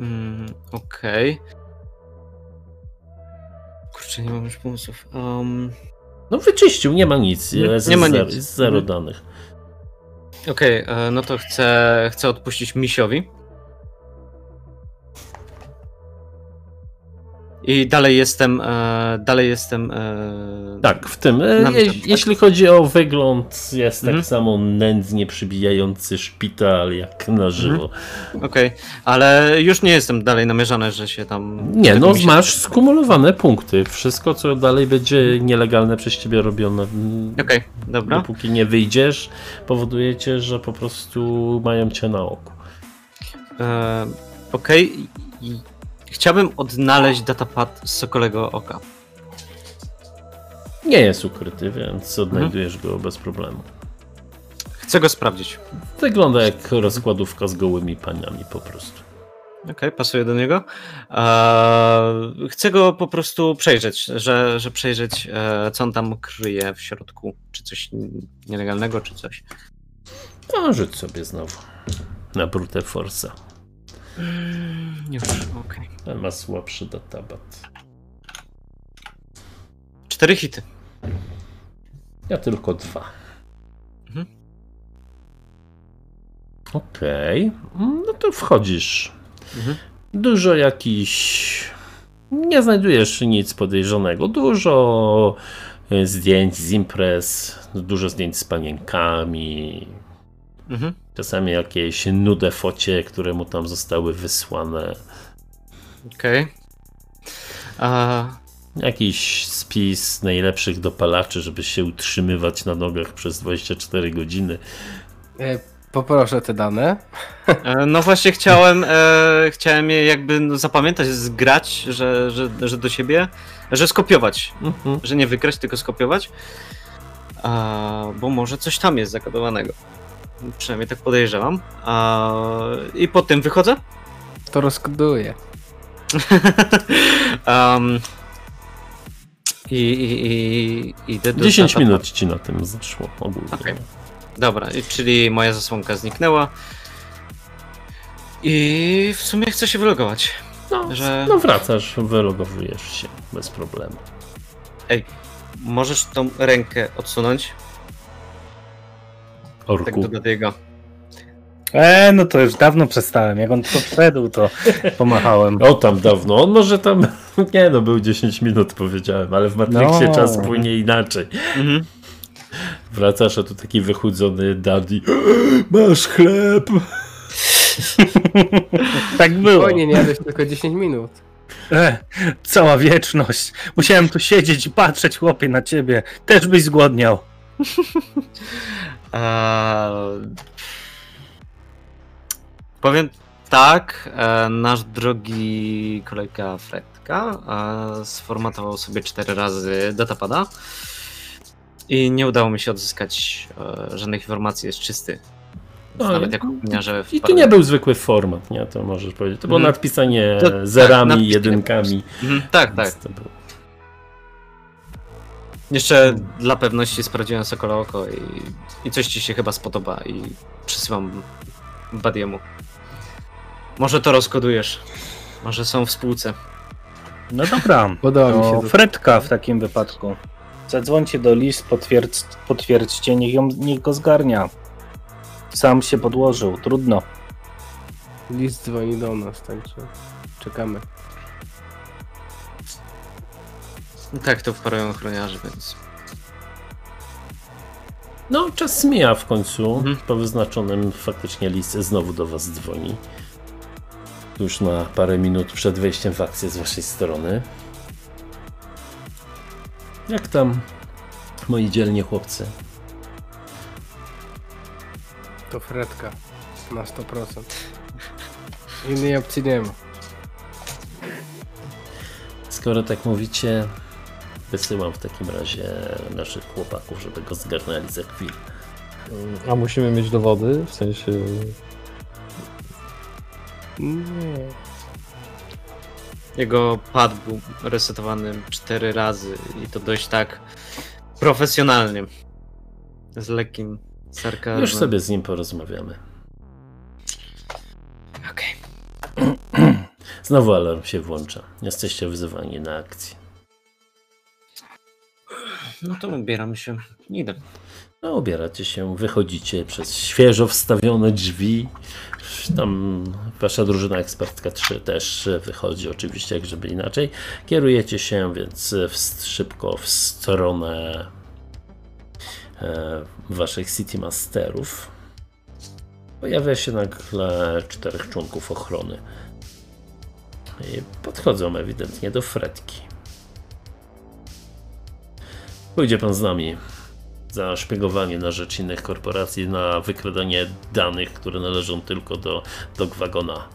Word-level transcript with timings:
Mm, 0.00 0.46
Okej. 0.72 1.40
Kurczę, 4.18 4.22
nie 4.22 4.34
mam 4.36 4.44
już 4.44 4.56
pomysłów. 4.56 5.08
Um, 5.14 5.72
No 6.30 6.38
wyczyścił, 6.38 6.92
nie 6.92 7.06
ma 7.06 7.16
nic. 7.16 7.52
Nie- 7.52 7.60
Jest 7.60 7.88
nie 7.88 7.96
ma 7.96 8.08
zero, 8.08 8.24
nic. 8.24 8.34
zero 8.34 8.80
danych. 8.82 9.22
Okej, 10.50 10.84
e, 10.86 11.10
no 11.10 11.22
to 11.22 11.38
chcę, 11.38 12.10
chcę 12.12 12.28
odpuścić 12.28 12.74
misiowi. 12.74 13.28
I 17.70 17.86
dalej 17.86 18.16
jestem, 18.16 18.60
e, 18.60 19.18
dalej 19.24 19.48
jestem. 19.48 19.90
E, 19.90 20.78
Tak, 20.82 21.08
w 21.08 21.16
tym. 21.16 21.42
e, 21.42 21.46
Je, 21.46 21.64
tak? 21.64 22.06
jeśli 22.06 22.34
chodzi 22.36 22.68
o 22.68 22.84
wygląd, 22.84 23.70
jest 23.72 24.02
Mhm. 24.04 24.18
tak 24.18 24.26
samo 24.26 24.58
nędznie 24.58 25.26
przybijający 25.26 26.18
szpital 26.18 26.92
jak 26.92 27.28
na 27.28 27.50
żywo. 27.50 27.90
Okej, 28.42 28.70
ale 29.04 29.52
już 29.62 29.82
nie 29.82 29.90
jestem 29.92 30.24
dalej 30.24 30.46
namierzany, 30.46 30.92
że 30.92 31.08
się 31.08 31.24
tam. 31.24 31.60
Nie, 31.74 31.94
no 31.94 32.12
masz 32.24 32.54
skumulowane 32.54 33.32
punkty. 33.32 33.84
Wszystko, 33.84 34.34
co 34.34 34.56
dalej 34.56 34.86
będzie 34.86 35.38
nielegalne 35.40 35.96
przez 35.96 36.16
ciebie 36.16 36.42
robione, 36.42 36.86
Okej, 37.40 37.60
dobra. 37.88 38.16
dopóki 38.18 38.50
nie 38.50 38.64
wyjdziesz, 38.66 39.30
powoduje 39.66 40.16
cię, 40.16 40.40
że 40.40 40.58
po 40.58 40.72
prostu 40.72 41.62
mają 41.64 41.90
cię 41.90 42.08
na 42.08 42.22
oku. 42.22 42.52
E, 43.60 44.06
Okej. 44.52 44.92
i 45.42 45.56
Chciałbym 46.10 46.50
odnaleźć 46.56 47.22
datapad 47.22 47.80
z 47.84 47.90
Sokolego 47.90 48.52
Oka. 48.52 48.80
Nie 50.86 51.00
jest 51.00 51.24
ukryty, 51.24 51.70
więc 51.70 52.18
Mhm. 52.18 52.28
odnajdujesz 52.28 52.78
go 52.78 52.98
bez 52.98 53.16
problemu. 53.18 53.62
Chcę 54.72 55.00
go 55.00 55.08
sprawdzić. 55.08 55.58
Wygląda 56.00 56.42
jak 56.42 56.72
rozkładówka 56.72 57.46
z 57.48 57.54
gołymi 57.54 57.96
paniami 57.96 58.44
po 58.52 58.58
prostu. 58.60 59.02
Okej, 59.70 59.92
pasuje 59.92 60.24
do 60.24 60.34
niego. 60.34 60.64
Eee, 61.10 62.48
chcę 62.48 62.70
go 62.70 62.92
po 62.92 63.06
prostu 63.08 63.54
przejrzeć, 63.54 64.04
że, 64.04 64.60
że 64.60 64.70
przejrzeć, 64.70 65.28
e, 65.32 65.70
co 65.70 65.84
on 65.84 65.92
tam 65.92 66.16
kryje 66.18 66.74
w 66.74 66.80
środku. 66.80 67.36
Czy 67.52 67.62
coś 67.62 67.90
nielegalnego, 68.48 69.00
czy 69.00 69.14
coś. 69.14 69.44
No, 70.54 70.72
rzuć 70.72 70.96
sobie 70.96 71.24
znowu 71.24 71.56
na 72.34 72.46
brute 72.46 72.82
force. 72.82 73.30
Już, 75.10 75.22
okej. 75.66 75.88
Ten 76.04 76.18
ma 76.18 76.30
słabszy 76.30 76.86
databat. 76.86 77.70
Cztery 80.08 80.36
hity. 80.36 80.62
Ja 82.28 82.38
tylko 82.38 82.74
dwa. 82.74 83.04
Mhm. 84.08 84.26
Okej, 86.72 87.52
no 88.06 88.12
to 88.18 88.32
wchodzisz. 88.32 89.12
Mhm. 89.56 89.76
Dużo 90.14 90.54
jakiś. 90.56 91.64
Nie 92.30 92.62
znajdujesz 92.62 93.20
nic 93.20 93.54
podejrzanego. 93.54 94.28
Dużo 94.28 95.36
e, 95.90 96.06
zdjęć 96.06 96.54
z 96.54 96.72
imprez, 96.72 97.58
dużo 97.74 98.08
zdjęć 98.08 98.36
z 98.36 98.44
panienkami. 98.44 99.86
Mhm. 100.70 100.94
Czasami 101.18 101.52
jakieś 101.52 102.06
nude 102.12 102.50
focie, 102.50 103.04
które 103.04 103.32
mu 103.32 103.44
tam 103.44 103.68
zostały 103.68 104.14
wysłane. 104.14 104.94
Okej. 106.14 106.48
A, 107.78 108.24
Jakiś 108.76 109.46
spis 109.46 110.22
najlepszych 110.22 110.80
dopalaczy, 110.80 111.40
żeby 111.40 111.62
się 111.62 111.84
utrzymywać 111.84 112.64
na 112.64 112.74
nogach 112.74 113.12
przez 113.12 113.40
24 113.40 114.10
godziny. 114.10 114.58
E, 115.40 115.58
Poproszę 115.92 116.40
te 116.40 116.54
dane. 116.54 116.96
e, 117.46 117.86
no 117.86 118.02
właśnie 118.02 118.32
chciałem, 118.32 118.84
e, 118.88 119.50
chciałem 119.50 119.90
je 119.90 120.04
jakby 120.04 120.40
no, 120.40 120.58
zapamiętać, 120.58 121.06
zgrać, 121.06 121.82
że, 121.88 122.30
że, 122.30 122.48
że 122.60 122.76
do 122.76 122.88
siebie, 122.88 123.28
że 123.72 123.88
skopiować. 123.88 124.52
Mhm. 124.62 125.00
Że 125.02 125.16
nie 125.16 125.26
wygrać, 125.26 125.58
tylko 125.58 125.76
skopiować. 125.76 126.30
A, 127.42 128.04
bo 128.20 128.28
może 128.28 128.58
coś 128.58 128.78
tam 128.78 128.98
jest 128.98 129.12
zakodowanego. 129.12 129.72
Przynajmniej 130.58 130.88
tak 130.88 130.98
podejrzewam. 130.98 131.60
A, 131.84 132.32
I 132.94 133.08
po 133.08 133.22
tym 133.22 133.42
wychodzę. 133.42 133.76
To 134.50 134.60
rozkoduje. 134.60 135.34
um, 137.46 138.00
i, 139.70 139.76
i, 139.76 141.12
i 141.12 141.14
idę 141.14 141.32
do 141.32 141.44
10 141.44 141.72
data- 141.72 141.84
minut 141.84 142.10
ci 142.10 142.26
na 142.26 142.38
tym 142.38 142.64
zaszło 142.66 143.08
ogólnie. 143.20 143.48
Okej. 143.52 143.74
Dobra, 144.38 144.68
czyli 144.88 145.30
moja 145.30 145.52
zasłonka 145.52 145.96
zniknęła. 145.96 146.48
I 148.42 149.14
w 149.16 149.22
sumie 149.22 149.50
chcę 149.50 149.68
się 149.68 149.78
wylogować. 149.78 150.30
No, 150.70 150.94
że- 150.96 151.26
no 151.28 151.38
wracasz, 151.38 151.94
wylogowujesz 151.96 152.92
się 152.92 153.08
bez 153.32 153.48
problemu. 153.50 153.96
Możesz 155.60 156.04
tą 156.04 156.30
rękę 156.38 156.88
odsunąć? 156.96 157.52
Tak 159.76 159.86
Orku. 159.88 160.02
do 160.02 160.08
Bladiego. 160.08 160.52
E, 161.72 162.12
no 162.12 162.26
to 162.26 162.40
już 162.40 162.54
dawno 162.54 162.86
przestałem. 162.86 163.38
Jak 163.38 163.50
on 163.50 163.62
wszedł, 163.62 164.28
to 164.28 164.50
pomachałem. 164.98 165.62
O 165.62 165.74
tam 165.74 166.00
dawno, 166.00 166.42
on 166.42 166.50
może 166.50 166.78
tam, 166.78 167.06
nie 167.54 167.70
no, 167.70 167.80
był 167.80 168.00
10 168.00 168.42
minut 168.42 168.72
powiedziałem, 168.74 169.34
ale 169.34 169.48
w 169.48 169.56
Matrixie 169.56 170.08
No. 170.08 170.14
czas 170.14 170.38
płynie 170.38 170.76
inaczej. 170.78 171.26
Mhm. 171.56 171.84
Wracasz, 172.92 173.38
a 173.38 173.42
tu 173.42 173.54
taki 173.54 173.80
wychudzony 173.80 174.54
daddy. 174.54 175.00
Masz 175.70 176.06
chleb! 176.06 176.70
Tak 179.18 179.34
było. 179.34 179.54
Spokojnie, 179.54 179.86
nie 179.86 179.92
jadłeś 179.92 180.18
tylko 180.18 180.46
10 180.46 180.74
minut. 180.74 181.10
E, 181.72 181.98
cała 182.42 182.78
wieczność. 182.78 183.52
Musiałem 183.76 184.08
tu 184.08 184.18
siedzieć 184.18 184.66
i 184.66 184.70
patrzeć, 184.70 185.18
chłopie, 185.18 185.48
na 185.48 185.62
ciebie. 185.62 186.02
Też 186.26 186.46
byś 186.46 186.62
zgłodniał. 186.62 187.18
Eee, 189.12 190.34
powiem 192.80 193.08
tak, 193.48 194.08
e, 194.16 194.48
nasz 194.48 194.82
drogi 194.84 196.02
kolega 196.04 196.58
Fredka 196.58 197.38
e, 198.00 198.04
sformatował 198.04 198.76
sobie 198.78 199.02
cztery 199.02 199.34
razy 199.34 199.92
datapada 199.96 200.46
i 201.88 202.10
nie 202.10 202.26
udało 202.26 202.50
mi 202.50 202.60
się 202.60 202.70
odzyskać 202.70 203.48
e, 203.92 203.98
żadnych 203.98 204.20
informacji, 204.22 204.66
jest 204.66 204.78
czysty. 204.78 205.18
No, 205.98 206.12
Nawet 206.12 206.32
jak 206.32 206.44
opinia, 206.44 206.82
że 206.82 207.04
I 207.12 207.20
to 207.20 207.32
nie 207.32 207.48
był 207.48 207.62
zwykły 207.62 207.94
format, 207.94 208.50
nie? 208.50 208.66
To 208.66 208.82
możesz 208.82 209.14
powiedzieć. 209.14 209.40
To 209.40 209.48
było 209.48 209.58
Mhm. 209.58 209.72
nadpisanie 209.74 210.38
To- 210.40 210.50
tak, 210.50 210.66
zerami, 210.68 211.28
jedynkami. 211.28 212.02
Mhm, 212.22 212.42
tak, 212.50 212.74
tak. 212.74 212.76
Więc 212.76 212.94
to 212.96 213.08
było. 213.08 213.28
Jeszcze 215.70 216.14
dla 216.38 216.56
pewności 216.56 217.02
sprawdziłem 217.02 217.44
Sokola 217.44 217.76
Oko 217.76 218.06
i, 218.08 218.22
i 218.84 218.90
coś 218.90 219.06
ci 219.06 219.20
się 219.20 219.34
chyba 219.34 219.52
spodoba 219.52 220.00
i 220.06 220.22
przysyłam 220.66 221.22
Badiemu. 221.92 222.38
Może 223.78 224.00
to 224.00 224.12
rozkodujesz. 224.12 224.80
Może 225.44 225.64
są 225.64 225.86
w 225.86 225.90
spółce. 225.90 226.34
No 227.30 227.46
dobra. 227.46 227.96
Podoba 228.02 228.32
mi 228.32 228.44
się 228.44 228.50
To 228.50 228.62
to. 228.62 228.68
Fredka 228.68 229.20
w 229.20 229.28
takim 229.28 229.60
wypadku. 229.60 230.16
Zadzwońcie 230.68 231.18
do 231.18 231.34
list, 231.34 231.66
potwierdź, 231.66 232.24
potwierdźcie, 232.48 233.16
niech, 233.16 233.34
ją, 233.34 233.48
niech 233.58 233.80
go 233.80 233.94
zgarnia. 233.94 234.48
Sam 235.50 235.82
się 235.82 235.98
podłożył, 235.98 236.58
trudno. 236.58 237.02
List 238.30 238.64
dzwoni 238.64 238.96
do 238.96 239.14
nas, 239.14 239.42
także 239.42 239.86
czekamy. 240.40 240.80
Tak, 244.24 244.42
to 244.42 244.52
wparują 244.52 244.90
ochroniarze, 244.90 245.38
więc. 245.44 245.76
No, 248.30 248.50
czas 248.54 248.84
mija 248.84 249.14
w 249.14 249.26
końcu. 249.26 249.76
Mhm. 249.76 249.96
Po 249.96 250.16
wyznaczonym 250.16 250.92
faktycznie 250.92 251.50
listie 251.50 251.82
znowu 251.82 252.12
do 252.12 252.26
was 252.26 252.50
dzwoni. 252.50 252.96
Już 254.40 254.60
na 254.60 254.84
parę 254.84 255.18
minut 255.18 255.52
przed 255.52 255.78
wejściem 255.78 256.14
w 256.14 256.20
akcję 256.20 256.50
z 256.50 256.56
waszej 256.56 256.82
strony. 256.82 257.42
Jak 260.08 260.28
tam, 260.28 260.60
moi 261.48 261.70
dzielni 261.70 262.02
chłopcy? 262.02 262.46
To 265.50 265.60
Fredka. 265.60 266.10
Na 266.72 266.84
100%. 266.84 267.42
Innej 268.88 269.16
opcji 269.16 269.42
nie 269.42 269.60
ma. 269.60 269.72
Skoro 272.48 272.82
tak 272.82 273.04
mówicie, 273.04 273.68
wysyłam 274.50 274.92
w 274.92 274.98
takim 274.98 275.30
razie 275.30 275.64
naszych 276.16 276.44
chłopaków, 276.44 277.02
żeby 277.02 277.22
go 277.22 277.34
zgarnęli 277.34 277.90
za 277.90 278.02
chwilę. 278.02 278.32
A 279.48 279.54
musimy 279.54 279.90
mieć 279.90 280.10
dowody, 280.10 280.64
w 280.66 280.74
sensie... 280.74 281.12
Nie. 283.78 284.48
Jego 286.36 286.78
pad 286.92 287.14
był 287.26 287.40
resetowany 287.62 288.34
cztery 288.50 288.92
razy 288.92 289.34
i 289.64 289.68
to 289.68 289.80
dość 289.80 290.08
tak 290.08 290.40
profesjonalnie. 291.20 292.04
Z 293.16 293.28
lekkim 293.28 293.78
sarkazmem. 294.10 294.60
Już 294.60 294.76
sobie 294.76 295.00
z 295.00 295.08
nim 295.08 295.22
porozmawiamy. 295.22 295.98
Okej. 298.30 298.54
Znowu 300.22 300.54
alarm 300.54 300.82
się 300.82 301.00
włącza. 301.00 301.42
Jesteście 301.62 302.08
wzywani 302.08 302.60
na 302.60 302.76
akcję. 302.76 303.16
No 305.82 305.94
to 306.00 306.08
ubieram 306.08 306.56
się. 306.56 306.76
Idę. 307.10 307.34
No, 308.02 308.12
ubieracie 308.12 308.64
się, 308.64 308.96
wychodzicie 308.96 309.64
przez 309.64 309.94
świeżo 309.94 310.46
wstawione 310.46 311.12
drzwi. 311.12 311.68
Tam 312.56 313.04
wasza 313.40 313.64
drużyna 313.64 313.98
ekspertka 313.98 314.50
3 314.50 314.80
też 314.80 315.28
wychodzi, 315.44 315.90
oczywiście, 315.90 316.34
jak 316.34 316.46
żeby 316.46 316.68
inaczej. 316.68 317.10
Kierujecie 317.46 317.98
się 317.98 318.34
więc 318.34 318.74
w, 318.88 318.96
szybko 319.24 319.76
w 319.76 319.88
stronę 319.88 321.06
e, 322.62 323.04
waszych 323.30 323.70
City 323.70 323.98
Masterów. 323.98 324.90
Pojawia 326.20 326.54
się 326.54 326.72
nagle 326.72 327.62
czterech 327.68 328.08
członków 328.08 328.52
ochrony. 328.52 328.98
I 330.60 330.82
podchodzą 331.02 331.56
ewidentnie 331.56 332.10
do 332.10 332.22
Fredki. 332.22 332.87
Pójdzie 335.78 335.98
pan 335.98 336.14
z 336.14 336.22
nami 336.22 336.56
za 337.32 337.56
szpiegowanie 337.56 338.18
na 338.18 338.30
rzecz 338.30 338.58
innych 338.58 338.82
korporacji, 338.82 339.48
na 339.48 339.80
wykradanie 339.80 340.46
danych, 340.72 341.12
które 341.12 341.40
należą 341.40 341.80
tylko 341.80 342.16
do 342.16 342.42
Dogwagona. 342.76 343.48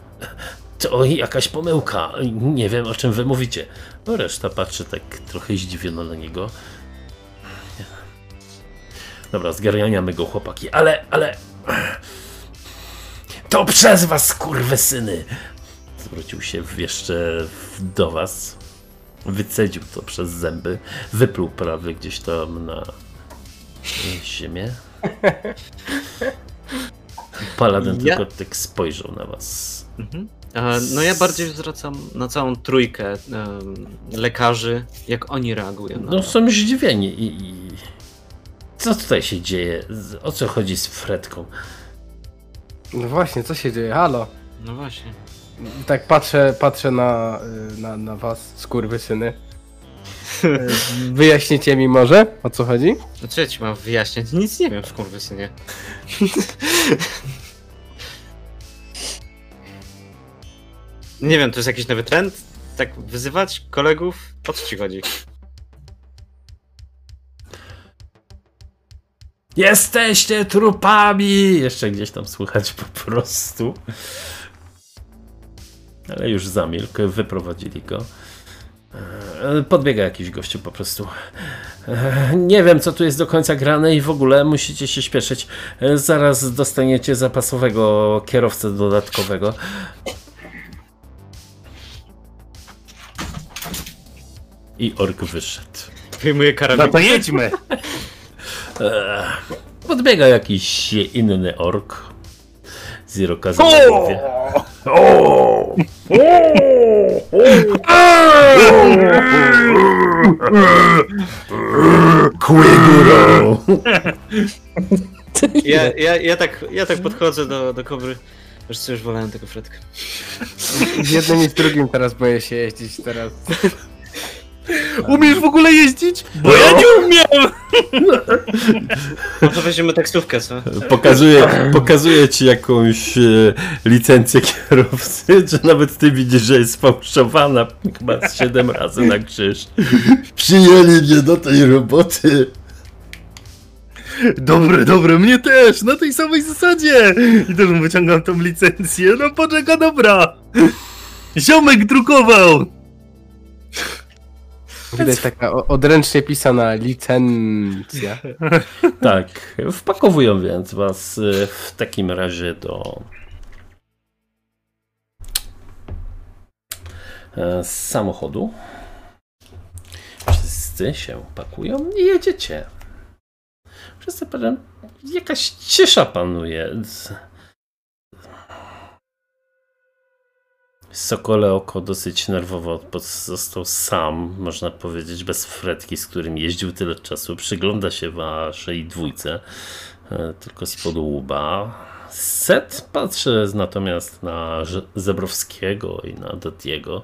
To 0.78 1.04
jakaś 1.04 1.48
pomyłka. 1.48 2.12
Nie 2.32 2.68
wiem, 2.68 2.86
o 2.86 2.94
czym 2.94 3.12
wy 3.12 3.24
mówicie. 3.24 3.66
No 4.06 4.16
reszta 4.16 4.50
patrzy 4.50 4.84
tak 4.84 5.02
trochę 5.26 5.56
zdziwiona 5.56 6.04
na 6.04 6.14
niego. 6.14 6.50
Dobra, 9.32 9.52
zgarniamy 9.52 10.12
go, 10.12 10.24
chłopaki. 10.24 10.70
Ale, 10.70 11.04
ale... 11.10 11.36
To 13.48 13.64
przez 13.64 14.04
was, 14.04 14.36
syny! 14.76 15.24
Zwrócił 15.98 16.42
się 16.42 16.62
jeszcze 16.78 17.46
do 17.80 18.10
was. 18.10 18.63
Wycedził 19.26 19.82
to 19.94 20.02
przez 20.02 20.30
zęby. 20.30 20.78
Wypluł 21.12 21.48
prawie 21.48 21.94
gdzieś 21.94 22.20
tam 22.20 22.66
na 22.66 22.82
ziemię. 24.24 24.72
Paladin 27.56 28.06
Ja- 28.06 28.16
tylko 28.16 28.32
tak 28.32 28.56
spojrzał 28.56 29.12
na 29.16 29.24
was. 29.24 29.86
Mhm. 29.98 30.28
No 30.94 31.02
ja 31.02 31.14
bardziej 31.14 31.48
zwracam 31.48 31.94
na 32.14 32.28
całą 32.28 32.56
trójkę 32.56 33.14
lekarzy, 34.12 34.84
jak 35.08 35.32
oni 35.32 35.54
reagują 35.54 36.00
na 36.00 36.10
No 36.10 36.22
są 36.22 36.50
zdziwieni 36.50 37.08
i, 37.08 37.48
i... 37.48 37.54
Co 38.78 38.94
tutaj 38.94 39.22
się 39.22 39.40
dzieje? 39.40 39.84
O 40.22 40.32
co 40.32 40.48
chodzi 40.48 40.76
z 40.76 40.86
Fredką? 40.86 41.44
No 42.94 43.08
właśnie, 43.08 43.42
co 43.44 43.54
się 43.54 43.72
dzieje? 43.72 43.92
Halo. 43.94 44.26
No 44.64 44.74
właśnie. 44.74 45.12
Tak 45.86 46.06
patrzę, 46.06 46.54
patrzę 46.60 46.90
na, 46.90 47.40
y, 47.76 47.80
na, 47.80 47.96
na 47.96 48.16
was, 48.16 48.52
skurwysyny. 48.56 49.32
Wyjaśnicie 51.12 51.76
mi 51.76 51.88
może, 51.88 52.26
o 52.42 52.50
co 52.50 52.64
chodzi? 52.64 52.94
No 53.22 53.28
co 53.28 53.40
ja 53.40 53.46
ci 53.46 53.62
mam 53.62 53.74
wyjaśniać? 53.74 54.32
Nic 54.32 54.60
nie 54.60 54.70
wiem 54.70 54.82
w 54.82 54.92
kurwysynie. 54.92 55.48
nie 61.20 61.38
wiem, 61.38 61.50
to 61.50 61.58
jest 61.58 61.66
jakiś 61.66 61.88
nowy 61.88 62.04
trend? 62.04 62.34
Tak 62.76 63.00
wyzywać 63.00 63.62
kolegów? 63.70 64.16
O 64.48 64.52
co 64.52 64.66
ci 64.66 64.76
chodzi? 64.76 65.02
Jesteście 69.56 70.44
trupami! 70.44 71.60
Jeszcze 71.60 71.90
gdzieś 71.90 72.10
tam 72.10 72.26
słychać 72.26 72.72
po 72.72 72.84
prostu. 72.84 73.74
Ale 76.08 76.30
już 76.30 76.46
zamilkł, 76.46 77.08
wyprowadzili 77.08 77.82
go. 77.82 78.04
E, 79.42 79.62
Podbiega 79.62 80.02
jakiś 80.02 80.30
gościu 80.30 80.58
po 80.58 80.72
prostu. 80.72 81.06
E, 81.88 82.32
Nie 82.36 82.62
wiem, 82.64 82.80
co 82.80 82.92
tu 82.92 83.04
jest 83.04 83.18
do 83.18 83.26
końca 83.26 83.54
grane 83.56 83.96
i 83.96 84.00
w 84.00 84.10
ogóle 84.10 84.44
musicie 84.44 84.86
się 84.86 85.02
śpieszyć. 85.02 85.46
E, 85.80 85.98
Zaraz 85.98 86.54
dostaniecie 86.54 87.14
zapasowego 87.16 88.22
kierowcę 88.26 88.70
dodatkowego. 88.72 89.54
I 94.78 94.94
ork 94.98 95.24
wyszedł. 95.24 95.68
Wyjmuję 96.22 96.52
No 96.52 96.58
karabin. 96.58 96.92
to 96.92 96.98
jedźmy. 96.98 97.50
Podbiega 99.88 100.26
jakiś 100.28 100.92
inny 100.92 101.56
ork. 101.56 101.96
Zero 103.14 103.36
Kazanowie. 103.36 104.20
Górą! 112.38 113.58
Ja, 115.64 115.82
ja, 115.96 116.16
ja, 116.16 116.36
tak, 116.36 116.64
ja 116.70 116.86
tak 116.86 116.98
podchodzę 116.98 117.46
do, 117.46 117.72
do 117.72 117.84
kobry. 117.84 118.16
Wiesz 118.68 118.78
co, 118.78 118.92
już 118.92 119.02
wolałem 119.02 119.30
tego 119.30 119.46
Fredka. 119.46 119.76
Z 121.02 121.10
jednym 121.10 121.38
i 121.38 121.48
z 121.48 121.54
drugim 121.54 121.88
teraz 121.88 122.14
boję 122.14 122.40
się 122.40 122.56
jeździć 122.56 122.96
teraz. 123.04 123.32
Umiesz 125.08 125.38
w 125.40 125.44
ogóle 125.44 125.72
jeździć? 125.72 126.24
Bo 126.34 126.56
ja 126.56 126.72
nie 126.72 127.04
umiem! 127.06 127.52
Może 129.42 129.62
weźmiemy 129.62 129.92
taksówkę, 129.92 130.40
co? 130.40 130.62
Pokazuje, 130.88 131.48
pokazuje 131.72 132.28
ci 132.28 132.44
jakąś 132.46 133.18
e, 133.18 133.20
licencję 133.84 134.40
kierowcy, 134.40 135.24
że 135.50 135.58
nawet 135.64 135.98
ty 135.98 136.10
widzisz, 136.10 136.42
że 136.42 136.58
jest 136.58 136.80
fałszowana 136.80 137.66
chyba 137.98 138.28
z 138.28 138.38
7 138.38 138.70
razy 138.70 139.00
na 139.00 139.18
krzyż. 139.18 139.66
Przyjęli 140.34 141.02
mnie 141.02 141.22
do 141.22 141.36
tej 141.36 141.64
roboty. 141.64 142.46
Dobre, 144.36 144.84
dobre, 144.84 145.18
mnie 145.18 145.38
też, 145.38 145.82
na 145.82 145.96
tej 145.96 146.12
samej 146.12 146.42
zasadzie. 146.42 147.14
I 147.48 147.54
też 147.54 147.68
mu 147.68 147.82
wyciągam 147.82 148.22
tą 148.22 148.40
licencję. 148.42 149.12
No 149.18 149.30
poczeka, 149.30 149.76
dobra. 149.76 150.36
Ziomek 151.36 151.84
drukował. 151.84 152.66
Widać 154.98 155.20
taka 155.20 155.52
odręcznie 155.52 156.22
pisana 156.22 156.74
licencja. 156.74 158.18
Tak, 159.00 159.56
wpakowują 159.72 160.40
więc 160.40 160.74
was 160.74 161.18
e, 161.18 161.46
w 161.46 161.74
takim 161.76 162.10
razie 162.10 162.54
do 162.54 163.02
e, 167.36 167.64
samochodu. 167.64 168.52
Wszyscy 170.32 170.94
się 170.94 171.24
pakują 171.34 171.90
i 171.98 172.04
jedziecie. 172.04 172.64
Wszyscy 173.98 174.26
powiem, 174.26 174.56
jakaś 175.14 175.48
cisza 175.48 176.06
panuje. 176.06 176.82
Sokole 180.94 181.52
oko 181.52 181.80
dosyć 181.80 182.28
nerwowo 182.28 182.80
został 183.26 183.64
sam, 183.64 184.34
można 184.38 184.70
powiedzieć, 184.70 185.24
bez 185.24 185.46
fretki, 185.46 185.96
z 185.96 186.06
którym 186.06 186.38
jeździł 186.38 186.72
tyle 186.72 186.94
czasu. 186.94 187.36
Przygląda 187.36 187.90
się 187.90 188.10
waszej 188.10 188.84
dwójce, 188.84 189.40
e, 190.10 190.34
tylko 190.40 190.66
z 190.66 190.86
łba. 190.96 191.74
Set 192.10 192.88
patrzy 192.92 193.46
natomiast 193.54 194.22
na 194.22 194.62
Zebrowskiego 194.94 196.00
i 196.04 196.14
na 196.14 196.28
Dotiego. 196.28 197.02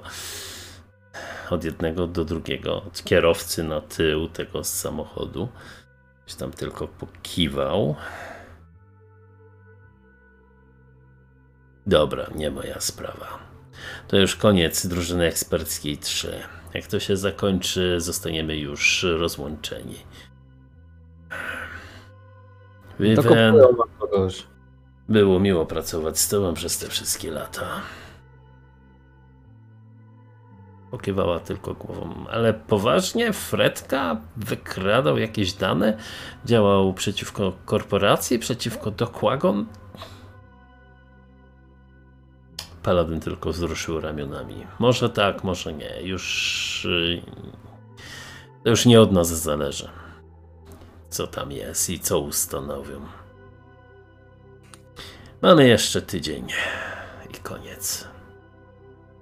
Od 1.49 1.63
jednego 1.63 2.07
do 2.07 2.25
drugiego, 2.25 2.83
od 2.83 3.03
kierowcy 3.03 3.63
na 3.63 3.81
tył 3.81 4.27
tego 4.27 4.63
samochodu. 4.63 5.49
Ktoś 6.25 6.35
tam 6.35 6.51
tylko 6.51 6.87
pokiwał. 6.87 7.95
Dobra, 11.87 12.27
nie 12.35 12.51
moja 12.51 12.79
sprawa. 12.79 13.50
To 14.07 14.17
już 14.17 14.35
koniec 14.35 14.87
drużyny 14.87 15.25
eksperckiej 15.25 15.97
3. 15.97 16.39
Jak 16.73 16.87
to 16.87 16.99
się 16.99 17.17
zakończy, 17.17 17.95
zostaniemy 17.99 18.57
już 18.57 19.05
rozłączeni. 19.19 19.95
Vivian, 22.99 23.55
było 25.09 25.39
miło 25.39 25.65
pracować 25.65 26.19
z 26.19 26.29
tobą 26.29 26.53
przez 26.53 26.77
te 26.77 26.87
wszystkie 26.87 27.31
lata. 27.31 27.81
Pokiwała 30.91 31.39
tylko 31.39 31.73
głową. 31.73 32.25
Ale 32.29 32.53
poważnie? 32.53 33.33
Fredka 33.33 34.21
wykradał 34.37 35.17
jakieś 35.17 35.53
dane? 35.53 35.97
Działał 36.45 36.93
przeciwko 36.93 37.53
korporacji? 37.65 38.39
Przeciwko 38.39 38.91
Dokłagon? 38.91 39.65
Paladyn 42.83 43.19
tylko 43.19 43.49
wzruszył 43.51 44.01
ramionami. 44.01 44.67
Może 44.79 45.09
tak, 45.09 45.43
może 45.43 45.73
nie. 45.73 46.01
Już. 46.01 46.85
y, 46.85 47.21
To 48.63 48.69
już 48.69 48.85
nie 48.85 49.01
od 49.01 49.11
nas 49.11 49.27
zależy. 49.27 49.89
Co 51.09 51.27
tam 51.27 51.51
jest 51.51 51.89
i 51.89 51.99
co 51.99 52.19
ustanowią. 52.19 53.01
Mamy 55.41 55.67
jeszcze 55.67 56.01
tydzień. 56.01 56.47
I 57.29 57.33
koniec. 57.33 58.07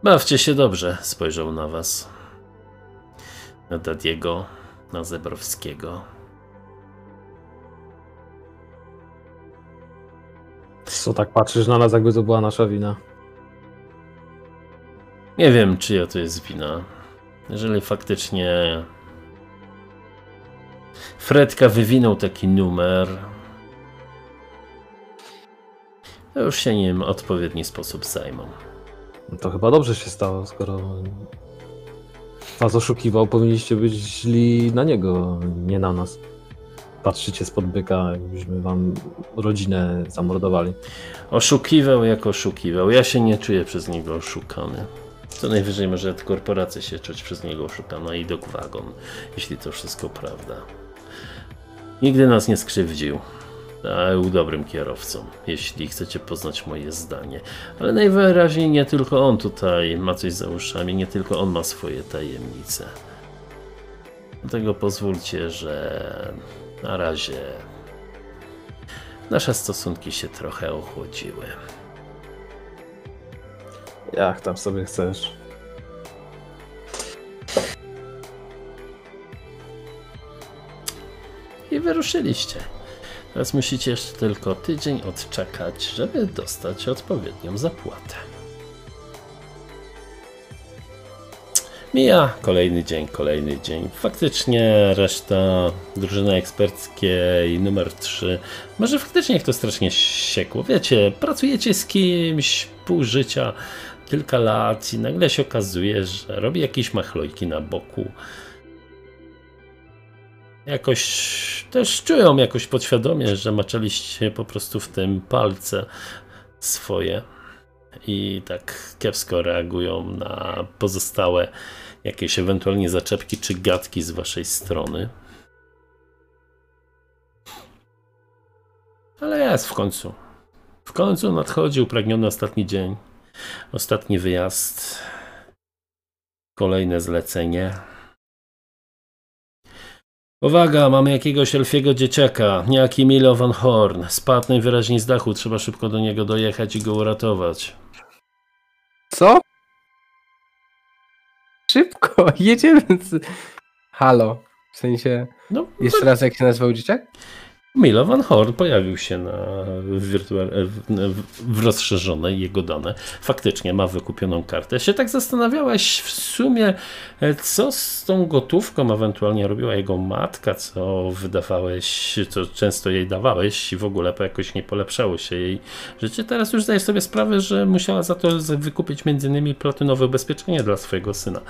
Bawcie 0.03 0.38
się 0.38 0.53
dobrze, 0.53 0.98
spojrzał 1.02 1.52
na 1.52 1.68
was. 1.68 2.10
Na 3.69 3.77
Dadiego, 3.77 4.45
na 4.94 5.03
Zebrowskiego. 5.03 6.02
Co 10.86 11.14
tak 11.14 11.30
patrzysz 11.34 11.68
na 11.68 11.77
nas, 11.77 11.94
jakby 11.94 12.14
to 12.14 12.23
była 12.23 12.41
nasza 12.41 12.68
wina? 12.68 12.95
Nie 15.40 15.52
wiem, 15.52 15.78
czyja 15.78 16.07
to 16.07 16.20
jest 16.20 16.44
wina. 16.44 16.84
Jeżeli 17.49 17.82
faktycznie 17.82 18.84
Fredka 21.20 21.70
wywinął 21.70 22.16
taki 22.16 22.48
numer, 22.48 23.07
to 26.34 26.40
już 26.40 26.56
się 26.56 26.76
nim 26.76 27.02
odpowiedni 27.02 27.64
sposób 27.64 28.06
zajmą. 28.06 28.48
No 29.32 29.38
to 29.38 29.49
chyba 29.49 29.72
dobrze 29.72 29.95
się 29.95 30.10
stało, 30.10 30.45
skoro 30.45 30.80
was 32.60 32.76
oszukiwał, 32.76 33.28
powinniście 33.28 33.76
być 33.76 33.94
źli 33.94 34.72
na 34.74 34.84
niego, 34.84 35.40
nie 35.66 35.80
na 35.80 35.94
nas. 35.94 36.20
Patrzycie 37.03 37.45
spod 37.45 37.66
byka, 37.66 38.11
jakbyśmy 38.11 38.61
wam 38.61 38.94
rodzinę 39.38 40.03
zamordowali. 40.07 40.74
Oszukiwał 41.32 42.03
jak 42.03 42.28
oszukiwał. 42.28 42.91
Ja 42.91 43.03
się 43.03 43.22
nie 43.22 43.38
czuję 43.38 43.66
przez 43.66 43.88
niego 43.88 44.16
oszukany. 44.16 44.86
Co 45.30 45.48
najwyżej 45.48 45.88
może 45.88 46.14
korporacja 46.14 46.82
się 46.82 47.00
czuć 47.00 47.24
przez 47.24 47.44
niego 47.44 47.66
oszukana 47.66 48.16
i 48.16 48.26
Dokwagon, 48.26 48.94
jeśli 49.38 49.58
to 49.58 49.72
wszystko 49.72 50.10
prawda. 50.10 50.56
Nigdy 52.02 52.28
nas 52.28 52.48
nie 52.48 52.58
skrzywdził. 52.58 53.20
Był 53.84 54.30
dobrym 54.30 54.64
kierowcą, 54.64 55.26
jeśli 55.48 55.88
chcecie 55.88 56.20
poznać 56.20 56.68
moje 56.68 56.92
zdanie. 56.92 57.42
Ale 57.80 57.94
najwyraźniej 57.94 58.70
nie 58.70 58.86
tylko 58.86 59.28
on 59.28 59.38
tutaj 59.38 59.98
ma 59.98 60.14
coś 60.14 60.34
za 60.34 60.48
uszami, 60.48 60.96
nie 60.96 61.08
tylko 61.08 61.40
on 61.40 61.50
ma 61.50 61.64
swoje 61.64 62.04
tajemnice. 62.04 62.86
Dlatego 64.42 64.74
pozwólcie, 64.74 65.50
że 65.50 66.34
na 66.84 66.98
razie 66.98 67.40
nasze 69.30 69.54
stosunki 69.54 70.12
się 70.12 70.28
trochę 70.28 70.72
ochłodziły. 70.74 71.46
Jak 74.14 74.41
tam 74.41 74.57
sobie 74.57 74.86
chcesz. 74.86 75.34
I 81.72 81.80
wyruszyliście. 81.80 82.60
Teraz 83.34 83.53
musicie 83.53 83.91
jeszcze 83.91 84.18
tylko 84.18 84.56
tydzień 84.56 85.02
odczekać, 85.02 85.84
żeby 85.84 86.26
dostać 86.26 86.88
odpowiednią 86.88 87.57
zapłatę. 87.57 88.15
Mija 91.94 92.34
kolejny 92.41 92.84
dzień, 92.84 93.07
kolejny 93.07 93.60
dzień. 93.64 93.90
Faktycznie 93.94 94.94
reszta 94.94 95.72
drużyny 95.95 96.34
eksperckiej 96.36 97.60
numer 97.60 97.94
3. 97.94 98.40
Może 98.80 98.99
faktycznie 98.99 99.40
to 99.40 99.53
strasznie 99.53 99.91
siekło. 99.91 100.64
Wiecie, 100.64 101.11
pracujecie 101.19 101.73
z 101.73 101.86
kimś 101.86 102.68
pół 102.86 103.03
życia, 103.03 103.53
kilka 104.10 104.38
lat 104.38 104.94
i 104.94 104.99
nagle 104.99 105.30
się 105.30 105.41
okazuje, 105.41 106.06
że 106.06 106.40
robi 106.40 106.61
jakieś 106.61 106.94
machlojki 106.94 107.48
na 107.48 107.61
boku. 107.61 108.11
Jakoś 110.65 111.65
też 111.72 112.03
czują 112.03 112.38
jakoś 112.38 112.68
podświadomie, 112.68 113.36
że 113.36 113.52
maczaliście 113.52 114.31
po 114.31 114.45
prostu 114.45 114.80
w 114.80 114.88
tym 114.88 115.22
palce 115.22 115.86
swoje 116.60 117.22
i 118.07 118.41
tak 118.45 118.95
kiepsko 118.99 119.41
reagują 119.41 120.03
na 120.03 120.65
pozostałe 120.80 121.48
jakieś 122.03 122.40
ewentualnie 122.40 122.90
zaczepki 122.90 123.38
czy 123.38 123.53
gadki 123.53 124.02
z 124.02 124.11
waszej 124.11 124.45
strony. 124.45 125.10
Ale 129.22 129.40
jest 129.40 129.68
w 129.68 129.73
końcu. 129.73 130.14
W 130.86 130.94
końcu 130.94 131.34
nadchodzi 131.34 131.81
upragniony 131.81 132.27
ostatni 132.27 132.65
dzień. 132.65 132.95
Ostatni 133.72 134.20
wyjazd. 134.20 135.03
Kolejne 136.57 137.02
zlecenie. 137.02 137.74
Uwaga, 140.41 140.90
mamy 140.90 141.11
jakiegoś 141.11 141.56
elfiego 141.56 141.94
dzieciaka. 141.94 142.64
Niejaki 142.68 143.06
Milo 143.06 143.36
van 143.36 143.52
Horn. 143.52 144.03
Spadł 144.10 144.45
najwyraźniej 144.49 144.99
z 144.99 145.06
dachu. 145.06 145.34
Trzeba 145.34 145.60
szybko 145.60 145.90
do 145.90 145.99
niego 145.99 146.26
dojechać 146.26 146.76
i 146.76 146.82
go 146.82 146.94
uratować. 146.94 147.76
Co? 149.11 149.41
Szybko, 151.72 152.26
jedziemy. 152.40 152.82
z- 153.02 153.26
Halo. 153.91 154.44
W 154.74 154.78
sensie. 154.78 155.28
No, 155.52 155.68
Jeszcze 155.80 156.06
raz, 156.06 156.22
jak 156.22 156.36
się 156.36 156.44
nazywał 156.44 156.74
dzieciak? 156.74 157.02
Milo 157.76 158.06
Van 158.06 158.24
Horn 158.24 158.54
pojawił 158.54 158.98
się 158.98 159.18
na 159.18 159.32
w, 159.82 161.24
w 161.40 161.66
rozszerzonej 161.66 162.40
jego 162.40 162.62
dane. 162.62 162.96
Faktycznie 163.22 163.74
ma 163.74 163.88
wykupioną 163.88 164.44
kartę. 164.44 164.80
Się 164.80 164.94
tak 164.94 165.10
zastanawiałeś 165.10 166.02
w 166.02 166.12
sumie, 166.12 166.74
e, 167.22 167.36
co 167.36 167.72
z 167.72 168.06
tą 168.06 168.26
gotówką 168.26 168.94
ewentualnie 168.94 169.48
robiła 169.48 169.76
jego 169.76 169.98
matka, 169.98 170.56
co 170.56 171.12
wydawałeś, 171.12 172.20
co 172.30 172.46
często 172.46 172.90
jej 172.90 173.08
dawałeś 173.08 173.74
i 173.74 173.78
w 173.78 173.86
ogóle 173.86 174.14
jakoś 174.20 174.54
nie 174.54 174.64
polepszało 174.64 175.18
się 175.18 175.36
jej 175.36 175.62
życie. 176.02 176.24
Teraz 176.24 176.54
już 176.54 176.64
zdajesz 176.64 176.84
sobie 176.84 177.02
sprawę, 177.02 177.41
że 177.41 177.66
musiała 177.66 178.04
za 178.04 178.16
to 178.16 178.30
wykupić 178.40 179.04
innymi 179.06 179.56
platynowe 179.56 180.06
ubezpieczenie 180.06 180.64
dla 180.64 180.78
swojego 180.78 181.14
syna. 181.14 181.41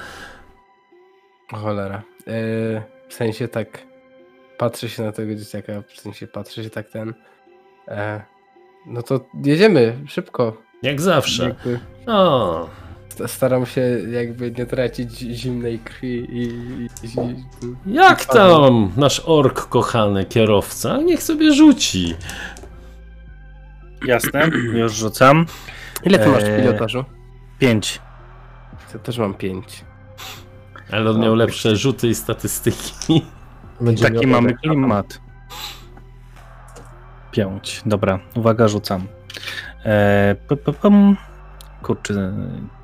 Cholera. 1.52 2.02
Yy, 2.28 2.82
w 3.08 3.14
sensie 3.14 3.48
tak. 3.48 3.89
Patrzę 4.60 4.90
się 4.90 5.03
na 5.03 5.11
tego 5.11 5.36
dzieciaka, 5.36 5.73
w 5.88 5.99
sensie 6.02 6.27
patrzę 6.27 6.64
się 6.64 6.69
tak 6.69 6.90
ten. 6.90 7.14
E, 7.88 8.22
no 8.86 9.02
to 9.03 9.26
jedziemy, 9.44 9.98
szybko. 10.07 10.57
Jak 10.84 11.02
zawsze. 11.02 11.44
Jakby 11.44 11.80
O, 12.07 12.69
sta- 13.10 13.27
staram 13.27 13.65
się 13.65 13.81
jakby 14.11 14.52
nie 14.52 14.65
tracić 14.65 15.11
zimnej 15.19 15.80
krwi 15.80 16.27
i. 16.30 16.41
i, 17.06 17.07
i 17.88 17.94
jak 17.94 18.26
tam 18.26 18.91
nasz 18.98 19.22
ork 19.26 19.68
kochany 19.69 20.26
kierowca? 20.26 20.98
Niech 20.98 21.23
sobie 21.23 21.53
rzuci. 21.53 22.15
Jasne, 24.06 24.48
już 24.73 24.94
rzucam. 24.94 25.45
Ile 26.03 26.19
ty 26.19 26.27
masz 26.27 26.44
Eee, 26.44 26.61
pilotażu? 26.61 27.06
Pięć. 27.60 28.02
Ja 28.94 28.99
też 28.99 29.18
mam 29.18 29.34
pięć. 29.34 29.84
Ale 30.91 31.10
on 31.10 31.18
No, 31.18 31.23
miał 31.23 31.36
lepsze 31.36 31.76
rzuty 31.76 32.07
i 32.07 32.15
statystyki. 32.15 33.26
Będzie 33.82 34.04
Taki 34.04 34.28
mamy 34.28 34.54
klimat. 34.54 35.22
Pięć. 37.32 37.82
Dobra, 37.86 38.20
uwaga, 38.36 38.68
rzucam. 38.68 39.08
Eee, 39.86 40.36
p, 40.36 40.58
p, 40.58 40.74
pum. 40.74 41.18
Kurczę, 41.84 42.34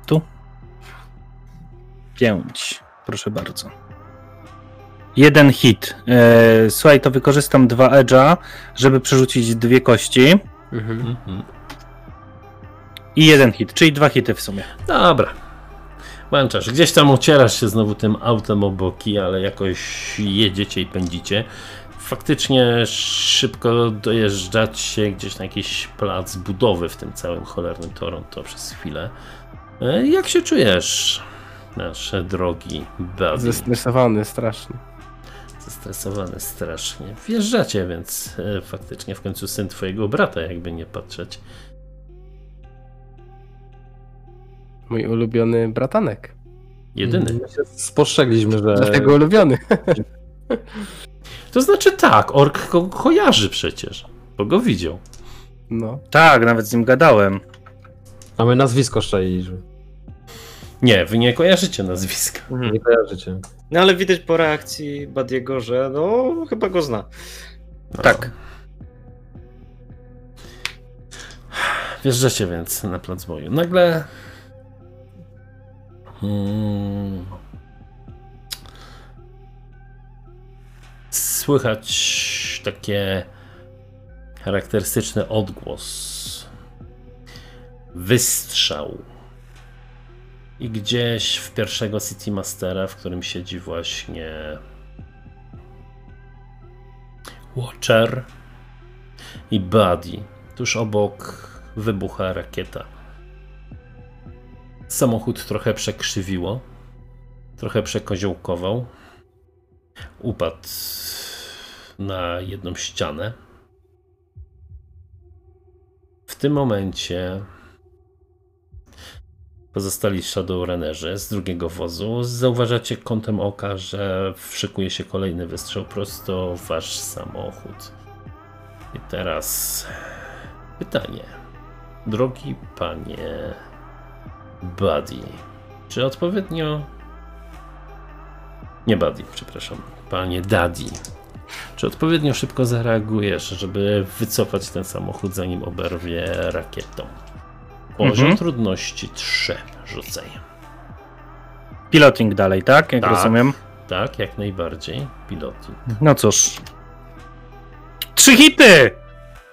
tu. 0.06 0.20
Pięć. 2.14 2.80
Proszę 3.06 3.30
bardzo. 3.30 3.70
Jeden 5.16 5.52
hit. 5.52 5.96
Eee, 6.06 6.70
słuchaj, 6.70 7.00
to 7.00 7.10
wykorzystam 7.10 7.68
dwa 7.68 7.88
edge'a, 7.90 8.36
żeby 8.74 9.00
przerzucić 9.00 9.54
dwie 9.56 9.80
kości. 9.80 10.38
Mhm. 10.72 11.16
I 13.16 13.26
jeden 13.26 13.52
hit, 13.52 13.74
czyli 13.74 13.92
dwa 13.92 14.08
hity 14.08 14.34
w 14.34 14.40
sumie. 14.40 14.62
Dobra. 14.86 15.45
Męczasz, 16.32 16.70
gdzieś 16.70 16.92
tam 16.92 17.10
ucierasz 17.10 17.60
się 17.60 17.68
znowu 17.68 17.94
tym 17.94 18.16
autem 18.22 18.64
o 18.64 18.70
boki, 18.70 19.18
ale 19.18 19.40
jakoś 19.40 19.78
jedziecie 20.18 20.80
i 20.80 20.86
pędzicie. 20.86 21.44
Faktycznie 21.98 22.86
szybko 22.86 23.90
dojeżdżacie 23.90 25.12
gdzieś 25.12 25.38
na 25.38 25.44
jakiś 25.44 25.88
plac 25.98 26.36
budowy 26.36 26.88
w 26.88 26.96
tym 26.96 27.12
całym 27.12 27.44
cholernym 27.44 27.90
Toronto 27.90 28.42
przez 28.42 28.72
chwilę. 28.72 29.10
E, 29.80 30.06
Jak 30.06 30.28
się 30.28 30.42
czujesz, 30.42 31.22
nasze 31.76 32.22
drogi 32.22 32.84
Buddy? 32.98 33.38
Zestresowany 33.38 34.24
strasznie. 34.24 34.76
Zestresowany 35.60 36.40
strasznie. 36.40 37.06
Wjeżdżacie, 37.28 37.86
więc 37.86 38.36
e, 38.38 38.60
faktycznie 38.60 39.14
w 39.14 39.20
końcu 39.20 39.48
syn 39.48 39.68
twojego 39.68 40.08
brata, 40.08 40.40
jakby 40.40 40.72
nie 40.72 40.86
patrzeć. 40.86 41.40
Mój 44.88 45.06
ulubiony 45.06 45.68
bratanek. 45.68 46.34
Jedyny. 46.94 47.32
My 47.32 47.48
się 47.48 47.64
Spostrzegliśmy, 47.64 48.58
że 48.58 48.74
Dlatego 48.74 49.14
ulubiony. 49.14 49.58
To 51.52 51.62
znaczy 51.62 51.92
tak, 51.92 52.34
ork 52.34 52.70
go 52.70 52.82
kojarzy 52.82 53.48
przecież, 53.48 54.06
bo 54.36 54.44
go 54.44 54.60
widział. 54.60 54.98
No. 55.70 55.98
Tak, 56.10 56.44
nawet 56.44 56.66
z 56.66 56.72
nim 56.72 56.84
gadałem. 56.84 57.40
a 58.36 58.44
my 58.44 58.56
nazwisko 58.56 59.00
szczeliliśmy. 59.00 59.56
Nie, 60.82 61.04
wy 61.06 61.18
nie 61.18 61.32
kojarzycie 61.32 61.82
nazwiska. 61.82 62.40
Nie 62.72 62.80
kojarzycie. 62.80 63.40
No 63.70 63.80
ale 63.80 63.94
widać 63.94 64.20
po 64.20 64.36
reakcji 64.36 65.06
Badiego, 65.06 65.60
że 65.60 65.90
no 65.94 66.34
chyba 66.50 66.68
go 66.68 66.82
zna. 66.82 67.04
Tak. 68.02 68.30
Wjeżdżacie 72.04 72.46
więc 72.46 72.82
na 72.82 72.98
plac 72.98 73.24
boju. 73.24 73.50
Nagle. 73.50 74.04
Hmm, 76.20 77.26
słychać 81.10 82.60
takie 82.64 83.26
charakterystyczny 84.44 85.28
odgłos. 85.28 86.46
Wystrzał. 87.94 88.98
I 90.60 90.70
gdzieś 90.70 91.36
w 91.36 91.54
pierwszego 91.54 92.00
City 92.00 92.30
Mastera, 92.30 92.86
w 92.86 92.96
którym 92.96 93.22
siedzi 93.22 93.58
właśnie 93.58 94.32
Watcher 97.56 98.24
i 99.50 99.60
Buddy. 99.60 100.22
Tuż 100.56 100.76
obok 100.76 101.50
wybucha 101.76 102.32
rakieta. 102.32 102.95
Samochód 104.96 105.46
trochę 105.46 105.74
przekrzywiło, 105.74 106.60
trochę 107.56 107.82
przekoziołkował. 107.82 108.86
Upadł 110.20 110.68
na 111.98 112.40
jedną 112.40 112.74
ścianę. 112.74 113.32
W 116.26 116.34
tym 116.34 116.52
momencie 116.52 117.42
pozostali 119.72 120.22
Shadowrunnerzy 120.22 121.18
z 121.18 121.28
drugiego 121.28 121.68
wozu. 121.68 122.22
Zauważacie 122.24 122.96
kątem 122.96 123.40
oka, 123.40 123.76
że 123.76 124.34
szykuje 124.50 124.90
się 124.90 125.04
kolejny 125.04 125.46
wystrzał 125.46 125.84
prosto 125.84 126.56
w 126.56 126.66
wasz 126.66 126.98
samochód. 126.98 127.92
I 128.94 128.98
teraz 129.00 129.86
pytanie. 130.78 131.24
Drogi 132.06 132.54
panie 132.76 133.54
Buddy, 134.62 135.16
czy 135.88 136.06
odpowiednio. 136.06 136.80
Nie 138.86 138.96
Buddy, 138.96 139.24
przepraszam. 139.34 139.78
Panie 140.10 140.40
Daddy. 140.40 140.84
Czy 141.76 141.86
odpowiednio 141.86 142.34
szybko 142.34 142.64
zareagujesz, 142.64 143.48
żeby 143.48 144.06
wycofać 144.18 144.68
ten 144.70 144.84
samochód, 144.84 145.34
zanim 145.34 145.62
oberwie 145.62 146.26
rakietą? 146.50 147.06
Poziom 147.98 148.24
Mhm. 148.26 148.36
trudności 148.38 149.08
3. 149.08 149.56
Rzucaj. 149.86 150.24
Piloting 151.90 152.34
dalej, 152.34 152.62
tak? 152.62 152.92
Jak 152.92 153.02
Tak. 153.02 153.10
rozumiem. 153.10 153.52
Tak, 153.88 154.18
jak 154.18 154.38
najbardziej. 154.38 155.06
Piloting. 155.28 155.78
No 156.00 156.14
cóż. 156.14 156.50
Trzy 158.14 158.36
hity! 158.36 158.90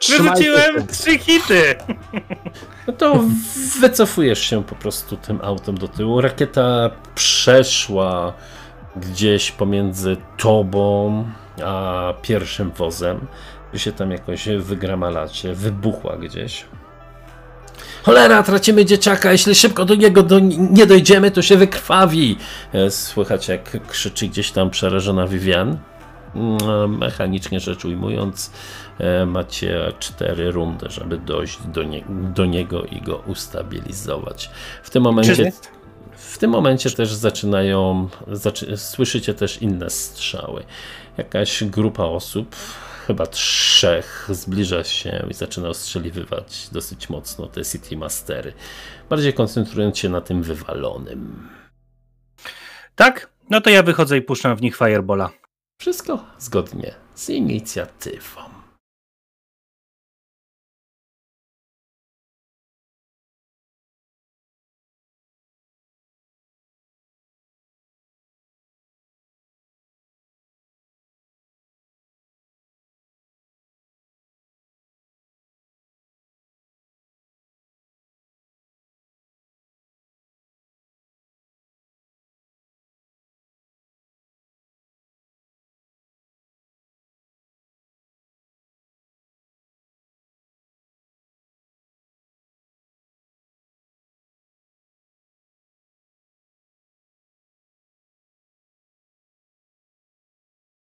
Wyrzuciłem 0.10 0.88
trzy 0.88 1.18
hity! 1.20 1.76
No 2.88 2.94
to 2.94 3.24
wycofujesz 3.80 4.40
się 4.40 4.64
po 4.64 4.76
prostu 4.76 5.18
tym 5.18 5.40
autem 5.44 5.78
do 5.78 5.88
tyłu. 5.88 6.22
Rakieta 6.22 6.90
przeszła 7.16 8.34
gdzieś 8.96 9.52
pomiędzy 9.52 10.18
tobą 10.38 11.26
a 11.66 12.14
pierwszym 12.22 12.72
wozem. 12.72 13.28
Wy 13.74 13.80
się 13.80 13.92
tam 13.92 14.12
jakoś 14.12 14.48
wygramalacie, 14.58 15.54
wybuchła 15.54 16.18
gdzieś. 16.18 16.66
Cholera, 18.04 18.44
tracimy 18.44 18.86
dzieciaka, 18.86 19.32
jeśli 19.32 19.56
szybko 19.56 19.86
do 19.86 19.96
niego 19.96 20.24
do, 20.24 20.40
nie 20.58 20.86
dojdziemy, 20.86 21.32
to 21.32 21.42
się 21.42 21.58
wykrwawi. 21.58 22.38
E, 22.74 22.92
Słychać 22.92 23.48
jak 23.48 23.88
krzyczy 23.88 24.28
gdzieś 24.28 24.52
tam 24.52 24.70
przerażona 24.70 25.28
Vivian. 25.28 25.78
Mm, 26.36 26.98
Mechanicznie 26.98 27.60
rzecz 27.60 27.86
ujmując, 27.86 28.52
macie 29.26 29.94
cztery 30.00 30.52
rundy, 30.52 30.90
żeby 30.90 31.18
dojść 31.18 31.60
do, 31.62 31.84
nie, 31.84 32.04
do 32.10 32.46
niego 32.46 32.84
i 32.84 33.02
go 33.02 33.24
ustabilizować. 33.28 34.50
W 34.84 34.90
tym 34.90 35.04
momencie, 35.04 35.52
w 36.16 36.38
tym 36.38 36.52
momencie 36.52 36.92
też 36.92 37.14
zaczynają, 37.14 38.10
zaczy, 38.28 38.78
słyszycie 38.78 39.34
też 39.34 39.62
inne 39.62 39.90
strzały. 39.90 40.64
Jakaś 41.18 41.64
grupa 41.64 42.04
osób 42.04 42.56
chyba 43.08 43.26
trzech 43.26 44.28
zbliża 44.30 44.84
się 44.84 45.26
i 45.30 45.34
zaczyna 45.34 45.70
ostrzeliwywać 45.70 46.70
dosyć 46.72 47.10
mocno 47.10 47.48
te 47.48 47.66
City 47.66 47.98
Mastery. 47.98 48.54
Bardziej 49.10 49.34
koncentrując 49.34 49.98
się 49.98 50.10
na 50.10 50.22
tym 50.22 50.44
wywalonym. 50.44 51.50
Tak? 52.96 53.30
No 53.50 53.62
to 53.62 53.70
ja 53.70 53.84
wychodzę 53.84 54.18
i 54.18 54.22
puszczam 54.22 54.56
w 54.56 54.62
nich 54.62 54.78
Firebola. 54.78 55.30
Wszystko 55.78 56.26
zgodnie 56.40 56.94
z 57.16 57.30
inicjatywą. 57.30 58.53